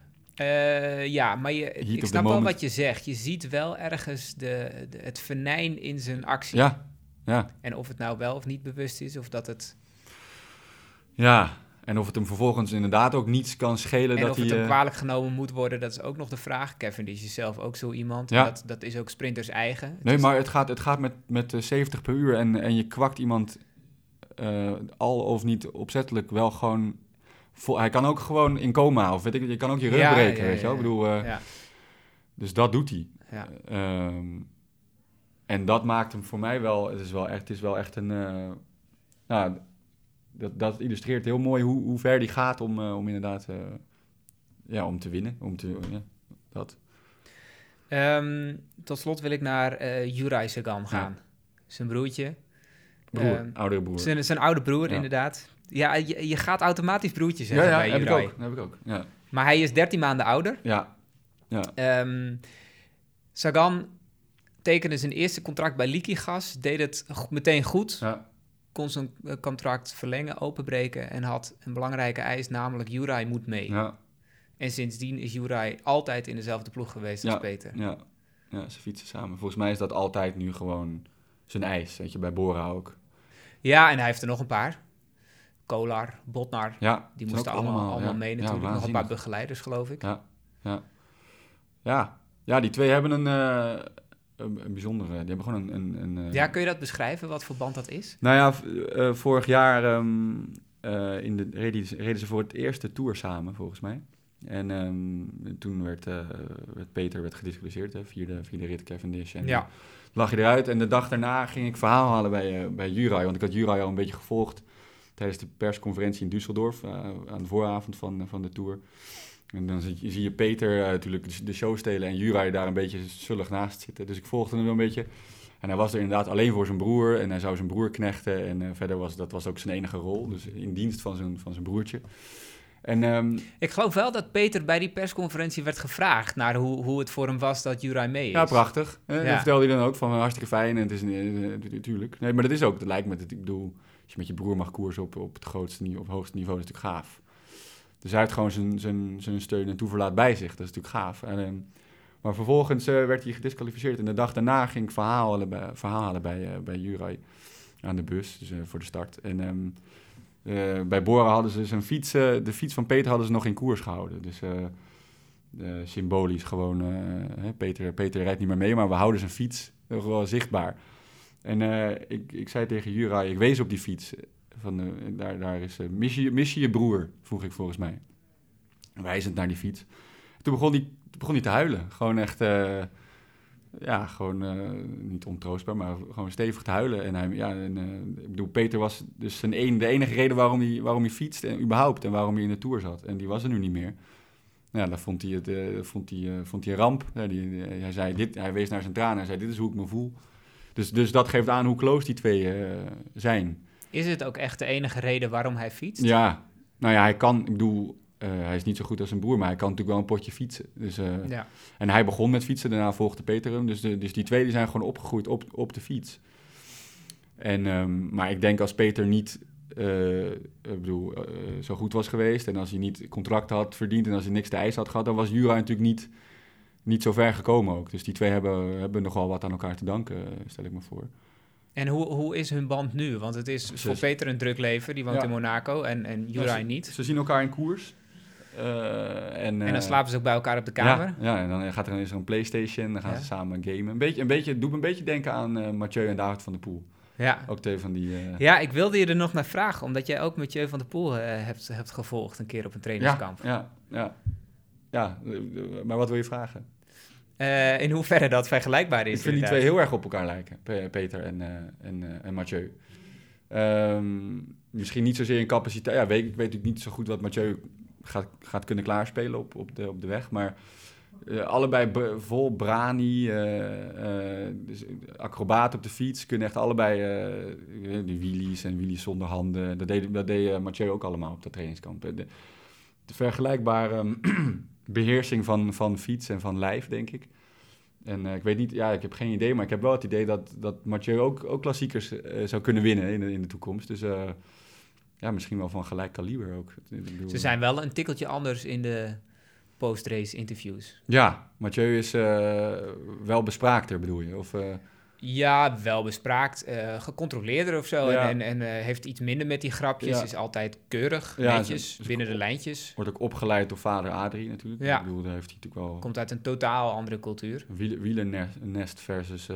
Ja, 1.06 1.34
maar 1.34 1.52
je, 1.52 1.72
ik 1.72 2.06
snap 2.06 2.24
wel 2.24 2.42
wat 2.42 2.60
je 2.60 2.68
zegt. 2.68 3.04
Je 3.04 3.14
ziet 3.14 3.48
wel 3.48 3.76
ergens 3.76 4.34
de, 4.34 4.86
de, 4.90 4.98
het 4.98 5.18
venijn 5.20 5.80
in 5.80 5.98
zijn 6.00 6.24
actie. 6.24 6.58
ja, 6.58 6.86
ja, 7.24 7.50
En 7.60 7.76
of 7.76 7.88
het 7.88 7.98
nou 7.98 8.18
wel 8.18 8.34
of 8.34 8.46
niet 8.46 8.62
bewust 8.62 9.00
is, 9.00 9.16
of 9.16 9.28
dat 9.28 9.46
het... 9.46 9.76
ja. 11.14 11.50
En 11.84 11.98
of 11.98 12.06
het 12.06 12.14
hem 12.14 12.26
vervolgens 12.26 12.72
inderdaad 12.72 13.14
ook 13.14 13.26
niets 13.26 13.56
kan 13.56 13.78
schelen 13.78 14.16
En 14.16 14.22
dat 14.22 14.30
of 14.30 14.36
hij... 14.36 14.44
het 14.44 14.54
hem 14.54 14.62
eh, 14.62 14.68
kwalijk 14.68 14.96
genomen 14.96 15.32
moet 15.32 15.50
worden, 15.50 15.80
dat 15.80 15.90
is 15.90 16.00
ook 16.00 16.16
nog 16.16 16.28
de 16.28 16.36
vraag. 16.36 16.76
Kevin 16.76 17.06
is 17.06 17.34
zelf 17.34 17.58
ook 17.58 17.76
zo 17.76 17.92
iemand. 17.92 18.30
Ja. 18.30 18.44
Dat, 18.44 18.62
dat 18.66 18.82
is 18.82 18.96
ook 18.96 19.10
sprinters 19.10 19.48
eigen. 19.48 19.88
Het 19.88 20.04
Nee, 20.04 20.18
maar 20.18 20.36
het 20.36 20.48
gaat, 20.48 20.68
het 20.68 20.80
gaat 20.80 20.98
met, 20.98 21.12
met 21.26 21.54
eh, 21.54 21.60
70 21.60 22.02
per 22.02 22.14
uur 22.14 22.36
en, 22.36 22.60
en 22.60 22.76
je 22.76 22.86
kwakt 22.86 23.18
iemand 23.18 23.58
eh, 24.34 24.72
al 24.96 25.20
of 25.20 25.44
niet 25.44 25.68
opzettelijk 25.68 26.30
wel 26.30 26.50
gewoon... 26.50 26.96
Vol, 27.52 27.78
hij 27.78 27.90
kan 27.90 28.06
ook 28.06 28.20
gewoon 28.20 28.58
in 28.58 28.72
coma 28.72 29.14
of 29.14 29.22
weet 29.22 29.34
ik, 29.34 29.48
je 29.48 29.56
kan 29.56 29.70
ook 29.70 29.80
je 29.80 29.88
rug 29.88 29.98
Ja, 29.98 30.12
breken, 30.12 30.42
ja, 30.42 30.48
weet 30.48 30.60
je 30.60 30.62
wel. 30.62 30.72
Ik 30.72 30.78
bedoel, 30.82 31.06
eh, 31.06 31.24
ja, 31.24 31.40
dus 32.34 32.52
dat 32.52 32.72
doet 32.72 32.90
hij. 32.90 33.06
ja. 33.30 33.48
Ehm, 33.64 34.26
en 35.46 35.64
dat 35.64 35.84
maakt 35.84 36.12
hem 36.12 36.24
voor 36.24 36.38
mij 36.38 36.60
wel, 36.60 36.90
het 36.90 37.00
is 37.00 37.12
wel 37.12 37.28
echt, 37.28 37.40
het 37.40 37.50
is 37.50 37.60
wel 37.60 37.78
echt 37.78 37.96
een, 37.96 38.10
eh, 38.10 38.50
nou, 39.26 39.56
dat, 40.32 40.58
dat 40.58 40.80
illustreert 40.80 41.24
heel 41.24 41.38
mooi 41.38 41.62
hoe, 41.62 41.82
hoe 41.82 41.98
ver 41.98 42.18
die 42.18 42.28
gaat 42.28 42.60
om, 42.60 42.78
eh, 42.78 42.96
om 42.96 43.06
inderdaad, 43.06 43.46
eh, 43.48 43.56
ja, 44.66 44.86
om 44.86 44.98
te 44.98 45.08
winnen, 45.08 45.36
om 45.40 45.56
te, 45.56 45.78
ja, 45.90 46.02
dat. 46.52 46.76
Ehm, 47.88 48.54
tot 48.84 48.98
slot 48.98 49.20
wil 49.20 49.30
ik 49.30 49.40
naar 49.40 49.72
eh 49.72 50.16
Juraj 50.16 50.48
Sagan 50.48 50.88
gaan. 50.88 51.18
Zijn 51.66 51.88
broertje. 51.88 52.34
Broer, 53.10 53.36
Ehm, 53.38 53.50
oudere 53.52 53.82
broer. 53.82 53.98
Zijn, 54.00 54.24
zijn 54.24 54.38
oude 54.38 54.62
broer, 54.62 54.88
Ja. 54.88 54.94
inderdaad. 54.94 55.48
Ja, 55.68 55.94
je, 55.94 56.28
je 56.28 56.36
gaat 56.36 56.60
automatisch 56.60 57.12
broertje 57.12 57.42
ja, 57.44 57.48
zeggen 57.48 57.68
ja, 57.68 57.76
bij 57.76 57.90
heb 57.90 58.00
ik 58.02 58.10
ook, 58.10 58.34
heb 58.38 58.52
ik 58.52 58.58
ook, 58.58 58.78
ja. 58.84 59.04
Maar 59.30 59.44
hij 59.44 59.60
is 59.60 59.72
13 59.72 59.98
maanden 59.98 60.26
ouder. 60.26 60.58
Ja, 60.62 60.96
ja, 61.48 61.62
Ehm, 61.74 62.34
Sagan 63.32 63.88
tekende 64.64 64.96
zijn 64.98 65.12
eerste 65.12 65.42
contract 65.42 65.76
bij 65.76 65.86
Liquigas, 65.86 66.52
deed 66.60 66.80
het 66.80 67.06
meteen 67.30 67.62
goed, 67.62 67.98
ja, 68.00 68.28
kon 68.72 68.90
zijn 68.90 69.14
eh, 69.24 69.34
contract 69.40 69.92
verlengen, 69.94 70.40
openbreken 70.40 71.10
en 71.10 71.22
had 71.22 71.54
een 71.64 71.72
belangrijke 71.72 72.20
eis, 72.20 72.48
namelijk 72.48 72.88
Juraj 72.88 73.24
moet 73.24 73.46
mee. 73.46 73.70
ja, 73.70 73.96
En 74.56 74.70
sindsdien 74.70 75.18
is 75.18 75.32
Juraj 75.32 75.78
altijd 75.82 76.28
in 76.28 76.36
dezelfde 76.36 76.70
ploeg 76.70 76.92
geweest 76.92 77.24
als 77.24 77.32
Ja. 77.32 77.38
Peter. 77.38 77.72
ja, 77.76 77.96
ja, 78.48 78.68
ze 78.68 78.80
fietsen 78.80 79.06
samen. 79.06 79.38
Volgens 79.38 79.58
mij 79.58 79.70
is 79.70 79.78
dat 79.78 79.92
altijd 79.92 80.36
nu 80.36 80.52
gewoon 80.52 81.06
zijn 81.46 81.62
eis, 81.62 81.96
weet 81.96 82.12
je, 82.12 82.18
bij 82.18 82.32
Bora 82.32 82.68
ook. 82.68 82.96
Ja, 83.60 83.90
en 83.90 83.96
hij 83.96 84.06
heeft 84.06 84.20
er 84.22 84.26
nog 84.28 84.40
een 84.40 84.46
paar. 84.46 84.82
Kolar, 85.66 86.18
Botnar, 86.24 86.76
Ja, 86.80 87.10
die 87.16 87.26
moesten 87.26 87.52
allemaal, 87.52 87.90
allemaal 87.92 88.14
mee 88.14 88.36
natuurlijk. 88.36 88.72
nog 88.74 88.84
een 88.84 88.92
paar 88.92 89.06
begeleiders, 89.06 89.60
geloof 89.60 89.90
ik. 89.90 90.02
Ja, 90.02 90.22
ja. 90.62 90.82
Ja, 91.82 92.18
ja 92.44 92.60
die 92.60 92.70
twee 92.70 92.90
hebben 92.90 93.10
een, 93.10 93.26
eh, 93.26 93.84
een, 94.44 94.72
bijzondere... 94.72 95.08
Die 95.10 95.18
hebben 95.18 95.42
gewoon 95.42 95.68
een... 95.68 95.74
een, 95.74 96.02
een 96.02 96.26
eh, 96.26 96.32
Ja, 96.32 96.46
kun 96.46 96.60
je 96.60 96.66
dat 96.66 96.78
beschrijven, 96.78 97.28
wat 97.28 97.44
voor 97.44 97.56
band 97.56 97.74
dat 97.74 97.88
is? 97.88 98.16
Nou 98.20 98.36
ja, 98.36 98.70
eh, 98.94 99.12
vorig 99.14 99.46
jaar 99.46 99.84
ehm, 99.94 100.32
eh, 100.80 101.20
in 101.24 101.36
de, 101.36 101.48
reden, 101.52 101.86
ze- 101.86 101.96
reden 101.96 102.18
ze 102.18 102.26
voor 102.26 102.40
het 102.42 102.54
eerste 102.54 102.92
tour 102.92 103.16
samen, 103.16 103.54
volgens 103.54 103.80
mij. 103.80 104.00
En 104.44 104.70
ehm, 104.70 105.54
toen 105.58 105.82
werd, 105.82 106.04
werd 106.74 106.92
Peter 106.92 107.22
werd 107.22 107.34
gediscussieerd, 107.34 107.92
hè, 107.92 108.04
vierde, 108.04 108.38
vierde 108.42 108.66
rit 108.66 108.82
Cavendish. 108.82 109.34
En 109.34 109.46
Ja. 109.46 109.68
lag 110.12 110.30
hij 110.30 110.38
eruit. 110.38 110.68
En 110.68 110.78
de 110.78 110.86
dag 110.86 111.08
daarna 111.08 111.46
ging 111.46 111.66
ik 111.66 111.76
verhaal 111.76 112.12
halen 112.12 112.30
bij, 112.30 112.70
bij 112.70 112.90
Juraj. 112.90 113.24
Want 113.24 113.36
ik 113.36 113.42
had 113.42 113.52
Juraj 113.52 113.80
al 113.80 113.88
een 113.88 113.94
beetje 113.94 114.14
gevolgd 114.14 114.62
tijdens 115.14 115.38
de 115.38 115.46
persconferentie 115.56 116.28
in 116.28 116.38
Düsseldorf. 116.40 116.84
eh, 116.84 116.90
aan 117.32 117.38
de 117.42 117.46
vooravond 117.46 117.96
van, 117.96 118.26
van 118.28 118.42
de 118.42 118.48
tour. 118.48 118.78
En 119.46 119.66
dan 119.66 119.80
zie 119.80 119.96
je, 120.00 120.10
zie 120.10 120.22
je 120.22 120.30
Peter 120.32 120.80
eh, 120.84 120.90
natuurlijk 120.90 121.46
de- 121.46 121.52
show 121.52 121.76
stelen 121.76 122.08
en 122.08 122.16
Juraj 122.16 122.50
daar 122.50 122.66
een 122.66 122.74
beetje 122.74 122.98
zullig 123.06 123.50
naast 123.50 123.80
zitten. 123.80 124.06
Dus 124.06 124.16
ik 124.16 124.26
volgde 124.26 124.54
hem 124.56 124.64
wel 124.64 124.72
een 124.72 124.78
beetje. 124.78 125.06
En 125.60 125.68
hij 125.68 125.78
was 125.78 125.92
er 125.94 126.00
inderdaad 126.00 126.28
alleen 126.28 126.52
voor 126.52 126.66
zijn 126.66 126.78
broer 126.78 127.20
en 127.20 127.30
hij 127.30 127.40
zou 127.40 127.56
zijn 127.56 127.68
broer 127.68 127.90
knechten. 127.90 128.46
En 128.46 128.62
eh, 128.62 128.68
verder 128.72 128.96
was 128.98 129.16
dat 129.16 129.32
was 129.32 129.46
ook 129.46 129.58
zijn 129.58 129.74
enige 129.76 129.96
rol, 129.96 130.28
dus 130.28 130.46
in 130.46 130.72
dienst 130.74 131.00
van 131.00 131.16
zijn, 131.16 131.38
van 131.38 131.52
zijn 131.52 131.64
broertje. 131.64 132.00
En 132.82 133.02
ehm, 133.04 133.38
Ik 133.58 133.70
geloof 133.70 133.94
wel 133.94 134.12
dat 134.12 134.32
Peter 134.32 134.64
bij 134.64 134.78
die 134.78 134.88
persconferentie 134.90 135.62
werd 135.62 135.78
gevraagd 135.78 136.36
naar 136.36 136.54
hoe, 136.54 136.84
hoe 136.84 136.98
het 136.98 137.10
voor 137.10 137.26
hem 137.26 137.38
was 137.38 137.62
dat 137.62 137.80
Juraj 137.80 138.08
mee 138.08 138.26
is. 138.26 138.32
ja, 138.32 138.44
prachtig. 138.44 139.00
Eh, 139.06 139.16
Ja. 139.16 139.22
Dat 139.24 139.34
vertelde 139.34 139.66
hij 139.66 139.76
dan 139.76 139.84
ook 139.86 139.96
van 139.96 140.10
hartstikke 140.10 140.48
fijn 140.48 140.76
en 140.76 140.82
het 140.82 140.90
is 140.90 141.02
eh, 141.02 141.70
natuurlijk. 141.72 142.20
Nee, 142.20 142.32
maar 142.32 142.42
dat 142.42 142.52
is 142.52 142.62
ook, 142.62 142.78
dat 142.78 142.88
lijkt 142.88 143.08
me, 143.08 143.16
dat, 143.16 143.30
ik 143.30 143.38
bedoel, 143.40 143.74
als 144.04 144.12
je 144.12 144.18
met 144.18 144.26
je 144.26 144.34
broer 144.34 144.56
mag 144.56 144.70
koersen 144.70 145.02
op, 145.02 145.16
op 145.16 145.34
het 145.34 145.44
grootste 145.44 145.82
niveau, 145.82 146.00
op 146.00 146.08
hoogste 146.08 146.36
niveau, 146.36 146.58
dat 146.58 146.66
is 146.66 146.72
natuurlijk 146.72 146.96
gaaf. 146.96 147.20
Dus 147.98 148.12
hij 148.12 148.20
heeft 148.20 148.32
gewoon 148.32 148.50
zijn, 148.50 148.78
zijn, 148.78 149.16
zijn 149.22 149.40
steun 149.40 149.68
en 149.68 149.76
toeverlaat 149.76 150.14
bij 150.14 150.34
zich, 150.34 150.56
dat 150.56 150.66
is 150.66 150.72
natuurlijk 150.74 150.94
gaaf. 150.94 151.22
En, 151.22 151.38
ehm, 151.38 151.54
maar 152.20 152.34
vervolgens 152.34 152.86
eh, 152.86 153.06
werd 153.06 153.24
hij 153.24 153.32
gedisqualificeerd 153.32 153.98
en 153.98 154.04
de 154.04 154.12
dag 154.12 154.32
daarna 154.32 154.66
ging 154.66 154.84
ik 154.84 154.90
verhaal 154.90 155.30
halen 155.30 155.48
bij, 155.48 155.70
verhaal 155.72 156.20
bij, 156.20 156.54
eh, 156.54 156.58
bij 156.58 156.76
Juraj 156.76 157.18
aan 157.80 157.96
de 157.96 158.02
bus, 158.02 158.38
dus 158.38 158.50
eh, 158.50 158.58
voor 158.64 158.78
de 158.78 158.84
start. 158.84 159.20
En 159.20 159.40
ehm, 159.40 159.68
eh, 160.56 160.82
bij 160.82 161.02
Bora 161.02 161.28
hadden 161.28 161.50
ze 161.50 161.66
zijn 161.66 161.82
fiets, 161.82 162.12
de 162.12 162.52
fiets 162.52 162.74
van 162.74 162.86
Peter 162.86 163.08
hadden 163.08 163.26
ze 163.26 163.32
nog 163.32 163.46
in 163.46 163.54
koers 163.54 163.80
gehouden. 163.80 164.22
Dus 164.22 164.40
symbolisch 165.84 166.42
gewoon, 166.42 166.82
Peter, 167.56 167.92
Peter 167.92 168.22
rijdt 168.22 168.38
niet 168.38 168.48
meer 168.48 168.56
mee, 168.56 168.74
maar 168.74 168.88
we 168.88 168.94
houden 168.94 169.18
zijn 169.20 169.32
fiets 169.32 169.72
nog 169.86 170.04
wel 170.04 170.26
zichtbaar. 170.26 170.76
En 171.44 171.62
eh, 171.62 171.90
ik, 172.08 172.32
ik 172.32 172.48
zei 172.48 172.66
tegen 172.66 172.92
Juraj, 172.92 173.30
ik 173.30 173.38
wees 173.38 173.60
op 173.60 173.68
die 173.68 173.78
fiets, 173.78 174.12
van, 174.58 174.80
eh, 174.80 174.86
daar, 175.10 175.38
daar 175.38 175.60
is, 175.60 175.78
eh, 175.78 175.88
mis, 175.88 176.14
je, 176.14 176.30
mis 176.30 176.54
je 176.54 176.60
je 176.60 176.70
broer, 176.70 177.10
vroeg 177.22 177.44
ik 177.44 177.52
volgens 177.52 177.76
mij. 177.76 177.98
Wijzend 178.94 179.34
naar 179.34 179.48
die 179.48 179.56
fiets. 179.56 179.84
Toen 180.42 180.52
begon 180.52 180.72
hij, 180.72 180.88
begon 181.18 181.40
te 181.40 181.48
huilen. 181.48 181.90
Gewoon 181.90 182.18
echt, 182.18 182.38
ja, 183.78 184.06
gewoon 184.06 184.44
niet 185.08 185.24
ontroostbaar, 185.24 185.76
maar 185.76 185.96
gewoon 186.12 186.30
stevig 186.30 186.62
te 186.62 186.70
huilen. 186.70 187.14
En 187.14 187.34
ja, 187.34 187.50
en, 187.50 187.76
ik 188.22 188.30
bedoel, 188.30 188.46
Peter 188.46 188.78
was 188.78 189.04
dus 189.16 189.38
zijn 189.38 189.60
een, 189.60 189.78
de 189.78 189.86
enige 189.86 190.14
reden 190.14 190.36
waarom 190.36 190.60
hij, 190.60 190.80
waarom 190.82 191.02
hij 191.02 191.10
fietste, 191.10 191.48
en 191.48 191.60
überhaupt, 191.60 192.04
en 192.04 192.10
waarom 192.10 192.34
hij 192.34 192.42
in 192.42 192.48
de 192.48 192.58
Tour 192.58 192.80
zat. 192.80 193.02
En 193.02 193.16
die 193.16 193.28
was 193.28 193.42
er 193.42 193.48
nu 193.48 193.58
niet 193.58 193.72
meer. 193.72 193.94
Ja, 194.70 194.86
dat 194.86 195.00
vond 195.00 195.22
hij, 195.22 195.30
het, 195.30 195.50
vond 195.86 196.10
hij, 196.10 196.44
vond 196.44 196.64
hij 196.64 196.74
een 196.74 196.80
ramp. 196.80 197.04
Die- 197.28 197.60
hij, 197.60 197.92
zei 197.92 198.14
dit, 198.14 198.34
hij 198.34 198.52
wees 198.52 198.68
naar 198.68 198.82
zijn 198.82 198.92
tranen 198.94 199.18
en 199.18 199.26
zei, 199.26 199.38
dit 199.38 199.50
is 199.50 199.58
hoe 199.58 199.68
ik 199.68 199.74
me 199.74 199.86
voel. 199.86 200.12
Dus, 200.74 200.90
dus 200.90 201.12
dat 201.12 201.28
geeft 201.28 201.48
aan 201.48 201.66
hoe 201.66 201.76
close 201.76 202.06
die 202.06 202.14
twee 202.14 202.52
eh, 202.52 202.76
zijn. 203.14 203.66
Is 203.90 204.06
het 204.06 204.24
ook 204.24 204.36
echt 204.36 204.58
de 204.58 204.64
enige 204.64 205.00
reden 205.00 205.30
waarom 205.30 205.56
hij 205.56 205.70
fietst? 205.70 206.04
Ja, 206.04 206.42
nou 206.78 206.94
ja, 206.94 207.02
hij 207.02 207.16
kan, 207.16 207.40
ik 207.40 207.52
bedoel, 207.52 208.00
eh, 208.18 208.28
hij 208.28 208.56
is 208.56 208.64
niet 208.64 208.76
zo 208.76 208.84
goed 208.84 209.00
als 209.00 209.08
zijn 209.08 209.20
broer, 209.20 209.38
maar 209.38 209.46
hij 209.46 209.56
kan 209.56 209.70
natuurlijk 209.70 209.96
wel 209.96 210.06
een 210.06 210.14
potje 210.16 210.32
fietsen. 210.32 210.66
Dus, 210.74 210.98
eh, 210.98 211.28
Ja. 211.28 211.46
En 211.78 211.90
hij 211.90 212.04
begon 212.04 212.30
met 212.30 212.44
fietsen, 212.44 212.70
daarna 212.70 212.92
volgde 212.92 213.22
Peter 213.22 213.52
hem. 213.52 213.66
Dus, 213.66 213.80
de, 213.80 213.98
dus 213.98 214.12
die 214.12 214.24
twee 214.24 214.42
die 214.42 214.52
zijn 214.52 214.68
gewoon 214.68 214.86
opgegroeid 214.86 215.28
op, 215.28 215.44
op 215.50 215.72
de 215.72 215.80
fiets. 215.80 216.20
En, 217.36 217.66
ehm, 217.66 218.14
maar 218.14 218.30
ik 218.30 218.40
denk 218.40 218.60
als 218.60 218.74
Peter 218.74 219.06
niet 219.06 219.38
ik 220.62 220.80
bedoel, 220.80 221.14
zo 221.60 221.74
goed 221.74 221.92
was 221.92 222.08
geweest... 222.08 222.48
en 222.48 222.56
als 222.56 222.70
hij 222.70 222.78
niet 222.78 223.08
contract 223.08 223.50
had 223.50 223.74
verdiend 223.74 224.06
en 224.06 224.12
als 224.12 224.24
hij 224.24 224.32
niks 224.32 224.48
te 224.48 224.56
eisen 224.56 224.82
had 224.82 224.90
gehad... 224.90 225.06
dan 225.06 225.14
was 225.14 225.30
Jura 225.30 225.54
natuurlijk 225.54 225.80
niet, 225.80 226.08
niet 226.84 227.02
zo 227.02 227.12
ver 227.12 227.34
gekomen 227.34 227.74
ook. 227.74 227.90
Dus 227.90 228.04
die 228.04 228.14
twee 228.14 228.30
hebben, 228.30 228.80
hebben 228.80 229.02
nogal 229.02 229.28
wat 229.28 229.44
aan 229.44 229.50
elkaar 229.50 229.76
te 229.76 229.84
danken, 229.84 230.16
eh, 230.16 230.32
stel 230.46 230.64
ik 230.64 230.72
me 230.72 230.80
voor. 230.80 231.04
En 231.72 231.88
hoe, 231.88 232.06
hoe 232.06 232.36
is 232.36 232.50
hun 232.50 232.66
band 232.66 232.92
nu? 232.92 233.18
Want 233.18 233.34
het 233.34 233.48
is 233.48 233.70
voor 233.74 233.98
Peter 233.98 234.26
een 234.28 234.38
druk 234.38 234.58
leven, 234.58 234.94
die 234.94 235.04
woont 235.04 235.16
Ja. 235.16 235.22
in 235.22 235.30
Monaco 235.30 235.82
en, 235.82 236.04
en 236.04 236.30
Juraj 236.30 236.62
niet. 236.62 236.86
Ze 236.86 237.02
zien 237.02 237.16
elkaar 237.16 237.42
in 237.42 237.48
koers. 237.48 237.94
Eh, 238.56 239.26
en, 239.26 239.36
En 239.44 239.58
dan 239.58 239.68
eh, 239.74 239.80
slapen 239.80 240.10
ze 240.10 240.16
ook 240.16 240.22
bij 240.22 240.32
elkaar 240.32 240.58
op 240.58 240.64
de 240.64 240.72
kamer. 240.72 241.14
Ja, 241.20 241.36
ja, 241.36 241.42
en 241.42 241.48
dan 241.48 241.72
gaat 241.72 241.86
er 241.86 241.92
er 241.98 242.12
een 242.12 242.24
Playstation, 242.24 242.92
dan 242.92 243.02
gaan 243.02 243.12
Ja. 243.12 243.18
ze 243.18 243.24
samen 243.24 243.62
gamen. 243.64 243.88
Een 243.88 243.98
beetje, 243.98 244.20
een 244.20 244.26
beetje, 244.26 244.50
het 244.52 244.60
doet 244.60 244.70
me 244.70 244.76
een 244.76 244.82
beetje 244.82 245.04
denken 245.04 245.32
aan 245.32 245.58
eh, 245.58 245.70
Mathieu 245.70 246.08
en 246.08 246.16
David 246.16 246.42
van 246.42 246.52
der 246.52 246.62
Poel. 246.62 246.84
Ja. 247.16 247.38
Ook 247.46 247.58
twee 247.60 247.78
van 247.78 247.92
die... 247.92 248.10
Ja, 248.38 248.58
ik 248.58 248.72
wilde 248.72 248.98
je 248.98 249.06
er 249.06 249.16
nog 249.16 249.32
naar 249.32 249.44
vragen, 249.44 249.86
omdat 249.86 250.06
jij 250.06 250.20
ook 250.20 250.36
Mathieu 250.36 250.68
van 250.68 250.78
der 250.78 250.88
Poel 250.88 251.12
hebt, 251.12 251.68
hebt 251.68 251.90
gevolgd 251.90 252.38
een 252.38 252.46
keer 252.46 252.66
op 252.66 252.74
een 252.74 252.80
trainingskamp. 252.80 253.40
Ja, 253.42 253.68
ja, 253.90 253.96
ja. 254.00 254.14
Ja, 254.90 255.18
maar 255.84 255.96
wat 255.96 256.08
wil 256.08 256.16
je 256.16 256.24
vragen? 256.24 256.66
Eh, 257.36 257.80
in 257.80 257.90
hoeverre 257.90 258.28
dat 258.28 258.48
vergelijkbaar 258.48 259.06
is. 259.06 259.16
ik 259.16 259.22
vind 259.24 259.34
die 259.36 259.44
twee 259.44 259.60
heel 259.60 259.80
erg 259.80 259.92
op 259.92 260.02
elkaar 260.02 260.26
lijken, 260.26 260.58
Pe- 260.62 260.88
Peter 260.90 261.20
en, 261.20 261.40
eh, 261.40 261.48
en, 261.88 262.02
eh, 262.02 262.26
en 262.26 262.34
Mathieu. 262.34 262.76
Ehm, 263.48 264.36
misschien 264.70 265.02
niet 265.02 265.16
zozeer 265.16 265.40
in 265.40 265.46
capaciteit. 265.46 265.96
Ja, 265.96 266.06
weet, 266.06 266.18
ik 266.18 266.24
weet 266.24 266.36
natuurlijk 266.36 266.64
niet 266.64 266.80
zo 266.80 266.90
goed 266.90 267.06
wat 267.08 267.20
Mathieu 267.20 267.60
gaat, 268.02 268.26
gaat 268.40 268.64
kunnen 268.64 268.84
klaarspelen 268.84 269.38
op, 269.38 269.54
op, 269.54 269.76
de, 269.76 269.88
op 269.88 270.00
de 270.00 270.06
weg. 270.06 270.30
Maar 270.30 270.54
allebei 271.44 271.90
vol 272.18 272.50
brani, 272.50 273.26
dus 274.52 274.84
acrobaat 275.16 275.74
op 275.74 275.82
de 275.82 275.88
fiets. 275.88 276.26
Kunnen 276.26 276.46
echt 276.46 276.56
allebei 276.56 276.98
die 278.04 278.18
wheelies 278.18 278.64
en 278.64 278.76
wheelies 278.76 279.02
zonder 279.02 279.28
handen. 279.28 279.78
Dat 279.78 279.88
deed, 279.88 280.14
dat 280.14 280.26
deed 280.26 280.60
Mathieu 280.60 280.90
ook 280.90 281.04
allemaal 281.04 281.32
op 281.32 281.42
dat 281.42 281.52
trainingskamp. 281.52 282.02
De, 282.02 282.14
de 283.04 283.14
vergelijkbare 283.14 284.04
beheersing 284.86 285.44
van, 285.44 285.74
van 285.74 285.98
fiets 285.98 286.28
en 286.28 286.40
van 286.40 286.58
lijf, 286.58 286.88
denk 286.88 287.10
ik. 287.10 287.28
En 288.04 288.26
eh, 288.26 288.34
ik 288.34 288.42
weet 288.42 288.56
niet, 288.56 288.70
ja, 288.70 288.92
ik 288.92 289.02
heb 289.02 289.12
geen 289.12 289.32
idee, 289.32 289.54
maar 289.54 289.64
ik 289.64 289.70
heb 289.70 289.80
wel 289.80 289.92
het 289.92 290.04
idee 290.04 290.26
dat, 290.26 290.54
dat 290.56 290.84
Mathieu 290.84 291.20
ook, 291.20 291.44
ook 291.44 291.62
klassiekers 291.62 292.20
eh, 292.20 292.46
zou 292.46 292.62
kunnen 292.62 292.82
winnen 292.82 293.12
in 293.12 293.20
de, 293.20 293.32
in 293.32 293.42
de 293.42 293.48
toekomst. 293.48 293.88
Dus 293.88 294.02
eh, 294.02 294.30
ja, 295.18 295.30
misschien 295.30 295.58
wel 295.58 295.68
van 295.68 295.84
gelijk 295.84 296.12
kaliber 296.12 296.54
ook. 296.54 296.74
Bedoel, 296.88 297.28
Ze 297.28 297.38
zijn 297.38 297.60
wel 297.60 297.82
een 297.82 297.92
tikkeltje 297.92 298.26
anders 298.26 298.64
in 298.64 298.82
de 298.82 299.14
post-race 299.76 300.36
interviews. 300.36 301.02
Ja, 301.04 301.50
Mathieu 301.56 301.98
is 301.98 302.10
wel 303.24 303.42
bespraakter, 303.42 303.98
bedoel 304.00 304.20
je? 304.20 304.36
Of, 304.36 304.54
Ja, 305.26 305.78
wel 305.82 306.02
bespraakt, 306.02 306.64
eh, 306.64 307.00
gecontroleerder 307.00 307.78
of 307.78 307.86
zo. 307.86 308.10
Ja. 308.10 308.28
En, 308.28 308.40
en 308.40 308.62
eh, 308.62 308.68
heeft 308.68 309.04
iets 309.04 309.20
minder 309.20 309.46
met 309.46 309.60
die 309.60 309.70
grapjes. 309.70 310.16
Ja. 310.18 310.22
Is 310.22 310.34
altijd 310.34 310.78
keurig, 310.88 311.34
Ja, 311.38 311.56
netjes, 311.56 312.00
binnen 312.06 312.26
de 312.26 312.34
lijntjes. 312.34 312.92
wordt 312.96 313.10
ook 313.10 313.20
opgeleid 313.20 313.68
door 313.68 313.78
vader 313.78 314.10
Adrie 314.10 314.48
natuurlijk. 314.48 314.82
Ja. 314.82 314.98
Ik 314.98 315.04
bedoel, 315.04 315.22
daar 315.22 315.32
heeft 315.32 315.50
hij 315.50 315.54
natuurlijk 315.60 315.86
wel 315.86 315.98
Komt 315.98 316.18
uit 316.18 316.30
een 316.30 316.40
totaal 316.40 316.90
andere 316.90 317.20
cultuur. 317.20 317.66
wielennest 318.00 319.00
versus 319.00 319.48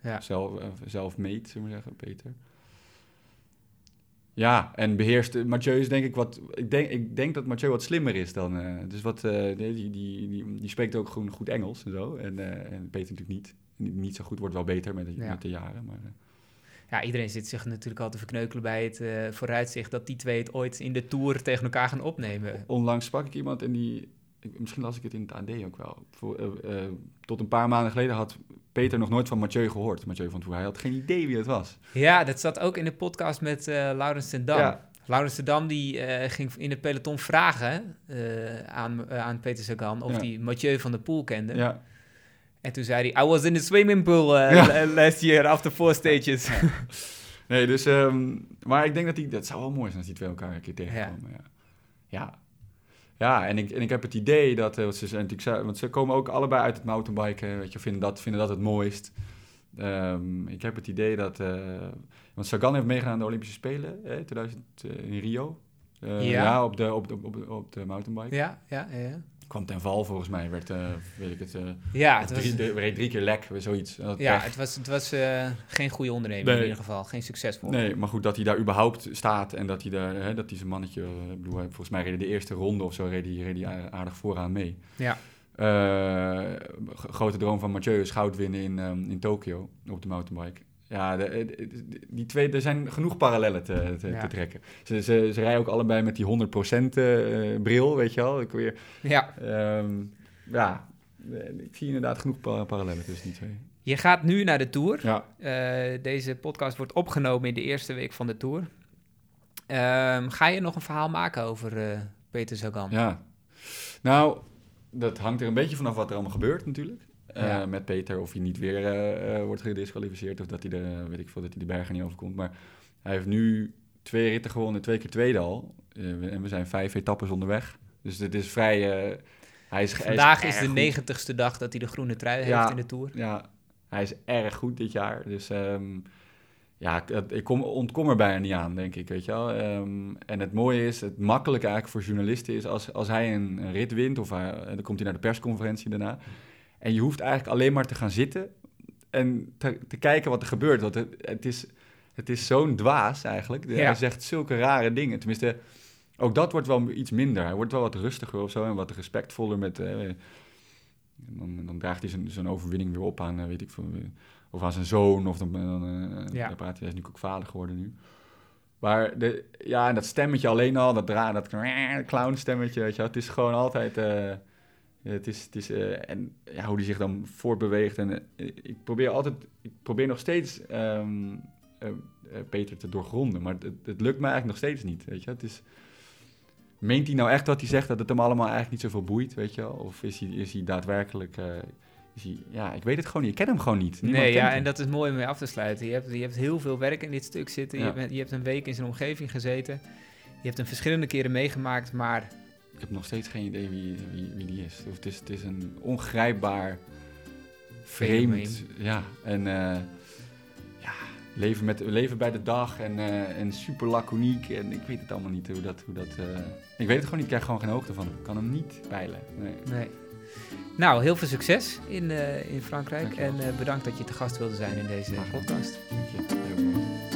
Ja. 0.00 0.20
zelf, 0.20 0.60
zelfmade, 0.86 1.40
zullen 1.44 1.68
we 1.68 1.74
zeggen, 1.74 1.96
Peter. 1.96 2.32
Ja, 4.34 4.72
en 4.74 4.96
beheerst... 4.96 5.44
Mathieu 5.44 5.78
is 5.78 5.88
denk 5.88 6.04
ik 6.04 6.14
wat... 6.14 6.40
Ik 6.54 6.70
denk, 6.70 6.88
ik 6.90 7.16
denk 7.16 7.34
dat 7.34 7.46
Mathieu 7.46 7.70
wat 7.70 7.82
slimmer 7.82 8.14
is 8.14 8.32
dan... 8.32 8.62
dus 8.88 9.00
wat... 9.00 9.20
die, 9.20 9.56
die, 9.56 9.74
die, 9.74 10.28
die, 10.28 10.54
die 10.54 10.68
spreekt 10.68 10.94
ook 10.94 11.08
gewoon 11.08 11.30
goed 11.30 11.48
Engels 11.48 11.84
en 11.84 11.90
zo. 11.90 12.16
En, 12.16 12.38
en 12.38 12.90
Peter 12.90 13.12
natuurlijk 13.14 13.28
niet. 13.28 13.54
Niet, 13.76 14.16
zo 14.16 14.24
goed, 14.24 14.38
wordt 14.38 14.54
wel 14.54 14.64
beter 14.64 14.94
met 14.94 15.06
Ja. 15.16 15.28
met 15.28 15.42
de 15.42 15.48
jaren. 15.48 15.84
Maar, 15.84 15.96
eh, 16.04 16.10
Ja, 16.90 17.02
iedereen 17.02 17.30
zit 17.30 17.46
zich 17.48 17.64
natuurlijk 17.64 18.00
al 18.00 18.10
te 18.10 18.18
verkneukelen 18.18 18.62
bij 18.62 18.84
het 18.84 19.00
eh, 19.00 19.30
vooruitzicht 19.30 19.90
dat 19.90 20.06
die 20.06 20.16
twee 20.16 20.38
het 20.38 20.54
ooit 20.54 20.80
in 20.80 20.92
de 20.92 21.06
Tour 21.06 21.42
tegen 21.42 21.64
elkaar 21.64 21.88
gaan 21.88 22.00
opnemen. 22.00 22.64
onlangs 22.66 23.06
sprak 23.06 23.26
ik 23.26 23.34
iemand 23.34 23.62
en 23.62 23.72
die... 23.72 24.08
misschien 24.56 24.82
las 24.82 24.96
ik 24.96 25.02
het 25.02 25.14
in 25.14 25.20
het 25.20 25.32
AD 25.32 25.50
ook 25.64 25.76
wel. 25.76 26.06
Voor, 26.10 26.36
eh, 26.64 26.76
tot 27.20 27.40
een 27.40 27.48
paar 27.48 27.68
maanden 27.68 27.90
geleden 27.92 28.14
had 28.14 28.38
Peter 28.72 28.98
nog 28.98 29.08
nooit 29.08 29.28
van 29.28 29.38
Mathieu 29.38 29.70
gehoord. 29.70 30.06
Mathieu 30.06 30.30
van 30.30 30.40
Toer. 30.40 30.54
Hij 30.54 30.62
had 30.62 30.78
geen 30.78 30.92
idee 30.92 31.26
wie 31.26 31.36
het 31.36 31.46
was. 31.46 31.78
Ja, 31.92 32.24
dat 32.24 32.40
zat 32.40 32.58
ook 32.60 32.76
in 32.76 32.84
de 32.84 32.92
podcast 32.92 33.40
met 33.40 33.66
Laurens 33.66 34.30
ten 34.30 34.44
Dam. 34.44 34.58
Ja. 34.58 34.88
Laurens 35.06 35.34
ten 35.34 35.44
Dam 35.44 35.66
die, 35.66 35.98
ging 36.28 36.52
in 36.56 36.70
het 36.70 36.80
peloton 36.80 37.18
vragen 37.18 37.96
aan, 38.66 39.10
aan 39.10 39.40
Peter 39.40 39.64
Sagan 39.64 40.02
of 40.02 40.12
Ja. 40.12 40.18
hij 40.18 40.38
Mathieu 40.40 40.78
van 40.78 40.90
der 40.90 41.00
Poel 41.00 41.24
kende. 41.24 41.54
Ja, 41.54 41.82
En 42.64 42.72
toen 42.72 42.84
zei 42.84 43.10
hij, 43.12 43.24
I 43.24 43.26
was 43.28 43.44
in 43.44 43.54
the 43.54 43.60
swimming 43.62 44.02
pool 44.02 44.38
eh, 44.38 44.52
Ja. 44.54 44.86
last 44.86 45.20
year 45.20 45.46
after 45.46 45.70
four 45.70 45.94
stages. 45.94 46.48
Nee, 47.48 47.66
dus... 47.66 47.86
ehm, 47.86 48.36
maar 48.62 48.84
ik 48.84 48.94
denk 48.94 49.06
dat 49.06 49.16
die... 49.16 49.28
Dat 49.28 49.46
zou 49.46 49.60
wel 49.60 49.70
mooi 49.70 49.84
zijn 49.86 49.96
als 49.96 50.06
die 50.06 50.14
twee 50.14 50.28
elkaar 50.28 50.54
een 50.54 50.60
keer 50.60 50.74
tegenkomen. 50.74 51.30
Ja. 51.30 51.40
Ja. 52.08 52.38
Ja, 53.18 53.46
en 53.46 53.58
ik, 53.58 53.70
en 53.70 53.82
ik 53.82 53.88
heb 53.88 54.02
het 54.02 54.14
idee 54.14 54.54
dat... 54.54 54.78
eh, 54.78 54.88
ze, 54.90 55.06
zijn 55.06 55.26
natuurlijk, 55.26 55.64
want 55.64 55.78
ze 55.78 55.88
komen 55.90 56.16
ook 56.16 56.28
allebei 56.28 56.62
uit 56.62 56.76
het 56.76 56.84
mountainbiken. 56.84 57.58
Weet 57.58 57.72
je, 57.72 57.78
vinden 57.78 58.00
dat, 58.00 58.20
vinden 58.20 58.40
dat 58.40 58.50
het 58.50 58.60
mooist. 58.60 59.12
Ehm, 59.76 60.48
ik 60.48 60.62
heb 60.62 60.74
het 60.74 60.86
idee 60.86 61.16
dat... 61.16 61.40
eh, 61.40 61.54
want 62.34 62.46
Sagan 62.46 62.74
heeft 62.74 62.86
meegedaan 62.86 63.12
aan 63.12 63.18
de 63.18 63.24
Olympische 63.24 63.54
Spelen 63.54 64.04
eh, 64.04 64.16
2000 64.16 64.64
eh, 64.84 65.12
in 65.12 65.18
Rio. 65.18 65.58
Ja. 66.00 66.18
ja. 66.20 66.64
op 66.64 66.76
de, 66.76 66.94
op 66.94 67.08
de, 67.08 67.14
op 67.22 67.32
de, 67.34 67.50
op 67.50 67.72
de 67.72 67.86
mountainbike. 67.86 68.34
ja, 68.36 68.58
ja, 68.68 68.88
ja. 68.92 69.20
Kwam 69.46 69.66
ten 69.66 69.80
val 69.80 70.04
volgens 70.04 70.28
mij. 70.28 70.50
Werd, 70.50 70.70
eh, 70.70 70.86
weet 71.18 71.30
ik 71.30 71.38
het, 71.38 71.54
eh, 71.54 71.62
Ja, 71.92 72.20
het 72.20 72.30
was, 72.30 72.38
drie, 72.38 72.54
de- 72.54 72.72
reed 72.72 72.94
drie 72.94 73.08
keer 73.10 73.20
lek, 73.20 73.48
zoiets. 73.58 73.96
Dat 73.96 74.18
ja, 74.18 74.38
het 74.38 74.56
was, 74.56 74.74
het 74.76 74.86
was 74.86 75.12
eh, 75.12 75.46
geen 75.66 75.88
goede 75.90 76.12
onderneming 76.12 76.46
Nee. 76.48 76.56
in 76.56 76.62
ieder 76.62 76.76
geval. 76.78 77.04
Geen 77.04 77.22
succesvol. 77.22 77.70
Nee, 77.70 77.96
maar 77.96 78.08
goed, 78.08 78.22
dat 78.22 78.36
hij 78.36 78.44
daar 78.44 78.58
überhaupt 78.58 79.08
staat 79.12 79.52
en 79.52 79.66
dat 79.66 79.82
hij 79.82 79.90
daar, 79.90 80.14
hè, 80.14 80.34
dat 80.34 80.48
hij 80.48 80.58
zijn 80.58 80.70
mannetje, 80.70 81.02
ik 81.32 81.42
bedoel, 81.42 81.60
volgens 81.60 81.88
mij 81.88 82.02
reed 82.02 82.10
hij 82.10 82.18
de 82.18 82.26
eerste 82.26 82.54
ronde 82.54 82.84
of 82.84 82.94
zo, 82.94 83.04
reed 83.06 83.24
hij, 83.24 83.34
reed 83.34 83.64
hij 83.64 83.90
aardig 83.90 84.16
vooraan 84.16 84.52
mee. 84.52 84.76
Ja. 84.96 85.18
Grote 86.94 87.36
droom 87.38 87.58
van 87.58 87.70
Mathieu 87.70 88.00
is 88.00 88.10
goud 88.10 88.36
winnen 88.36 88.60
in, 88.60 88.78
ehm, 88.78 89.10
in 89.10 89.18
Tokio 89.20 89.68
op 89.90 90.02
de 90.02 90.08
mountainbike. 90.08 90.60
Ja, 90.94 91.16
de, 91.16 91.68
die 92.08 92.26
twee, 92.26 92.48
er 92.50 92.60
zijn 92.60 92.92
genoeg 92.92 93.16
parallellen 93.16 93.62
te, 93.62 93.94
te, 93.98 94.08
Ja. 94.08 94.20
te 94.20 94.26
trekken. 94.26 94.60
Ze, 94.84 95.02
ze, 95.02 95.30
ze 95.32 95.40
rijden 95.40 95.60
ook 95.60 95.66
allebei 95.68 96.02
met 96.02 96.16
die 96.16 96.26
100% 96.26 96.28
eh, 96.28 97.60
bril, 97.62 97.96
weet 97.96 98.14
je 98.14 98.20
wel. 98.22 98.40
Ik, 98.40 98.50
weer, 98.50 98.78
Ja. 99.02 99.34
ehm, 99.38 99.90
ja, 100.52 100.86
eh, 101.32 101.48
ik 101.58 101.76
zie 101.76 101.86
inderdaad 101.86 102.18
genoeg 102.18 102.40
pa- 102.40 102.64
parallellen 102.64 103.04
tussen 103.04 103.24
die 103.26 103.36
twee. 103.36 103.56
Je 103.82 103.96
gaat 103.96 104.22
nu 104.22 104.44
naar 104.44 104.58
de 104.58 104.70
Tour. 104.70 105.00
Ja, 105.02 105.24
Eh, 105.38 105.98
deze 106.02 106.34
podcast 106.36 106.76
wordt 106.76 106.92
opgenomen 106.92 107.48
in 107.48 107.54
de 107.54 107.62
eerste 107.62 107.92
week 107.92 108.12
van 108.12 108.26
de 108.26 108.36
Tour. 108.36 108.68
Ehm, 109.66 110.28
ga 110.28 110.46
je 110.46 110.60
nog 110.60 110.74
een 110.74 110.80
verhaal 110.80 111.08
maken 111.08 111.42
over 111.42 111.90
eh, 111.90 111.98
Peter 112.30 112.56
Sagan? 112.56 112.90
Ja. 112.90 113.22
Nou, 114.02 114.38
dat 114.90 115.18
hangt 115.18 115.40
er 115.40 115.46
een 115.46 115.54
beetje 115.54 115.76
vanaf 115.76 115.94
wat 115.94 116.08
er 116.08 116.14
allemaal 116.14 116.32
gebeurt 116.32 116.66
natuurlijk. 116.66 117.00
Eh, 117.34 117.46
Ja. 117.46 117.66
Met 117.66 117.84
Peter, 117.84 118.20
of 118.20 118.32
hij 118.32 118.40
niet 118.40 118.58
weer 118.58 118.86
eh, 118.86 119.36
eh, 119.36 119.44
wordt 119.44 119.62
gedisqualificeerd 119.62 120.40
of 120.40 120.46
dat 120.46 120.62
hij 120.62 120.70
de, 120.70 121.04
weet 121.08 121.20
ik 121.20 121.28
veel, 121.28 121.42
dat 121.42 121.50
hij 121.54 121.60
de 121.66 121.72
bergen 121.72 121.94
niet 121.94 122.02
overkomt. 122.02 122.36
Maar 122.36 122.50
hij 123.02 123.12
heeft 123.12 123.26
nu 123.26 123.74
twee 124.02 124.28
ritten 124.28 124.50
gewonnen, 124.50 124.80
twee 124.80 124.98
keer 124.98 125.10
tweede 125.10 125.38
al. 125.38 125.74
En 125.92 126.42
we 126.42 126.48
zijn 126.48 126.66
vijf 126.66 126.94
etappes 126.94 127.30
onderweg. 127.30 127.78
Dus 128.02 128.16
dit 128.16 128.34
is 128.34 128.48
vrij... 128.48 128.80
hij 129.68 129.82
is, 129.82 129.92
hij 129.92 130.06
Vandaag 130.06 130.44
is 130.44 130.58
de 130.58 130.68
negentigste 130.68 131.34
dag 131.34 131.58
dat 131.58 131.72
hij 131.72 131.80
de 131.80 131.86
groene 131.86 132.16
trui 132.16 132.36
heeft 132.36 132.48
Ja. 132.48 132.70
in 132.70 132.76
de 132.76 132.86
Tour. 132.86 133.10
Ja, 133.14 133.44
hij 133.88 134.02
is 134.02 134.12
erg 134.24 134.54
goed 134.54 134.76
dit 134.76 134.92
jaar. 134.92 135.22
Dus 135.26 135.50
ehm, 135.50 135.98
ja, 136.76 137.04
ik 137.28 137.44
kom, 137.44 137.62
ontkom 137.62 138.08
er 138.08 138.16
bijna 138.16 138.38
niet 138.38 138.52
aan, 138.52 138.74
denk 138.74 138.94
ik, 138.94 139.08
weet 139.08 139.24
je 139.24 139.30
wel. 139.32 139.52
Ehm, 139.52 140.14
en 140.26 140.40
het 140.40 140.52
mooie 140.52 140.86
is, 140.86 141.00
het 141.00 141.18
makkelijke 141.18 141.66
eigenlijk 141.66 141.96
voor 141.96 142.14
journalisten 142.14 142.54
is... 142.54 142.66
als, 142.66 142.92
als 142.92 143.08
hij 143.08 143.34
een, 143.34 143.58
een 143.62 143.72
rit 143.72 143.92
wint, 143.92 144.18
of 144.18 144.30
hij, 144.30 144.52
dan 144.64 144.82
komt 144.82 144.98
hij 144.98 145.04
naar 145.04 145.20
de 145.20 145.28
persconferentie 145.28 145.90
daarna... 145.90 146.18
en 146.84 146.92
je 146.92 147.00
hoeft 147.00 147.20
eigenlijk 147.20 147.50
alleen 147.50 147.72
maar 147.72 147.84
te 147.84 147.94
gaan 147.94 148.10
zitten... 148.10 148.48
en 149.10 149.54
te, 149.58 149.78
te 149.88 149.96
kijken 149.96 150.30
wat 150.30 150.42
er 150.42 150.48
gebeurt. 150.48 150.80
Want 150.80 150.94
het, 150.94 151.14
het 151.20 151.44
is, 151.44 151.66
het 152.14 152.28
is 152.28 152.46
zo'n 152.46 152.76
dwaas 152.76 153.24
eigenlijk. 153.24 153.64
Ja. 153.68 153.74
Hij 153.84 153.94
zegt 153.94 154.22
zulke 154.22 154.58
rare 154.58 154.92
dingen. 154.92 155.18
Tenminste, 155.18 155.56
ook 156.16 156.34
dat 156.34 156.52
wordt 156.52 156.66
wel 156.66 156.90
iets 156.90 157.10
minder. 157.10 157.44
Hij 157.44 157.54
wordt 157.54 157.72
wel 157.72 157.80
wat 157.80 157.94
rustiger 157.94 158.40
of 158.40 158.50
zo... 158.50 158.64
en 158.64 158.74
wat 158.74 158.90
respectvoller 158.90 159.58
met... 159.58 159.78
eh, 159.78 160.00
en 160.02 160.18
dan, 161.16 161.66
dan 161.66 161.78
draagt 161.78 162.00
hij 162.00 162.10
zijn, 162.10 162.30
zijn 162.30 162.48
overwinning 162.48 162.90
weer 162.90 163.00
op 163.00 163.20
aan, 163.20 163.40
eh, 163.40 163.46
weet 163.46 163.62
ik 163.62 163.70
veel, 163.70 163.88
eh, 163.94 164.00
of 164.50 164.62
aan 164.62 164.72
zijn 164.72 164.84
zoon, 164.84 165.26
of 165.26 165.38
dan, 165.38 165.52
dan, 165.52 165.84
eh, 165.84 166.32
Ja. 166.32 166.46
dan 166.46 166.56
praat 166.56 166.78
hij, 166.78 166.78
hij 166.78 166.88
is 166.88 166.94
natuurlijk 166.94 167.08
ook 167.08 167.18
vader 167.18 167.48
geworden 167.48 167.76
nu. 167.76 167.94
Maar 168.78 169.18
de, 169.18 169.44
ja, 169.58 169.88
en 169.88 169.94
dat 169.94 170.04
stemmetje 170.04 170.48
alleen 170.48 170.76
al, 170.76 170.94
dat, 170.94 171.06
dra 171.06 171.32
dat 171.32 171.48
clown 172.06 172.34
stemmetje, 172.34 172.80
weet 172.80 172.96
je 172.96 173.02
het 173.02 173.16
is 173.16 173.28
gewoon 173.28 173.54
altijd, 173.54 173.98
het 175.12 175.26
is, 175.26 175.44
het 175.44 175.56
is 175.56 175.70
eh, 175.70 176.10
en 176.10 176.32
ja, 176.52 176.64
hoe 176.66 176.76
die 176.76 176.86
zich 176.86 176.98
dan 176.98 177.22
voortbeweegt. 177.26 177.98
En 177.98 178.12
eh, 178.36 178.46
ik 178.62 178.76
probeer 178.84 179.08
altijd, 179.08 179.34
ik 179.62 179.72
probeer 179.82 180.06
nog 180.06 180.18
steeds 180.18 180.66
eh, 180.66 180.98
eh, 180.98 181.06
Peter 182.48 182.76
te 182.76 182.88
doorgronden, 182.88 183.42
maar 183.42 183.54
het, 183.54 183.62
het 183.84 184.00
lukt 184.00 184.18
me 184.20 184.26
eigenlijk 184.28 184.46
nog 184.46 184.56
steeds 184.56 184.82
niet, 184.82 185.04
weet 185.04 185.24
je. 185.24 185.30
Het 185.30 185.42
is, 185.42 185.62
meent 186.78 187.06
hij 187.06 187.16
nou 187.16 187.30
echt 187.30 187.46
wat 187.46 187.60
hij 187.60 187.68
zegt, 187.68 187.88
dat 187.88 187.98
het 187.98 188.08
hem 188.08 188.20
allemaal 188.20 188.48
eigenlijk 188.48 188.70
niet 188.72 188.80
zoveel 188.80 189.04
boeit, 189.04 189.34
weet 189.34 189.54
je 189.54 189.60
wel? 189.60 189.70
Of 189.72 190.02
is 190.02 190.18
hij, 190.18 190.28
is 190.28 190.52
hij 190.52 190.64
daadwerkelijk... 190.64 191.36
eh, 191.36 191.46
is 192.16 192.22
hij, 192.24 192.36
ja, 192.50 192.72
ik 192.72 192.82
weet 192.82 192.96
het 192.96 193.06
gewoon 193.06 193.22
niet. 193.22 193.30
Ik 193.30 193.36
ken 193.36 193.46
hem 193.46 193.58
gewoon 193.58 193.78
niet. 193.78 194.02
Niemand 194.02 194.22
nee, 194.22 194.32
ja, 194.32 194.46
hem. 194.48 194.56
en 194.56 194.64
dat 194.64 194.78
is 194.78 194.86
mooi 194.86 195.10
om 195.10 195.16
mee 195.16 195.26
af 195.26 195.38
te 195.38 195.46
sluiten. 195.46 195.86
Je 195.86 195.92
hebt, 195.92 196.10
je 196.12 196.20
hebt 196.20 196.36
heel 196.36 196.60
veel 196.60 196.78
werk 196.78 197.02
in 197.02 197.10
dit 197.10 197.24
stuk 197.24 197.48
zitten. 197.48 197.78
Ja. 197.78 197.86
Je, 197.86 197.92
bent- 197.92 198.10
je 198.10 198.18
hebt 198.18 198.30
een 198.30 198.42
week 198.42 198.66
in 198.66 198.74
zijn 198.74 198.86
omgeving 198.86 199.30
gezeten. 199.30 199.80
Je 200.24 200.50
hebt 200.50 200.56
hem 200.56 200.66
verschillende 200.66 201.06
keren 201.06 201.32
meegemaakt, 201.32 201.92
maar 201.92 202.28
Ik 202.74 202.80
heb 202.80 202.90
nog 202.90 203.04
steeds 203.04 203.28
geen 203.28 203.44
idee 203.44 203.68
wie, 203.68 203.96
wie, 204.12 204.32
wie 204.34 204.46
die 204.46 204.64
is. 204.64 204.82
Of 204.88 204.94
het, 204.94 205.06
is. 205.06 205.18
het 205.18 205.30
is 205.30 205.42
een 205.42 205.76
ongrijpbaar, 205.80 206.78
vreemd... 207.84 208.62
Ja, 208.76 209.02
en 209.24 209.46
eh, 209.46 209.80
ja, 210.78 210.92
leven, 211.34 211.64
met, 211.64 211.80
leven 211.80 212.18
bij 212.18 212.30
de 212.30 212.42
dag 212.42 212.80
en, 212.80 212.98
eh, 212.98 213.38
en 213.38 213.52
super 213.52 213.86
laconiek. 213.86 214.48
En 214.48 214.72
ik 214.72 214.82
weet 214.86 215.00
het 215.00 215.12
allemaal 215.12 215.30
niet 215.30 215.46
hoe 215.46 215.60
dat... 215.60 215.82
Hoe 215.84 215.94
dat 215.94 216.06
eh, 216.06 216.24
ik 216.78 216.86
weet 216.86 216.96
het 216.96 217.04
gewoon 217.04 217.10
niet. 217.10 217.20
Ik 217.20 217.26
krijg 217.26 217.44
gewoon 217.44 217.60
geen 217.60 217.68
hoogte 217.68 217.94
van. 217.94 218.06
Ik 218.06 218.22
kan 218.22 218.36
hem 218.36 218.50
niet 218.50 218.80
peilen. 218.88 219.20
Nee. 219.38 219.54
nee. 219.70 219.90
Nou, 220.76 221.02
heel 221.02 221.16
veel 221.16 221.28
succes 221.28 221.78
in, 221.88 222.10
in 222.50 222.62
Frankrijk. 222.62 223.02
Dankjewel. 223.02 223.40
En 223.40 223.56
bedankt 223.58 223.84
dat 223.84 223.98
je 223.98 224.04
te 224.04 224.12
gast 224.12 224.38
wilde 224.38 224.54
zijn 224.54 224.78
in 224.78 224.86
deze 224.86 225.12
podcast. 225.32 225.78
Dank 225.90 226.28
je. 226.28 227.13